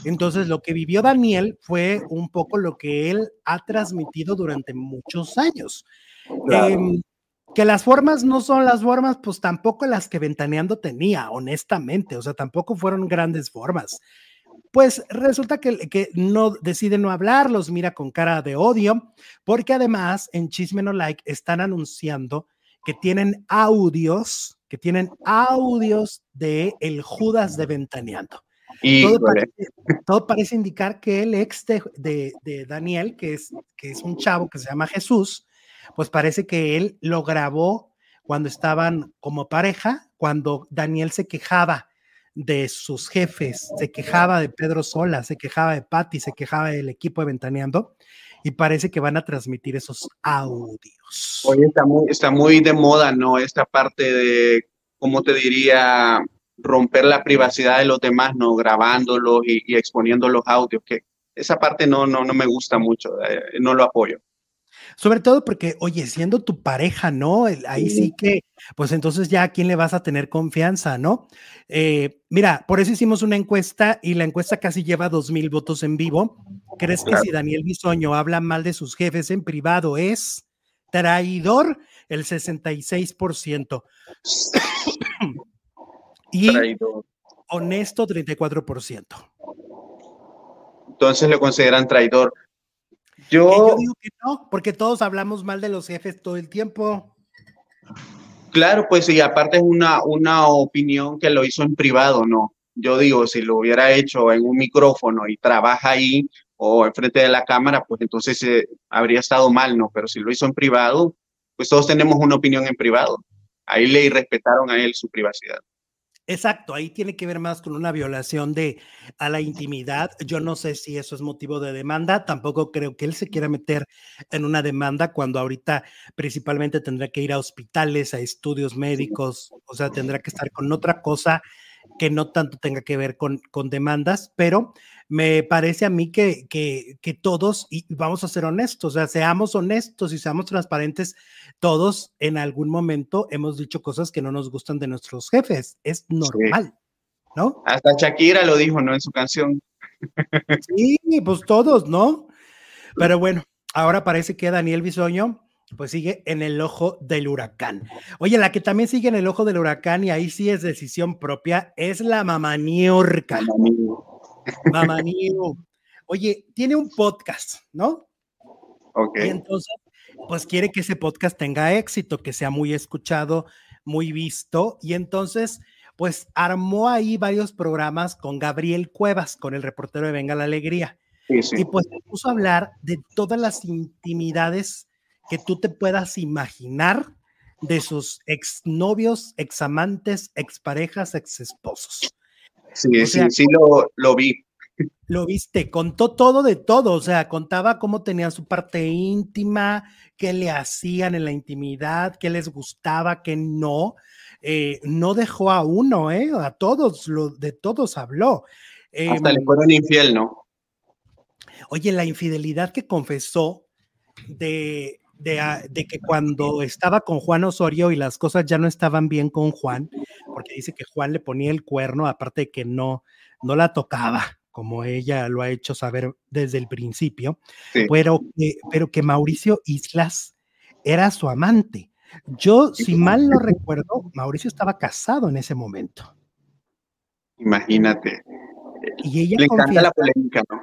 Entonces, 0.05 0.49
lo 0.49 0.61
que 0.61 0.73
vivió 0.73 1.03
Daniel 1.03 1.59
fue 1.61 2.03
un 2.09 2.29
poco 2.29 2.59
lo 2.59 2.77
que 2.77 3.11
él 3.11 3.29
ha 3.45 3.65
transmitido 3.65 4.35
durante 4.35 4.75
muchos 4.75 5.39
años. 5.39 5.85
Em, 6.51 7.01
que 7.55 7.65
las 7.65 7.85
formas 7.85 8.25
no 8.25 8.41
son 8.41 8.65
las 8.65 8.83
formas, 8.83 9.19
pues 9.23 9.41
tampoco 9.41 9.87
las 9.87 10.09
que 10.09 10.19
Ventaneando 10.19 10.79
tenía, 10.79 11.31
honestamente, 11.31 12.17
o 12.17 12.23
sea, 12.23 12.35
tampoco 12.35 12.75
fueron 12.75 13.07
grandes 13.07 13.51
formas 13.51 14.01
pues 14.75 15.05
resulta 15.09 15.59
que, 15.59 15.89
que, 15.89 16.09
no 16.15 16.51
decide 16.51 16.99
no 16.99 17.13
hablar, 17.13 17.49
los 17.49 17.71
mira 17.71 17.95
con 17.95 18.11
cara 18.11 18.43
de 18.43 18.57
odio, 18.57 19.15
porque 19.45 19.73
además 19.73 20.29
en 20.33 20.49
Chisme 20.49 20.83
No 20.83 20.93
Like 20.93 21.23
están 21.27 21.61
anunciando 21.61 22.49
que 22.85 22.95
tienen 22.95 23.45
audios, 23.49 24.59
que 24.69 24.79
tienen 24.79 25.11
audios 25.25 26.23
de 26.33 26.75
el 26.81 27.03
Judas 27.03 27.57
de 27.57 27.67
Ventaneando. 27.67 28.43
Todo 28.83 29.21
parece, 29.21 29.67
todo 30.05 30.27
parece, 30.27 30.55
indicar 30.55 31.01
que 31.01 31.23
el 31.23 31.35
ex 31.35 31.65
de, 31.65 32.33
de, 32.43 32.67
Daniel, 32.67 33.17
que 33.17 33.35
es, 33.35 33.51
que 33.77 33.91
es 33.91 34.03
un 34.03 34.17
chavo 34.17 34.49
que 34.51 34.59
se 34.59 34.69
llama 34.69 34.87
Jesús, 34.87 35.47
pues 35.97 36.11
parece 36.11 36.47
que 36.47 36.77
él 36.77 36.99
lo 37.01 37.23
grabó 37.23 37.95
cuando 38.23 38.49
estaban 38.49 39.15
como 39.21 39.49
pareja, 39.49 40.11
cuando 40.17 40.67
Daniel 40.71 41.13
se 41.13 41.27
quejaba 41.27 41.89
de 42.35 42.69
sus 42.69 43.09
jefes, 43.09 43.71
se 43.79 43.91
quejaba 43.93 44.41
de 44.41 44.49
Pedro 44.49 44.83
Sola, 44.83 45.23
se 45.23 45.37
quejaba 45.37 45.75
de 45.75 45.83
Patti, 45.83 46.21
se 46.21 46.33
quejaba 46.33 46.71
del 46.71 46.89
equipo 46.89 47.21
de 47.21 47.27
Ventaneando 47.27 47.97
y 48.47 48.51
parece 48.51 48.91
que 48.91 49.01
van 49.01 49.17
a 49.17 49.25
transmitir 49.25 49.75
esos 49.75 50.07
audios. 50.23 51.43
Oye, 51.45 51.65
está 51.67 51.87
muy, 51.87 52.05
está 52.11 52.31
muy 52.31 52.61
de 52.61 52.75
moda, 52.75 53.11
¿no? 53.11 53.39
Esta 53.39 53.65
parte 53.65 54.13
de, 54.13 54.69
¿cómo 54.99 55.23
te 55.23 55.33
diría? 55.33 56.23
Romper 56.59 57.07
la 57.07 57.25
privacidad 57.25 57.79
de 57.79 57.87
los 57.87 57.99
demás, 58.01 58.33
¿no? 58.37 58.55
Grabándolos 58.55 59.41
y, 59.45 59.75
exponiendo 59.75 60.29
los 60.29 60.43
audios, 60.45 60.83
que 60.85 61.05
esa 61.35 61.59
parte 61.59 61.87
no, 61.87 62.07
no, 62.07 62.23
no 62.23 62.35
me 62.35 62.45
gusta 62.45 62.79
mucho, 62.79 63.19
eh, 63.27 63.59
no 63.61 63.73
lo 63.73 63.85
apoyo. 63.85 64.19
Sobre 64.97 65.21
todo 65.21 65.45
porque, 65.45 65.77
oye, 65.81 66.07
siendo 66.07 66.43
tu 66.43 66.63
pareja, 66.63 67.11
¿no? 67.11 67.47
Ahí 67.67 67.91
sí 67.91 68.15
que, 68.17 68.45
pues 68.77 68.93
entonces 68.93 69.29
ya 69.29 69.43
a 69.43 69.49
quién 69.53 69.69
le 69.69 69.77
vas 69.77 69.95
a 69.95 70.03
tener 70.03 70.29
confianza, 70.29 70.99
¿no? 70.99 71.29
Eh, 71.69 72.21
mira, 72.31 72.65
por 72.69 72.81
eso 72.81 72.93
hicimos 72.93 73.23
una 73.23 73.37
encuesta 73.37 73.99
y 74.03 74.15
la 74.15 74.25
encuesta 74.25 74.59
casi 74.59 74.85
lleva 74.85 75.09
dos 75.09 75.31
mil 75.31 75.51
votos 75.51 75.83
en 75.83 75.97
vivo. 75.97 76.45
¿Crees 76.79 77.05
que 77.05 77.17
si 77.19 77.31
Daniel 77.31 77.63
Bisoño 77.65 78.15
habla 78.15 78.41
mal 78.41 78.63
de 78.63 78.73
sus 78.73 78.97
jefes 78.97 79.31
en 79.31 79.43
privado 79.43 79.97
es 79.97 80.47
traidor? 80.91 81.79
El 82.09 82.25
66%. 82.25 83.83
y 86.33 86.77
honesto, 87.49 88.07
34%. 88.07 89.05
Entonces 90.89 91.29
lo 91.29 91.41
consideran 91.41 91.89
traidor. 91.89 92.33
Yo, 93.31 93.77
digo 93.79 93.95
que 94.01 94.11
no, 94.25 94.49
porque 94.51 94.73
todos 94.73 95.03
hablamos 95.03 95.45
mal 95.45 95.61
de 95.61 95.69
los 95.69 95.87
jefes 95.87 96.23
todo 96.23 96.37
el 96.37 96.49
tiempo. 96.49 97.15
Claro, 98.53 98.87
pues 98.89 99.07
sí, 99.07 99.21
aparte 99.21 99.57
es 99.57 99.63
una, 99.63 100.03
una 100.05 100.47
opinión 100.47 101.19
que 101.19 101.31
lo 101.31 101.45
hizo 101.45 101.63
en 101.63 101.75
privado, 101.75 102.25
¿no? 102.25 102.55
Yo 102.75 102.99
digo, 102.99 103.27
si 103.27 103.43
lo 103.43 103.59
hubiera 103.59 103.93
hecho 103.93 104.33
en 104.33 104.45
un 104.45 104.57
micrófono 104.57 105.29
y 105.29 105.37
trabaja 105.37 105.91
ahí 105.91 106.29
o 106.57 106.87
enfrente 106.87 107.21
de 107.21 107.29
la 107.29 107.45
cámara, 107.45 107.85
pues 107.87 108.01
entonces 108.01 108.43
eh, 108.43 108.69
habría 108.89 109.21
estado 109.21 109.51
mal, 109.51 109.77
¿no? 109.77 109.91
Pero 109.93 110.07
si 110.07 110.21
lo 110.21 110.31
hizo 110.31 110.47
en 110.47 110.53
privado, 110.53 111.17
pues 111.57 111.69
todos 111.69 111.87
tenemos 111.87 112.17
una 112.17 112.37
opinión 112.37 112.67
en 112.67 112.75
privado. 112.75 113.19
Ahí 113.67 113.87
le 113.87 114.09
respetaron 114.11 114.71
a 114.71 114.77
él 114.77 114.95
su 114.95 115.09
privacidad. 115.09 115.59
Exacto, 116.29 116.73
ahí 116.73 116.89
tiene 116.89 117.17
que 117.17 117.27
ver 117.27 117.39
más 117.39 117.61
con 117.61 117.75
una 117.77 117.93
violación 117.93 118.55
de 118.55 118.81
a 119.19 119.29
la 119.29 119.43
intimidad. 119.43 120.11
Yo 120.25 120.41
no 120.41 120.57
sé 120.57 120.75
si 120.75 120.97
eso 120.97 121.15
es 121.15 121.21
motivo 121.21 121.61
de 121.61 121.73
demanda, 121.75 122.25
tampoco 122.25 122.73
creo 122.73 122.97
que 122.97 123.05
él 123.05 123.13
se 123.15 123.29
quiera 123.29 123.49
meter 123.51 123.85
en 124.31 124.47
una 124.47 124.63
demanda 124.63 125.13
cuando 125.13 125.39
ahorita 125.39 125.85
principalmente 126.15 126.81
tendrá 126.81 127.09
que 127.09 127.21
ir 127.21 127.33
a 127.35 127.39
hospitales, 127.39 128.15
a 128.15 128.21
estudios 128.21 128.75
médicos, 128.75 129.53
o 129.67 129.75
sea, 129.75 129.91
tendrá 129.91 130.19
que 130.21 130.31
estar 130.31 130.51
con 130.51 130.73
otra 130.73 131.03
cosa 131.03 131.43
que 131.99 132.09
no 132.11 132.31
tanto 132.33 132.59
tenga 132.59 132.81
que 132.83 132.97
ver 132.97 133.17
con, 133.19 133.41
con 133.51 133.69
demandas, 133.71 134.33
pero 134.37 134.73
me 135.09 135.43
parece 135.43 135.85
a 135.85 135.91
mí 135.91 136.11
que, 136.11 136.47
que, 136.49 136.99
que, 137.01 137.15
todos, 137.15 137.67
y 137.71 137.87
vamos 137.95 138.25
a 138.25 138.29
ser 138.29 138.45
honestos, 138.45 138.95
o 138.95 138.99
sea, 138.99 139.07
seamos 139.07 139.55
honestos 139.55 140.13
y 140.13 140.19
seamos 140.19 140.47
transparentes, 140.47 141.15
todos 141.59 142.15
en 142.19 142.39
algún 142.39 142.71
momento 142.71 143.27
hemos 143.31 143.59
dicho 143.59 143.83
cosas 143.83 144.11
que 144.11 144.23
no 144.23 144.33
nos 144.33 144.51
gustan 144.51 144.79
de 144.79 144.87
nuestros 144.87 145.29
jefes, 145.31 145.79
es 145.85 146.07
normal, 146.09 146.75
¿no? 147.37 147.63
Hasta 147.67 147.93
Shakira 147.99 148.45
lo 148.45 148.57
dijo, 148.57 148.81
¿no? 148.81 148.95
En 148.95 149.01
su 149.01 149.11
canción. 149.11 149.61
Sí, 150.77 150.99
pues 151.25 151.41
todos, 151.47 151.89
¿no? 151.89 152.29
Pero 152.97 153.19
bueno, 153.19 153.43
ahora 153.73 154.05
parece 154.05 154.37
que 154.37 154.51
Daniel 154.51 154.83
Bisoño 154.83 155.41
pues 155.77 155.91
sigue 155.91 156.23
en 156.27 156.43
el 156.43 156.61
ojo 156.61 156.99
del 157.01 157.27
huracán. 157.27 157.89
Oye, 158.19 158.39
la 158.39 158.53
que 158.53 158.61
también 158.61 158.89
sigue 158.89 159.09
en 159.09 159.15
el 159.15 159.27
ojo 159.27 159.45
del 159.45 159.59
huracán 159.59 160.05
y 160.05 160.11
ahí 160.11 160.31
sí 160.31 160.51
es 160.51 160.63
decisión 160.63 161.19
propia 161.19 161.73
es 161.77 162.01
la 162.01 162.23
Mamaniu. 164.73 165.57
Oye, 166.07 166.47
tiene 166.55 166.77
un 166.77 166.91
podcast, 166.91 167.61
¿no? 167.73 168.09
Ok. 168.95 169.19
Y 169.25 169.29
entonces, 169.29 169.75
pues 170.29 170.47
quiere 170.47 170.71
que 170.71 170.81
ese 170.81 170.97
podcast 170.97 171.37
tenga 171.37 171.75
éxito, 171.75 172.19
que 172.19 172.33
sea 172.33 172.51
muy 172.51 172.75
escuchado, 172.75 173.47
muy 173.85 174.13
visto. 174.13 174.79
Y 174.83 174.95
entonces, 174.95 175.61
pues 175.97 176.29
armó 176.35 176.89
ahí 176.89 177.17
varios 177.17 177.53
programas 177.53 178.17
con 178.17 178.39
Gabriel 178.39 178.91
Cuevas, 178.91 179.37
con 179.37 179.55
el 179.55 179.63
reportero 179.63 180.07
de 180.07 180.13
Venga 180.13 180.35
la 180.35 180.45
Alegría. 180.45 180.99
Y 181.29 181.65
pues 181.65 181.87
se 181.91 182.01
puso 182.07 182.29
a 182.29 182.33
hablar 182.33 182.73
de 182.83 182.99
todas 183.15 183.41
las 183.41 183.65
intimidades 183.65 184.89
que 185.31 185.39
tú 185.39 185.59
te 185.59 185.71
puedas 185.71 186.19
imaginar 186.19 187.15
de 187.63 187.81
sus 187.81 188.21
exnovios, 188.27 189.33
examantes, 189.39 190.33
exparejas, 190.35 191.15
exesposos. 191.15 192.15
Sí, 192.75 193.07
sí, 193.07 193.21
sí, 193.31 193.47
lo, 193.51 193.91
lo 193.97 194.15
vi. 194.15 194.45
Lo 195.07 195.27
viste, 195.27 195.71
contó 195.71 196.13
todo 196.13 196.43
de 196.43 196.57
todo, 196.57 196.93
o 196.93 197.01
sea, 197.01 197.29
contaba 197.29 197.79
cómo 197.79 198.03
tenían 198.03 198.33
su 198.33 198.47
parte 198.47 198.87
íntima, 198.87 199.85
qué 200.17 200.33
le 200.33 200.51
hacían 200.51 201.15
en 201.15 201.25
la 201.25 201.33
intimidad, 201.33 202.17
qué 202.17 202.31
les 202.31 202.49
gustaba, 202.49 203.23
qué 203.23 203.37
no. 203.37 203.97
Eh, 204.41 204.81
no 204.83 205.15
dejó 205.15 205.51
a 205.51 205.63
uno, 205.63 206.11
¿eh? 206.11 206.31
A 206.39 206.51
todos, 206.51 207.07
lo, 207.09 207.31
de 207.31 207.53
todos 207.53 207.97
habló. 207.97 208.45
Hasta 208.93 209.33
le 209.33 209.39
em, 209.39 209.45
fueron 209.45 209.71
infiel, 209.71 210.15
¿no? 210.15 210.47
Oye, 211.71 211.93
la 211.93 212.05
infidelidad 212.05 212.73
que 212.73 212.87
confesó 212.87 213.65
de, 214.27 215.01
de, 215.19 215.41
de, 215.71 215.87
que 215.87 216.01
cuando 216.01 216.63
estaba 216.63 217.01
con 217.01 217.21
Juan 217.21 217.45
Osorio 217.45 217.91
y 217.91 217.97
las 217.97 218.19
cosas 218.19 218.45
ya 218.47 218.59
no 218.59 218.67
estaban 218.67 219.09
bien 219.09 219.31
con 219.31 219.51
Juan, 219.51 219.91
porque 220.27 220.55
dice 220.55 220.73
que 220.73 220.85
Juan 220.85 221.13
le 221.13 221.21
ponía 221.21 221.51
el 221.51 221.65
cuerno, 221.65 222.07
aparte 222.07 222.43
de 222.43 222.51
que 222.51 222.65
no, 222.65 223.05
no 223.43 223.57
la 223.57 223.73
tocaba, 223.73 224.23
como 224.51 224.85
ella 224.85 225.29
lo 225.29 225.43
ha 225.43 225.51
hecho 225.51 225.75
saber 225.75 226.15
desde 226.31 226.59
el 226.59 226.69
principio, 226.69 227.39
pero, 227.89 228.21
que, 228.37 228.55
pero 228.71 228.91
que 228.91 229.03
Mauricio 229.03 229.61
Islas 229.65 230.37
era 230.85 231.11
su 231.11 231.29
amante. 231.29 231.91
Yo, 232.27 232.73
si 232.75 232.95
mal 232.95 233.29
no 233.29 233.39
recuerdo, 233.41 234.11
Mauricio 234.15 234.49
estaba 234.49 234.79
casado 234.79 235.29
en 235.29 235.37
ese 235.37 235.55
momento. 235.55 236.15
Imagínate. 237.39 238.23
Y 238.99 239.23
ella 239.23 239.37
Le 239.41 239.47
encanta 239.47 239.83
la 239.83 239.91
polémica, 239.91 240.43
¿no? 240.49 240.63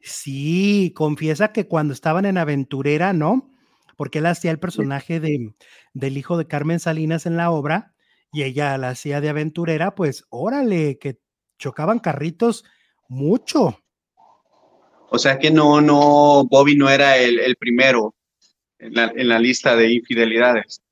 Sí, 0.00 0.92
confiesa 0.96 1.52
que 1.52 1.66
cuando 1.66 1.92
estaban 1.92 2.24
en 2.24 2.38
Aventurera, 2.38 3.12
¿no? 3.12 3.50
Porque 3.96 4.18
él 4.18 4.26
hacía 4.26 4.50
el 4.50 4.58
personaje 4.58 5.20
de, 5.20 5.54
del 5.92 6.16
hijo 6.16 6.38
de 6.38 6.46
Carmen 6.46 6.80
Salinas 6.80 7.26
en 7.26 7.36
la 7.36 7.50
obra 7.50 7.94
y 8.36 8.42
ella 8.42 8.76
la 8.76 8.90
hacía 8.90 9.22
de 9.22 9.30
aventurera, 9.30 9.94
pues 9.94 10.26
órale, 10.28 10.98
que 10.98 11.18
chocaban 11.58 12.00
carritos 12.00 12.64
mucho. 13.08 13.80
O 15.08 15.18
sea 15.18 15.38
que 15.38 15.50
no, 15.50 15.80
no, 15.80 16.44
Bobby 16.44 16.76
no 16.76 16.90
era 16.90 17.16
el, 17.16 17.56
primero 17.56 18.14
en 18.78 18.92
la, 19.28 19.38
lista 19.38 19.74
de 19.74 19.90
infidelidades. 19.90 20.82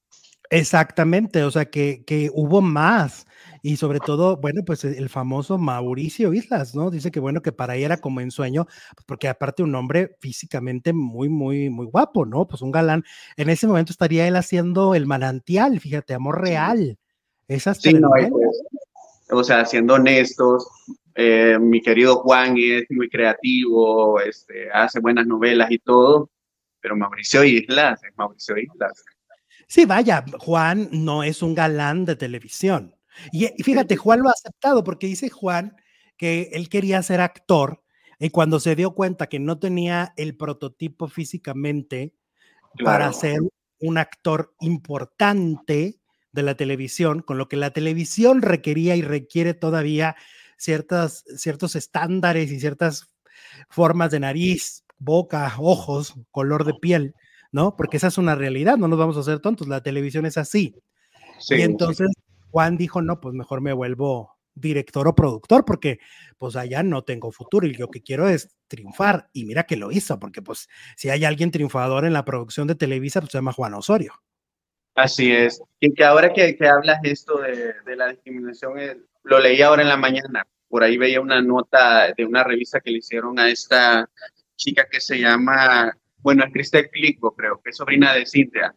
Exactamente, 0.48 1.42
o 1.42 1.50
sea 1.50 1.66
que, 1.66 2.02
que, 2.06 2.30
hubo 2.32 2.62
más. 2.62 3.26
Y 3.60 3.76
sobre 3.76 3.98
todo, 4.00 4.38
bueno, 4.38 4.62
pues 4.64 4.84
el 4.84 5.10
famoso 5.10 5.58
Mauricio 5.58 6.32
Islas, 6.32 6.74
¿no? 6.74 6.90
Dice 6.90 7.10
que 7.10 7.20
bueno, 7.20 7.42
que 7.42 7.52
para 7.52 7.76
ella 7.76 7.86
era 7.86 7.96
como 7.98 8.22
ensueño, 8.22 8.66
porque 9.06 9.28
aparte 9.28 9.62
un 9.62 9.74
hombre 9.74 10.16
físicamente 10.18 10.94
muy, 10.94 11.28
muy, 11.28 11.68
muy 11.68 11.84
guapo, 11.84 12.24
¿no? 12.24 12.46
Pues 12.46 12.62
un 12.62 12.72
galán. 12.72 13.04
En 13.36 13.50
ese 13.50 13.66
momento 13.66 13.92
estaría 13.92 14.26
él 14.26 14.36
haciendo 14.36 14.94
el 14.94 15.04
manantial, 15.04 15.78
fíjate, 15.78 16.14
amor 16.14 16.40
real. 16.40 16.98
Esas 17.48 17.80
sí, 17.80 17.92
no, 17.94 18.10
pues, 18.10 18.62
o 19.30 19.44
sea, 19.44 19.64
siendo 19.64 19.94
honestos, 19.94 20.68
eh, 21.14 21.58
mi 21.60 21.80
querido 21.80 22.16
Juan 22.16 22.56
es 22.58 22.84
muy 22.90 23.08
creativo, 23.08 24.20
este, 24.20 24.70
hace 24.72 25.00
buenas 25.00 25.26
novelas 25.26 25.70
y 25.70 25.78
todo, 25.78 26.30
pero 26.80 26.96
Mauricio 26.96 27.44
Islas 27.44 28.02
es 28.04 28.16
Mauricio 28.16 28.56
Islas. 28.58 29.04
Sí, 29.66 29.86
vaya, 29.86 30.24
Juan 30.38 30.88
no 30.92 31.22
es 31.22 31.42
un 31.42 31.54
galán 31.54 32.04
de 32.04 32.16
televisión. 32.16 32.94
Y, 33.32 33.46
fíjate, 33.62 33.96
Juan 33.96 34.20
lo 34.20 34.28
ha 34.28 34.32
aceptado 34.32 34.84
porque 34.84 35.06
dice 35.06 35.30
Juan 35.30 35.76
que 36.16 36.50
él 36.52 36.68
quería 36.68 37.02
ser 37.02 37.20
actor 37.20 37.82
y 38.18 38.30
cuando 38.30 38.60
se 38.60 38.76
dio 38.76 38.94
cuenta 38.94 39.28
que 39.28 39.38
no 39.38 39.58
tenía 39.58 40.12
el 40.16 40.36
prototipo 40.36 41.08
físicamente 41.08 42.14
para 42.82 43.12
ser 43.12 43.40
un 43.80 43.98
actor 43.98 44.54
importante 44.60 46.00
de 46.34 46.42
la 46.42 46.56
televisión, 46.56 47.22
con 47.22 47.38
lo 47.38 47.48
que 47.48 47.56
la 47.56 47.70
televisión 47.70 48.42
requería 48.42 48.96
y 48.96 49.02
requiere 49.02 49.54
todavía 49.54 50.16
ciertas, 50.58 51.24
ciertos 51.36 51.76
estándares 51.76 52.50
y 52.50 52.58
ciertas 52.58 53.08
formas 53.70 54.10
de 54.10 54.20
nariz, 54.20 54.84
boca, 54.98 55.54
ojos, 55.58 56.14
color 56.32 56.64
de 56.64 56.74
piel, 56.74 57.14
¿no? 57.52 57.76
Porque 57.76 57.98
esa 57.98 58.08
es 58.08 58.18
una 58.18 58.34
realidad, 58.34 58.76
no 58.76 58.88
nos 58.88 58.98
vamos 58.98 59.16
a 59.16 59.20
hacer 59.20 59.38
tontos, 59.38 59.68
la 59.68 59.82
televisión 59.82 60.26
es 60.26 60.36
así. 60.36 60.74
y 61.50 61.62
entonces 61.62 62.08
Juan 62.50 62.76
dijo, 62.76 63.00
no, 63.00 63.20
pues 63.20 63.34
mejor 63.34 63.60
me 63.60 63.72
vuelvo 63.72 64.34
director 64.56 65.06
o 65.06 65.14
productor 65.14 65.64
porque 65.64 65.98
pues 66.38 66.56
allá 66.56 66.82
no 66.82 67.02
tengo 67.02 67.32
futuro 67.32 67.66
y 67.66 67.74
lo 67.74 67.88
que 67.88 68.02
quiero 68.02 68.28
es 68.28 68.56
triunfar 68.68 69.28
y 69.32 69.44
mira 69.44 69.64
que 69.64 69.76
lo 69.76 69.90
hizo 69.90 70.20
porque 70.20 70.42
pues 70.42 70.68
si 70.96 71.10
hay 71.10 71.24
alguien 71.24 71.50
triunfador 71.50 72.04
en 72.04 72.12
la 72.12 72.24
producción 72.24 72.68
de 72.68 72.76
Televisa 72.76 73.20
pues 73.20 73.32
se 73.32 73.38
llama 73.38 73.52
Juan 73.52 73.74
Osorio. 73.74 74.12
Así 74.94 75.32
es. 75.32 75.60
Y 75.80 75.92
que 75.92 76.04
ahora 76.04 76.32
que, 76.32 76.56
que 76.56 76.66
hablas 76.66 76.98
esto 77.02 77.38
de, 77.38 77.74
de 77.84 77.96
la 77.96 78.08
discriminación, 78.08 78.78
eh, 78.78 78.96
lo 79.24 79.40
leí 79.40 79.60
ahora 79.62 79.82
en 79.82 79.88
la 79.88 79.96
mañana. 79.96 80.46
Por 80.68 80.82
ahí 80.82 80.96
veía 80.96 81.20
una 81.20 81.40
nota 81.40 82.12
de 82.16 82.24
una 82.24 82.44
revista 82.44 82.80
que 82.80 82.90
le 82.90 82.98
hicieron 82.98 83.38
a 83.38 83.48
esta 83.48 84.08
chica 84.56 84.86
que 84.90 85.00
se 85.00 85.18
llama, 85.18 85.96
bueno, 86.18 86.44
es 86.44 86.52
Cristel 86.52 86.90
Clico, 86.90 87.34
creo, 87.34 87.60
que 87.62 87.70
es 87.70 87.76
sobrina 87.76 88.14
de 88.14 88.26
Cintia. 88.26 88.74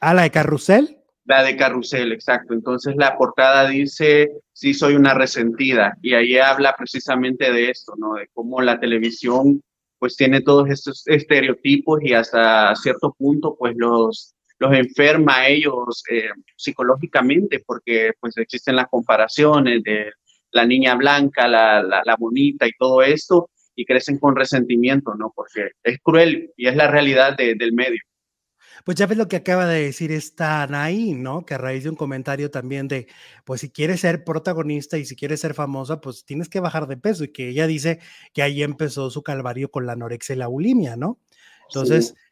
¿A 0.00 0.14
la 0.14 0.22
de 0.22 0.30
Carrusel? 0.30 0.98
La 1.24 1.42
de 1.42 1.56
Carrusel, 1.56 2.12
exacto. 2.12 2.54
Entonces 2.54 2.94
la 2.96 3.16
portada 3.16 3.68
dice, 3.68 4.30
sí 4.52 4.74
soy 4.74 4.94
una 4.94 5.14
resentida. 5.14 5.96
Y 6.02 6.14
ahí 6.14 6.38
habla 6.38 6.74
precisamente 6.76 7.52
de 7.52 7.70
esto, 7.70 7.94
¿no? 7.96 8.14
De 8.14 8.28
cómo 8.32 8.60
la 8.62 8.78
televisión 8.80 9.62
pues 9.98 10.16
tiene 10.16 10.40
todos 10.40 10.70
estos 10.70 11.02
estereotipos 11.06 12.00
y 12.02 12.14
hasta 12.14 12.74
cierto 12.76 13.14
punto 13.18 13.56
pues 13.58 13.74
los 13.76 14.34
los 14.58 14.74
enferma 14.74 15.38
a 15.38 15.48
ellos 15.48 16.02
eh, 16.10 16.30
psicológicamente, 16.56 17.62
porque 17.64 18.12
pues 18.20 18.36
existen 18.36 18.76
las 18.76 18.88
comparaciones 18.88 19.82
de 19.82 20.12
la 20.50 20.64
niña 20.64 20.94
blanca, 20.94 21.46
la, 21.46 21.82
la, 21.82 22.16
bonita 22.18 22.66
y 22.66 22.72
todo 22.78 23.02
esto, 23.02 23.50
y 23.74 23.84
crecen 23.84 24.18
con 24.18 24.34
resentimiento, 24.34 25.14
¿no? 25.14 25.32
Porque 25.34 25.70
es 25.82 25.98
cruel 26.02 26.52
y 26.56 26.66
es 26.66 26.74
la 26.74 26.88
realidad 26.88 27.36
del 27.36 27.72
medio. 27.72 28.00
Pues 28.84 28.96
ya 28.96 29.06
ves 29.06 29.18
lo 29.18 29.28
que 29.28 29.36
acaba 29.36 29.66
de 29.66 29.82
decir 29.82 30.12
esta 30.12 30.62
Anaí, 30.62 31.12
¿no? 31.12 31.44
Que 31.44 31.54
a 31.54 31.58
raíz 31.58 31.84
de 31.84 31.90
un 31.90 31.96
comentario 31.96 32.50
también 32.50 32.88
de, 32.88 33.06
pues 33.44 33.60
si 33.60 33.70
quieres 33.70 34.00
ser 34.00 34.24
protagonista 34.24 34.96
y 34.98 35.04
si 35.04 35.14
quieres 35.14 35.40
ser 35.40 35.52
famosa, 35.52 36.00
pues 36.00 36.24
tienes 36.24 36.48
que 36.48 36.60
bajar 36.60 36.86
de 36.86 36.96
peso 36.96 37.24
y 37.24 37.32
que 37.32 37.50
ella 37.50 37.66
dice 37.66 38.00
que 38.32 38.42
ahí 38.42 38.62
empezó 38.62 39.10
su 39.10 39.22
calvario 39.22 39.70
con 39.70 39.84
la 39.84 39.92
anorexia 39.92 40.34
y 40.34 40.38
la 40.38 40.46
bulimia, 40.46 40.96
¿no? 40.96 41.20
Entonces, 41.68 42.14
Sí, 42.16 42.27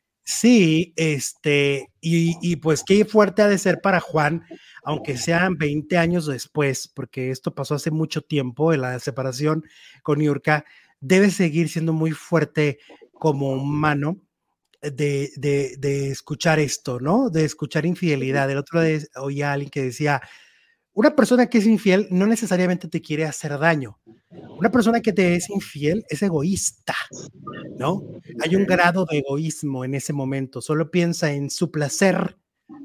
este, 0.97 1.89
y, 2.01 2.57
pues 2.57 2.83
qué 2.85 3.05
fuerte 3.05 3.43
ha 3.43 3.49
de 3.49 3.59
ser 3.59 3.81
para 3.81 4.01
Juan, 4.01 4.45
aunque 4.85 5.17
sean 5.17 5.57
20 5.57 5.97
años 5.97 6.27
después, 6.27 6.89
porque 6.89 7.31
esto 7.31 7.55
pasó 7.55 7.77
hace 7.77 7.91
mucho 7.93 8.23
tiempo 8.23 8.73
en 8.75 8.83
la 8.83 8.99
separación 8.99 9.65
con 10.03 10.21
Yurka, 10.21 10.65
debe 11.01 11.31
seguir 11.31 11.69
siendo 11.69 11.93
muy 11.93 12.11
fuerte 12.11 12.79
como 13.13 13.53
humano 13.53 14.21
de, 14.83 15.31
de, 15.37 15.77
de 15.79 16.11
escuchar 16.11 16.59
esto, 16.59 17.01
¿no? 17.01 17.31
De 17.31 17.45
escuchar 17.45 17.87
infidelidad. 17.87 18.51
El 18.51 18.59
otro 18.59 18.83
día 18.83 19.01
oía 19.17 19.51
a 19.51 19.53
alguien 19.55 19.71
que 19.71 19.83
decía, 19.83 20.21
una 20.97 21.15
persona 21.15 21.47
que 21.47 21.59
es 21.59 21.67
infiel 21.67 22.09
no 22.11 22.27
necesariamente 22.27 22.89
te 22.89 23.03
quiere 23.03 23.27
hacer 23.27 23.59
daño. 23.59 23.99
Una 24.59 24.71
persona 24.71 25.03
que 25.03 25.13
te 25.13 25.35
es 25.35 25.51
infiel 25.51 26.07
es 26.09 26.23
egoísta, 26.23 26.95
¿no? 27.79 28.03
Hay 28.43 28.57
un 28.57 28.65
grado 28.65 29.05
de 29.05 29.19
egoísmo 29.19 29.85
en 29.85 29.95
ese 29.95 30.15
momento, 30.15 30.63
solo 30.63 30.91
piensa 30.91 31.33
en 31.33 31.51
su 31.51 31.71
placer 31.71 32.39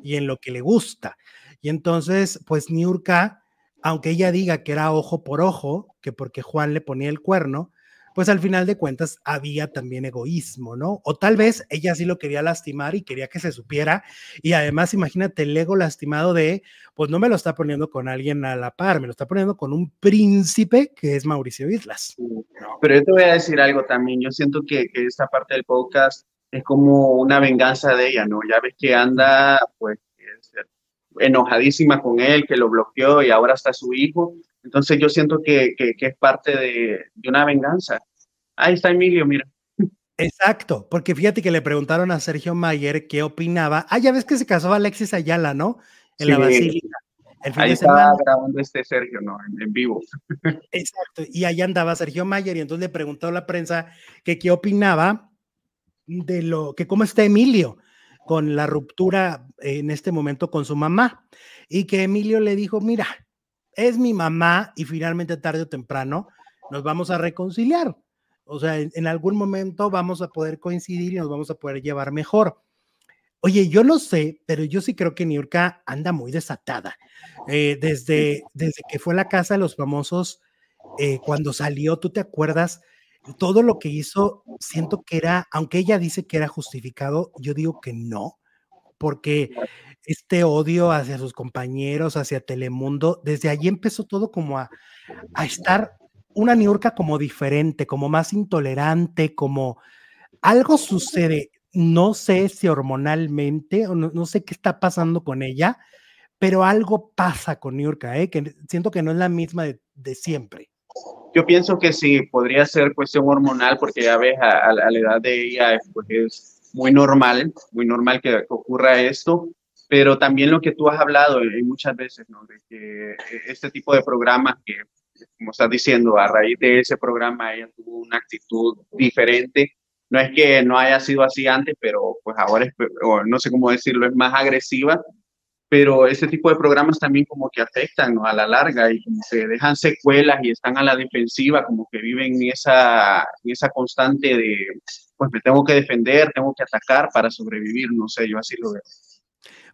y 0.04 0.18
en 0.18 0.28
lo 0.28 0.38
que 0.38 0.52
le 0.52 0.60
gusta. 0.60 1.18
Y 1.62 1.70
entonces, 1.70 2.42
pues 2.46 2.70
Niurka, 2.70 3.46
aunque 3.82 4.10
ella 4.10 4.34
diga 4.34 4.62
que 4.62 4.74
era 4.74 4.92
ojo 4.92 5.24
por 5.24 5.40
ojo, 5.40 5.96
que 6.02 6.12
porque 6.12 6.42
Juan 6.42 6.74
le 6.74 6.82
ponía 6.82 7.08
el 7.08 7.22
cuerno, 7.22 7.72
pues 8.14 8.30
al 8.30 8.40
final 8.40 8.66
de 8.66 8.78
cuentas 8.78 9.18
había 9.24 9.72
también 9.72 10.06
egoísmo, 10.06 10.76
¿no? 10.76 11.02
O 11.04 11.16
tal 11.16 11.38
vez 11.38 11.66
ella 11.70 11.96
sí 11.96 12.06
lo 12.06 12.18
quería 12.18 12.42
lastimar 12.42 12.96
y 12.96 13.04
quería 13.04 13.28
que 13.28 13.40
se 13.40 13.52
supiera. 13.52 14.04
Y 14.42 14.54
además, 14.54 14.94
imagínate 14.94 15.44
el 15.44 15.56
ego 15.56 15.76
lastimado 15.76 16.34
de, 16.34 16.64
pues 16.94 17.10
no 17.10 17.20
me 17.20 17.30
lo 17.30 17.36
está 17.36 17.56
poniendo 17.56 17.90
con 17.90 18.08
alguien 18.08 18.46
a 18.46 18.56
la 18.56 18.72
par, 18.72 19.00
me 19.00 19.08
lo 19.08 19.12
está 19.12 19.28
poniendo 19.28 19.58
con 19.58 19.74
un 19.74 19.92
príncipe 20.00 20.94
que 20.96 21.16
es 21.16 21.26
Mauricio 21.26 21.70
Islas. 21.70 22.16
Pero 22.82 22.96
yo 22.96 23.04
te 23.04 23.12
voy 23.12 23.24
a 23.24 23.34
decir 23.34 23.60
algo 23.60 23.86
también. 23.86 24.22
Yo 24.22 24.32
siento 24.32 24.62
que, 24.68 24.88
que 24.90 25.06
esta 25.06 25.28
parte 25.28 25.54
del 25.54 25.64
podcast 25.64 26.28
es 26.52 26.64
como 26.64 27.14
una 27.14 27.40
venganza 27.40 27.96
de 27.96 28.10
ella, 28.10 28.26
¿no? 28.26 28.40
Ya 28.50 28.60
ves 28.60 28.76
que 28.78 28.94
anda, 28.94 29.60
pues, 29.78 30.00
enojadísima 31.20 32.02
con 32.02 32.20
él, 32.20 32.46
que 32.48 32.58
lo 32.58 32.70
bloqueó 32.70 33.22
y 33.22 33.32
ahora 33.32 33.54
está 33.54 33.74
su 33.74 33.94
hijo. 33.94 34.36
Entonces 34.64 35.00
yo 35.00 35.10
siento 35.10 35.40
que, 35.44 35.76
que, 35.76 35.96
es 36.00 36.18
parte 36.18 36.56
de, 36.56 37.06
de, 37.16 37.30
una 37.30 37.46
venganza. 37.46 38.00
Ahí 38.56 38.76
está 38.76 38.90
Emilio, 38.90 39.26
mira. 39.26 39.46
Exacto, 40.18 40.88
porque 40.90 41.16
fíjate 41.16 41.42
que 41.42 41.52
le 41.52 41.62
preguntaron 41.62 42.12
a 42.12 42.20
Sergio 42.20 42.54
Mayer 42.54 43.08
qué 43.08 43.24
opinaba. 43.24 43.88
Ah, 43.90 43.98
ya 43.98 44.12
ves 44.12 44.26
que 44.26 44.38
se 44.38 44.46
casó 44.46 44.74
Alexis 44.74 45.14
Ayala, 45.14 45.54
¿no? 45.54 45.80
En 46.20 46.30
la 46.30 46.38
Basílica. 46.38 46.98
El 47.44 47.54
fin 47.54 47.64
Ahí 47.64 47.70
de 47.70 47.74
estaba 47.74 48.14
grabando 48.24 48.60
este 48.60 48.84
Sergio, 48.84 49.20
¿no? 49.22 49.36
En, 49.60 49.74
vivo. 49.74 50.02
Exacto, 50.72 51.24
y 51.28 51.46
ahí 51.46 51.62
andaba 51.62 51.96
Sergio 51.96 52.24
Mayer 52.24 52.58
y 52.58 52.60
entonces 52.60 52.82
le 52.82 52.90
preguntó 52.90 53.28
a 53.28 53.32
la 53.32 53.48
prensa 53.48 53.88
que 54.24 54.38
qué 54.38 54.52
opinaba 54.52 55.32
de 56.06 56.44
lo 56.44 56.76
que 56.76 56.86
cómo 56.88 57.04
está 57.04 57.24
Emilio 57.24 57.78
con 58.26 58.56
la 58.56 58.68
ruptura 58.68 59.48
en 59.60 59.90
este 59.90 60.12
momento 60.12 60.52
con 60.52 60.66
su 60.66 60.76
mamá 60.76 61.26
y 61.68 61.86
que 61.86 62.04
Emilio 62.04 62.40
le 62.40 62.56
dijo, 62.56 62.80
mira, 62.80 63.08
es 63.76 63.98
mi 63.98 64.14
mamá 64.14 64.74
y 64.76 64.86
finalmente 64.86 65.38
tarde 65.38 65.62
o 65.62 65.68
temprano 65.68 66.28
nos 66.70 66.84
vamos 66.84 67.10
a 67.10 67.18
reconciliar. 67.18 67.98
O 68.46 68.60
sea, 68.60 68.80
en, 68.80 69.08
algún 69.08 69.36
momento 69.36 69.90
vamos 69.90 70.22
a 70.22 70.28
poder 70.28 70.60
coincidir 70.60 71.14
y 71.14 71.18
nos 71.18 71.30
vamos 71.30 71.50
a 71.50 71.56
poder 71.56 71.82
llevar 71.82 72.12
mejor. 72.12 72.62
Oye, 73.40 73.70
yo 73.70 73.84
no 73.84 73.98
sé, 73.98 74.42
pero 74.46 74.64
yo 74.64 74.82
sí 74.82 74.94
creo 74.94 75.16
que 75.16 75.26
Niurka 75.26 75.84
anda 75.86 76.12
muy 76.12 76.32
desatada. 76.32 76.98
Eh, 77.48 77.78
desde, 77.80 78.44
desde 78.54 78.82
que 78.90 79.00
fue 79.00 79.14
a 79.14 79.18
la 79.18 79.30
casa 79.30 79.54
de 79.54 79.60
los 79.60 79.76
famosos, 79.76 80.42
eh, 81.00 81.20
cuando 81.24 81.54
salió, 81.54 81.98
¿tú 81.98 82.10
te 82.10 82.20
acuerdas? 82.20 82.82
Todo 83.38 83.64
lo 83.64 83.80
que 83.80 83.90
hizo, 83.90 84.44
siento 84.60 85.04
que 85.04 85.18
era, 85.18 85.48
aunque 85.52 85.78
ella 85.78 85.98
dice 85.98 86.28
que 86.28 86.38
era 86.38 86.48
justificado, 86.48 87.32
yo 87.40 87.54
digo 87.54 87.80
que 87.82 87.94
no, 87.94 88.40
porque 88.98 89.52
este 90.06 90.44
odio 90.44 90.92
hacia 90.92 91.18
sus 91.18 91.34
compañeros, 91.34 92.18
hacia 92.18 92.42
Telemundo, 92.42 93.22
desde 93.24 93.50
allí 93.50 93.68
empezó 93.68 94.04
todo 94.04 94.32
como 94.32 94.58
a, 94.58 94.70
a 95.34 95.46
estar 95.46 95.98
una 96.34 96.56
Niurka 96.56 96.96
como 96.96 97.18
diferente, 97.18 97.86
como 97.86 98.10
más 98.10 98.34
intolerante, 98.34 99.36
como 99.36 99.80
algo 100.42 100.78
sucede, 100.78 101.52
no 101.74 102.14
sé 102.14 102.50
si 102.50 102.68
hormonalmente, 102.68 103.88
o 103.88 103.96
no, 103.96 104.26
sé 104.26 104.44
qué 104.44 104.54
está 104.54 104.80
pasando 104.80 105.24
con 105.24 105.44
ella, 105.44 105.78
pero 106.40 106.64
algo 106.64 107.12
pasa 107.16 107.60
con 107.60 107.78
Niurka, 107.78 108.18
¿eh? 108.18 108.30
que 108.30 108.56
siento 108.68 108.92
que 108.92 109.04
no 109.04 109.12
es 109.12 109.18
la 109.18 109.30
misma 109.30 109.66
de, 109.66 110.16
siempre. 110.16 110.70
Yo 111.34 111.46
pienso 111.46 111.80
que 111.80 111.94
sí, 111.94 112.24
podría 112.24 112.66
ser 112.66 112.94
cuestión 112.94 113.26
hormonal, 113.28 113.78
porque 113.78 114.02
ya 114.02 114.18
ves, 114.18 114.38
a, 114.42 114.74
la 114.74 115.00
edad 115.00 115.22
de 115.22 115.48
ella 115.48 115.80
pues 115.94 116.08
es 116.10 116.72
muy 116.74 116.92
normal, 116.92 117.54
muy 117.72 117.86
normal 117.86 118.20
que, 118.22 118.44
ocurra 118.50 119.02
esto, 119.02 119.48
pero 119.92 120.18
también 120.18 120.50
lo 120.50 120.62
que 120.62 120.72
tú 120.72 120.88
has 120.88 120.98
hablado 120.98 121.44
y 121.44 121.62
muchas 121.64 121.94
veces, 121.98 122.26
¿no? 122.30 122.46
De 122.46 122.56
que 122.70 123.18
este 123.46 123.70
tipo 123.72 123.94
de 123.94 124.02
programas 124.02 124.56
que 124.66 124.76
como 125.38 125.52
estás 125.52 125.70
diciendo, 125.70 126.18
a 126.18 126.30
raíz 126.30 126.58
de 126.60 126.80
ese 126.80 126.96
programa 126.96 127.54
ella 127.54 127.70
tuvo 127.76 127.98
una 127.98 128.16
actitud 128.16 128.78
diferente. 128.94 129.74
No 130.10 130.18
es 130.22 130.32
que 130.34 130.64
no 130.64 130.78
haya 130.78 130.98
sido 131.02 131.24
así 131.24 131.46
antes, 131.46 131.76
pero 131.78 132.16
pues 132.24 132.38
ahora 132.40 132.64
es, 132.64 132.72
no 133.26 133.38
sé 133.38 133.52
cómo 133.52 133.70
decirlo, 133.70 134.08
es 134.08 134.16
más 134.16 134.34
agresiva. 134.34 134.98
Pero 135.68 136.08
ese 136.08 136.28
tipo 136.28 136.50
de 136.50 136.56
programas 136.56 136.98
también 136.98 137.26
como 137.26 137.50
que 137.50 137.62
afectan 137.62 138.16
a 138.24 138.32
la 138.32 138.48
larga 138.48 138.94
y 138.94 139.04
como 139.04 139.20
que 139.30 139.46
dejan 139.46 139.76
secuelas 139.76 140.40
y 140.42 140.52
están 140.52 140.78
a 140.78 140.84
la 140.84 140.96
defensiva, 140.96 141.66
como 141.66 141.90
que 141.92 141.98
viven 141.98 142.36
en 142.42 142.50
esa, 142.50 143.26
esa 143.44 143.68
constante 143.68 144.38
de, 144.38 144.56
pues 145.18 145.30
me 145.34 145.42
tengo 145.42 145.66
que 145.66 145.74
defender, 145.74 146.32
tengo 146.34 146.54
que 146.58 146.64
atacar 146.64 147.10
para 147.14 147.30
sobrevivir, 147.30 147.90
no 147.92 148.08
sé, 148.08 148.30
yo 148.30 148.38
así 148.38 148.56
lo 148.58 148.72
veo. 148.72 148.82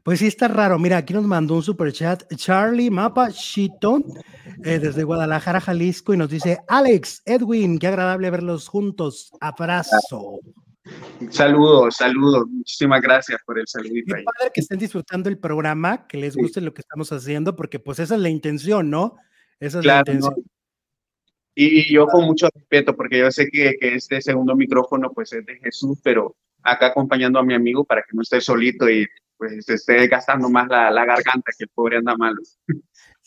Pues 0.08 0.20
sí, 0.20 0.28
está 0.28 0.48
raro. 0.48 0.80
Mira, 0.80 0.96
aquí 0.96 1.14
nos 1.14 1.26
mandó 1.26 1.56
un 1.56 1.64
super 1.64 1.92
chat 1.92 2.24
Charlie 2.34 2.90
Mapa 2.90 3.28
eh, 3.28 4.80
desde 4.80 5.04
Guadalajara, 5.04 5.60
Jalisco, 5.60 6.14
y 6.14 6.18
nos 6.18 6.30
dice: 6.30 6.60
Alex, 6.70 7.24
Edwin, 7.26 7.78
qué 7.78 7.88
agradable 7.88 8.30
verlos 8.30 8.70
juntos. 8.70 9.34
Abrazo. 9.42 10.40
Saludos, 11.30 11.98
saludos. 11.98 12.48
Muchísimas 12.48 13.02
gracias 13.02 13.42
por 13.46 13.60
el 13.60 13.68
saludito. 13.68 14.16
Qué 14.16 14.24
padre 14.24 14.52
que 14.54 14.62
estén 14.62 14.80
disfrutando 14.80 15.28
el 15.28 15.40
programa, 15.40 16.08
que 16.08 16.16
les 16.16 16.38
guste 16.38 16.62
lo 16.62 16.74
que 16.74 16.84
estamos 16.84 17.12
haciendo, 17.12 17.58
porque 17.58 17.80
pues 17.80 18.00
esa 18.00 18.16
es 18.16 18.22
la 18.22 18.30
intención, 18.30 18.90
¿no? 18.90 19.18
Esa 19.60 19.80
es 19.80 19.86
la 19.86 20.00
intención. 20.00 20.36
Y 21.54 21.94
yo 21.94 22.08
con 22.08 22.24
mucho 22.24 22.48
respeto, 22.56 22.96
porque 22.96 23.18
yo 23.18 23.30
sé 23.30 23.50
que, 23.50 23.76
que, 23.78 23.96
este 23.96 24.22
segundo 24.22 24.56
micrófono 24.56 25.12
pues 25.12 25.34
es 25.34 25.46
de 25.46 25.58
Jesús, 25.58 26.00
pero 26.02 26.38
acá 26.64 26.88
acompañando 26.88 27.40
a 27.40 27.44
mi 27.44 27.54
amigo 27.54 27.84
para 27.84 28.04
que 28.04 28.16
no 28.16 28.22
esté 28.22 28.40
solito 28.40 28.90
y 28.90 29.06
pues 29.38 29.66
se 29.66 29.76
esté 29.76 30.08
gastando 30.08 30.50
más 30.50 30.68
la, 30.68 30.90
la, 30.92 31.06
garganta, 31.06 31.52
que 31.58 31.66
el 31.66 31.70
pobre 31.70 31.98
anda 31.98 32.16
malo. 32.16 32.42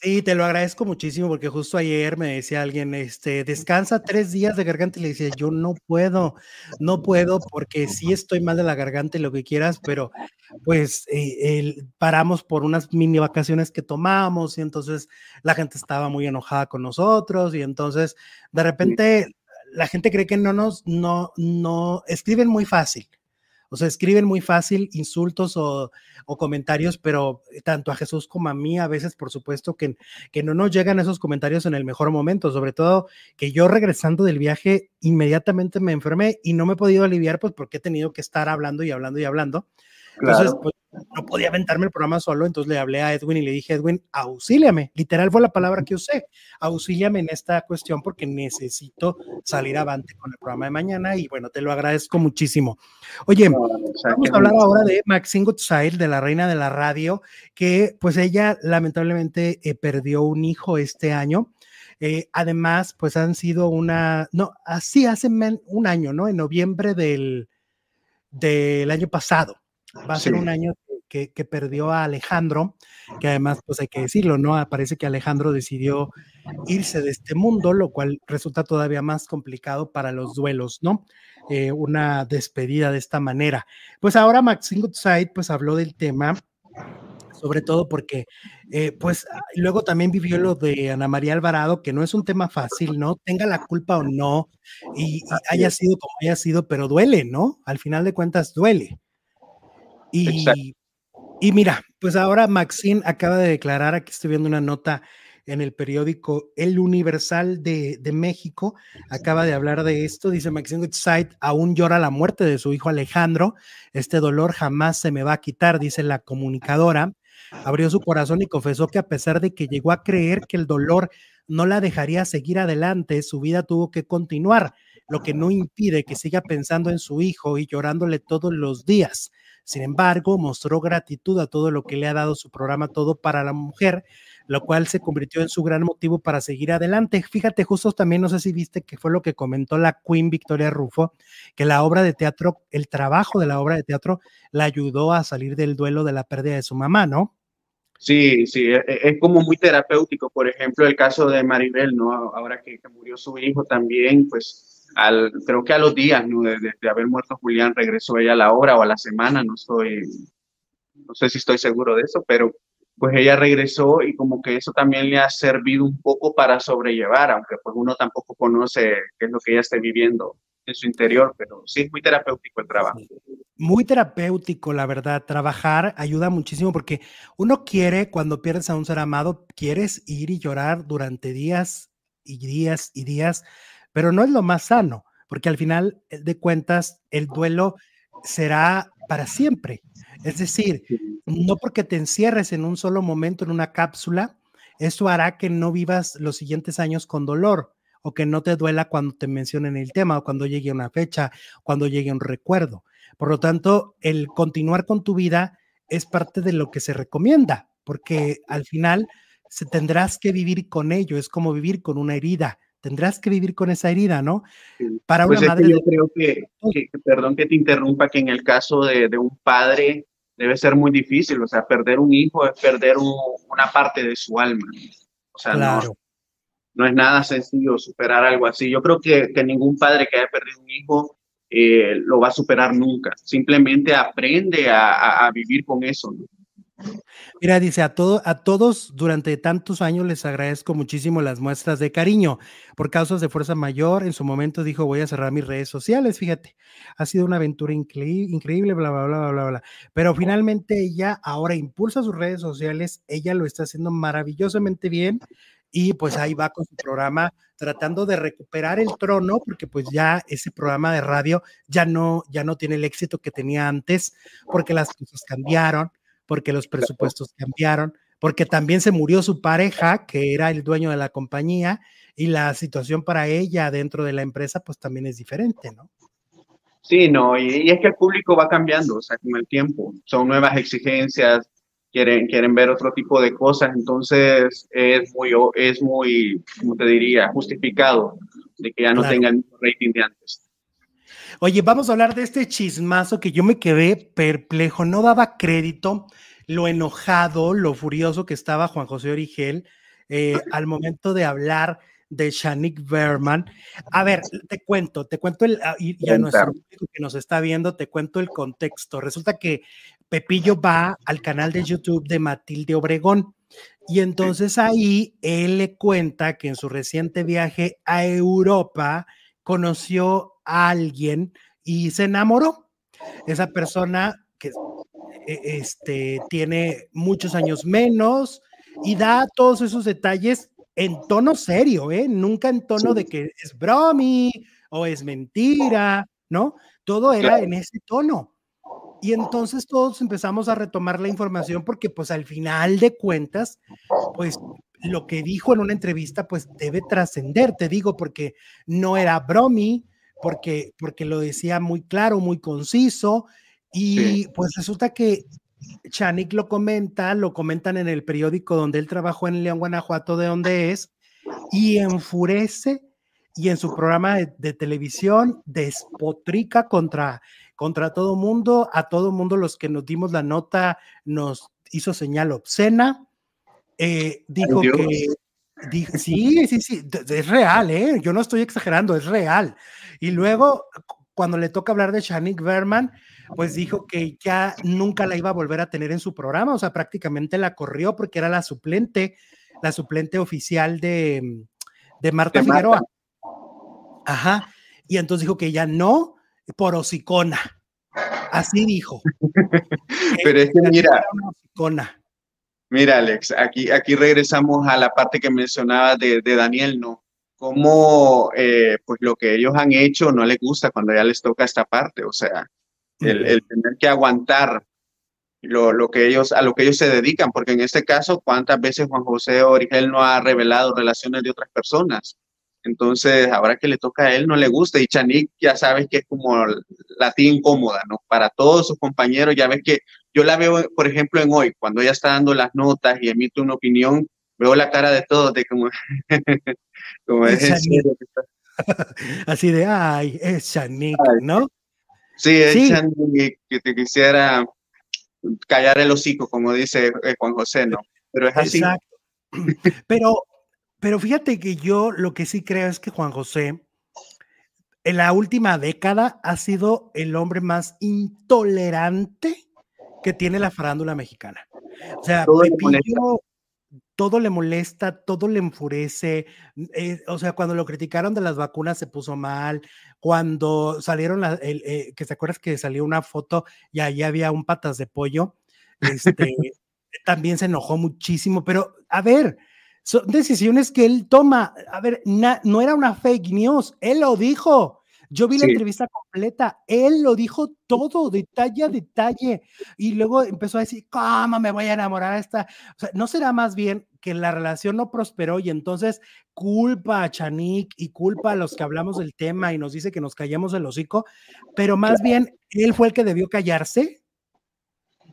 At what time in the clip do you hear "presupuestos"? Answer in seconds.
266.69-267.35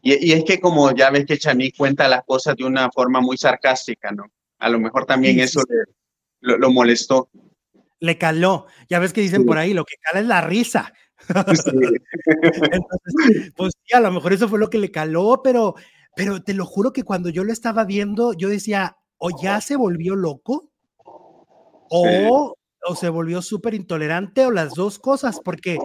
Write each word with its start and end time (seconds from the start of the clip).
Y, 0.03 0.31
es 0.31 0.43
que 0.43 0.59
como 0.61 0.93
ya 0.93 1.09
ves 1.09 1.25
que 1.25 1.39
Chanik 1.39 1.75
cuenta 1.75 2.07
las 2.07 2.23
cosas 2.23 2.55
de 2.55 2.65
una 2.65 2.91
forma 2.91 3.19
muy 3.19 3.35
sarcástica, 3.35 4.11
¿no? 4.11 4.25
A 4.59 4.69
lo 4.69 4.79
mejor 4.79 5.07
también 5.07 5.39
eso 5.39 5.63
lo 6.39 6.69
molestó 6.71 7.29
le 7.99 8.17
caló. 8.17 8.67
Ya 8.89 8.99
ves 8.99 9.13
que 9.13 9.21
dicen 9.21 9.45
por 9.45 9.57
ahí, 9.57 9.73
lo 9.73 9.85
que 9.85 9.95
cala 10.01 10.19
es 10.19 10.27
la 10.27 10.41
risa. 10.41 10.93
pues 13.55 13.73
sí, 13.83 13.95
a 13.95 13.99
lo 13.99 14.11
mejor 14.11 14.33
eso 14.33 14.47
fue 14.47 14.59
lo 14.59 14.69
que 14.69 14.77
le 14.77 14.91
caló, 14.91 15.41
pero, 15.43 15.75
pero 16.15 16.43
te 16.43 16.53
lo 16.53 16.65
juro 16.65 16.93
que 16.93 17.03
cuando 17.03 17.29
yo 17.29 17.43
lo 17.43 17.51
estaba 17.51 17.85
viendo, 17.85 18.33
yo 18.33 18.49
decía, 18.49 18.97
o 19.17 19.29
ya 19.41 19.61
se 19.61 19.75
volvió 19.75 20.15
loco, 20.15 20.69
o, 21.89 22.55
o 22.83 22.95
se 22.95 23.09
volvió 23.09 23.41
súper 23.41 23.73
intolerante, 23.73 24.45
o 24.45 24.51
las 24.51 24.73
dos 24.73 24.99
cosas, 24.99 25.39
porque 25.43 25.79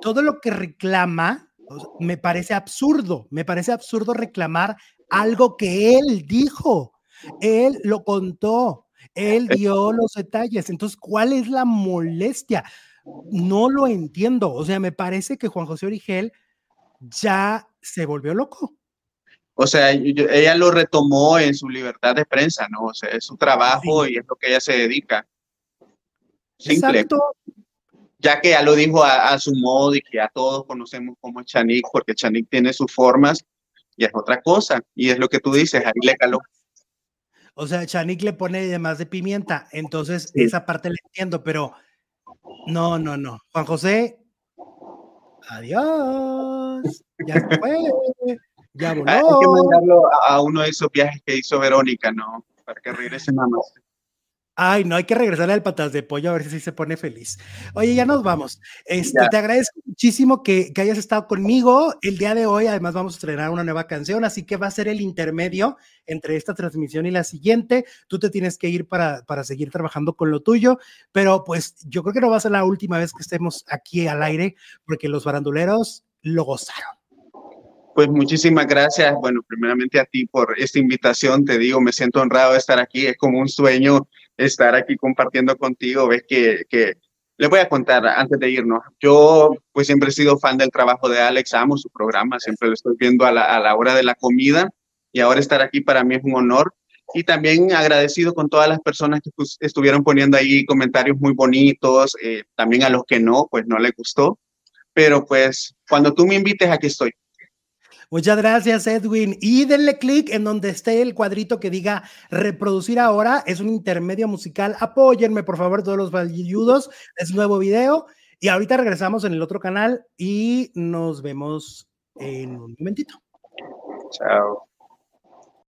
todo 0.00 0.22
lo 0.22 0.40
que 0.40 0.50
reclama 0.50 1.52
me 2.00 2.16
parece 2.16 2.54
absurdo, 2.54 3.28
me 3.30 3.44
parece 3.44 3.72
absurdo 3.72 4.14
reclamar 4.14 4.76
algo 5.08 5.56
que 5.56 5.98
él 5.98 6.24
dijo, 6.26 6.94
él 7.40 7.78
lo 7.84 8.04
contó, 8.04 8.86
él 9.14 9.48
dio 9.48 9.92
los 9.92 10.12
detalles. 10.14 10.70
Entonces, 10.70 10.96
¿cuál 10.96 11.32
es 11.32 11.48
la 11.48 11.64
molestia? 11.64 12.64
No 13.30 13.70
lo 13.70 13.86
entiendo. 13.86 14.52
O 14.52 14.64
sea, 14.64 14.80
me 14.80 14.92
parece 14.92 15.38
que 15.38 15.48
Juan 15.48 15.66
José 15.66 15.86
Origel 15.86 16.32
ya 17.00 17.66
se 17.80 18.06
volvió 18.06 18.34
loco. 18.34 18.74
O 19.54 19.66
sea, 19.66 19.90
ella 19.90 20.54
lo 20.54 20.70
retomó 20.70 21.38
en 21.38 21.54
su 21.54 21.68
libertad 21.68 22.14
de 22.14 22.24
prensa, 22.24 22.66
¿no? 22.70 22.86
O 22.86 22.94
sea, 22.94 23.10
es 23.10 23.24
su 23.24 23.36
trabajo 23.36 24.06
y 24.06 24.16
es 24.16 24.24
lo 24.26 24.36
que 24.36 24.48
ella 24.48 24.60
se 24.60 24.72
dedica. 24.72 25.26
Simple. 26.58 27.06
Ya 28.18 28.40
que 28.40 28.50
ya 28.50 28.62
lo 28.62 28.74
dijo 28.74 29.02
a, 29.02 29.38
su 29.38 29.52
modo 29.54 29.94
y 29.94 30.02
que 30.02 30.18
ya 30.18 30.30
todos 30.32 30.66
conocemos 30.66 31.16
como 31.20 31.42
Chanik, 31.42 31.86
porque 31.90 32.14
Chanik 32.14 32.48
tiene 32.50 32.72
sus 32.72 32.92
formas 32.92 33.44
y 33.96 34.04
es 34.04 34.10
otra 34.14 34.40
cosa. 34.42 34.80
Y 34.94 35.10
es 35.10 35.18
lo 35.18 35.28
que 35.28 35.40
tú 35.40 35.52
dices, 35.52 35.82
ahí 35.84 35.92
le 36.02 36.16
caló. 36.16 36.40
O 37.54 37.66
sea, 37.66 37.86
Chanik 37.86 38.22
le 38.22 38.32
pone 38.32 38.60
además 38.60 38.98
de 38.98 39.06
pimienta, 39.06 39.68
entonces 39.72 40.30
esa 40.34 40.64
parte 40.66 40.88
la 40.88 40.96
entiendo, 41.04 41.42
pero 41.42 41.72
no, 42.66 42.98
no, 42.98 43.16
no. 43.16 43.38
Juan 43.52 43.66
José, 43.66 44.18
adiós. 45.48 47.02
Ya 47.26 47.40
fue. 47.40 48.38
Ya 48.74 48.94
voló. 48.94 49.10
Hay 49.10 49.22
que 49.22 49.46
mandarlo 49.48 50.02
a 50.28 50.42
uno 50.42 50.62
de 50.62 50.68
esos 50.68 50.90
viajes 50.92 51.20
que 51.26 51.36
hizo 51.36 51.58
Verónica, 51.58 52.12
¿no? 52.12 52.44
Para 52.64 52.80
que 52.80 52.92
regrese 52.92 53.32
nada 53.32 53.48
más. 53.48 53.74
Ay, 54.62 54.84
no 54.84 54.96
hay 54.96 55.04
que 55.04 55.14
regresarle 55.14 55.54
al 55.54 55.62
patas 55.62 55.90
de 55.90 56.02
pollo 56.02 56.28
a 56.28 56.34
ver 56.34 56.44
si 56.44 56.60
se 56.60 56.72
pone 56.72 56.98
feliz. 56.98 57.38
Oye, 57.72 57.94
ya 57.94 58.04
nos 58.04 58.22
vamos. 58.22 58.60
Este, 58.84 59.18
te 59.30 59.36
agradezco 59.38 59.80
muchísimo 59.86 60.42
que, 60.42 60.70
hayas 60.76 60.98
estado 60.98 61.26
conmigo 61.26 61.94
el 62.02 62.18
día 62.18 62.34
de 62.34 62.44
hoy. 62.44 62.66
Además, 62.66 62.92
vamos 62.92 63.14
a 63.14 63.16
estrenar 63.16 63.48
una 63.48 63.64
nueva 63.64 63.86
canción, 63.86 64.22
así 64.22 64.44
que 64.44 64.58
va 64.58 64.66
a 64.66 64.70
ser 64.70 64.86
el 64.88 65.00
intermedio 65.00 65.78
entre 66.04 66.36
esta 66.36 66.52
transmisión 66.52 67.06
y 67.06 67.10
la 67.10 67.24
siguiente. 67.24 67.86
Tú 68.06 68.18
te 68.18 68.28
tienes 68.28 68.58
que 68.58 68.68
ir 68.68 68.86
para, 68.86 69.24
para 69.24 69.44
seguir 69.44 69.70
trabajando 69.70 70.12
con 70.12 70.30
lo 70.30 70.40
tuyo, 70.40 70.78
pero 71.10 71.42
pues 71.42 71.76
yo 71.86 72.02
creo 72.02 72.12
que 72.12 72.20
no 72.20 72.28
va 72.28 72.36
a 72.36 72.40
ser 72.40 72.52
la 72.52 72.64
última 72.64 72.98
vez 72.98 73.14
que 73.14 73.22
estemos 73.22 73.64
aquí 73.66 74.08
al 74.08 74.22
aire, 74.22 74.56
porque 74.84 75.08
los 75.08 75.24
baranduleros 75.24 76.04
lo 76.20 76.44
gozaron. 76.44 77.00
Pues 77.94 78.08
muchísimas 78.08 78.66
gracias. 78.66 79.14
Bueno, 79.20 79.40
primeramente 79.46 79.98
a 79.98 80.04
ti 80.04 80.26
por 80.26 80.54
esta 80.58 80.78
invitación. 80.78 81.46
Te 81.46 81.58
digo, 81.58 81.80
me 81.80 81.92
siento 81.92 82.20
honrado 82.20 82.52
de 82.52 82.58
estar 82.58 82.78
aquí. 82.78 83.06
Es 83.06 83.16
como 83.16 83.40
un 83.40 83.48
sueño 83.48 84.06
estar 84.44 84.74
aquí 84.74 84.96
compartiendo 84.96 85.56
contigo. 85.56 86.08
Ves 86.08 86.24
que, 86.28 86.64
que 86.68 86.94
les 87.36 87.48
voy 87.48 87.60
a 87.60 87.68
contar 87.68 88.06
antes 88.06 88.38
de 88.38 88.50
irnos. 88.50 88.80
Yo 89.00 89.54
pues 89.72 89.86
siempre 89.86 90.10
he 90.10 90.12
sido 90.12 90.38
fan 90.38 90.58
del 90.58 90.70
trabajo 90.70 91.08
de 91.08 91.20
Alex, 91.20 91.54
amo 91.54 91.76
su 91.76 91.88
programa, 91.90 92.38
siempre 92.38 92.68
lo 92.68 92.74
estoy 92.74 92.96
viendo 92.98 93.24
a 93.24 93.32
la, 93.32 93.42
a 93.42 93.60
la 93.60 93.74
hora 93.76 93.94
de 93.94 94.02
la 94.02 94.14
comida 94.14 94.68
y 95.12 95.20
ahora 95.20 95.40
estar 95.40 95.60
aquí 95.60 95.80
para 95.80 96.04
mí 96.04 96.16
es 96.16 96.24
un 96.24 96.34
honor. 96.34 96.74
Y 97.12 97.24
también 97.24 97.72
agradecido 97.72 98.34
con 98.34 98.48
todas 98.48 98.68
las 98.68 98.78
personas 98.80 99.20
que 99.20 99.30
pues, 99.34 99.56
estuvieron 99.60 100.04
poniendo 100.04 100.36
ahí 100.36 100.64
comentarios 100.64 101.16
muy 101.18 101.32
bonitos, 101.32 102.16
eh, 102.22 102.44
también 102.54 102.84
a 102.84 102.88
los 102.88 103.02
que 103.04 103.18
no, 103.18 103.48
pues 103.50 103.66
no 103.66 103.78
les 103.78 103.92
gustó. 103.96 104.38
Pero 104.92 105.24
pues 105.26 105.74
cuando 105.88 106.14
tú 106.14 106.26
me 106.26 106.36
invites, 106.36 106.70
aquí 106.70 106.86
estoy. 106.86 107.10
Muchas 108.12 108.36
gracias, 108.36 108.88
Edwin. 108.88 109.36
Y 109.40 109.66
denle 109.66 109.98
clic 109.98 110.30
en 110.30 110.42
donde 110.42 110.68
esté 110.70 111.00
el 111.00 111.14
cuadrito 111.14 111.60
que 111.60 111.70
diga 111.70 112.02
reproducir 112.28 112.98
ahora. 112.98 113.44
Es 113.46 113.60
un 113.60 113.68
intermedio 113.68 114.26
musical. 114.26 114.76
Apóyenme, 114.80 115.44
por 115.44 115.56
favor, 115.56 115.84
todos 115.84 115.96
los 115.96 116.10
valludos. 116.10 116.90
Es 117.16 117.32
nuevo 117.32 117.58
video. 117.58 118.06
Y 118.40 118.48
ahorita 118.48 118.76
regresamos 118.78 119.22
en 119.24 119.34
el 119.34 119.42
otro 119.42 119.60
canal 119.60 120.04
y 120.16 120.72
nos 120.74 121.22
vemos 121.22 121.88
en 122.16 122.56
un 122.56 122.74
momentito. 122.78 123.14
Chao. 124.10 124.69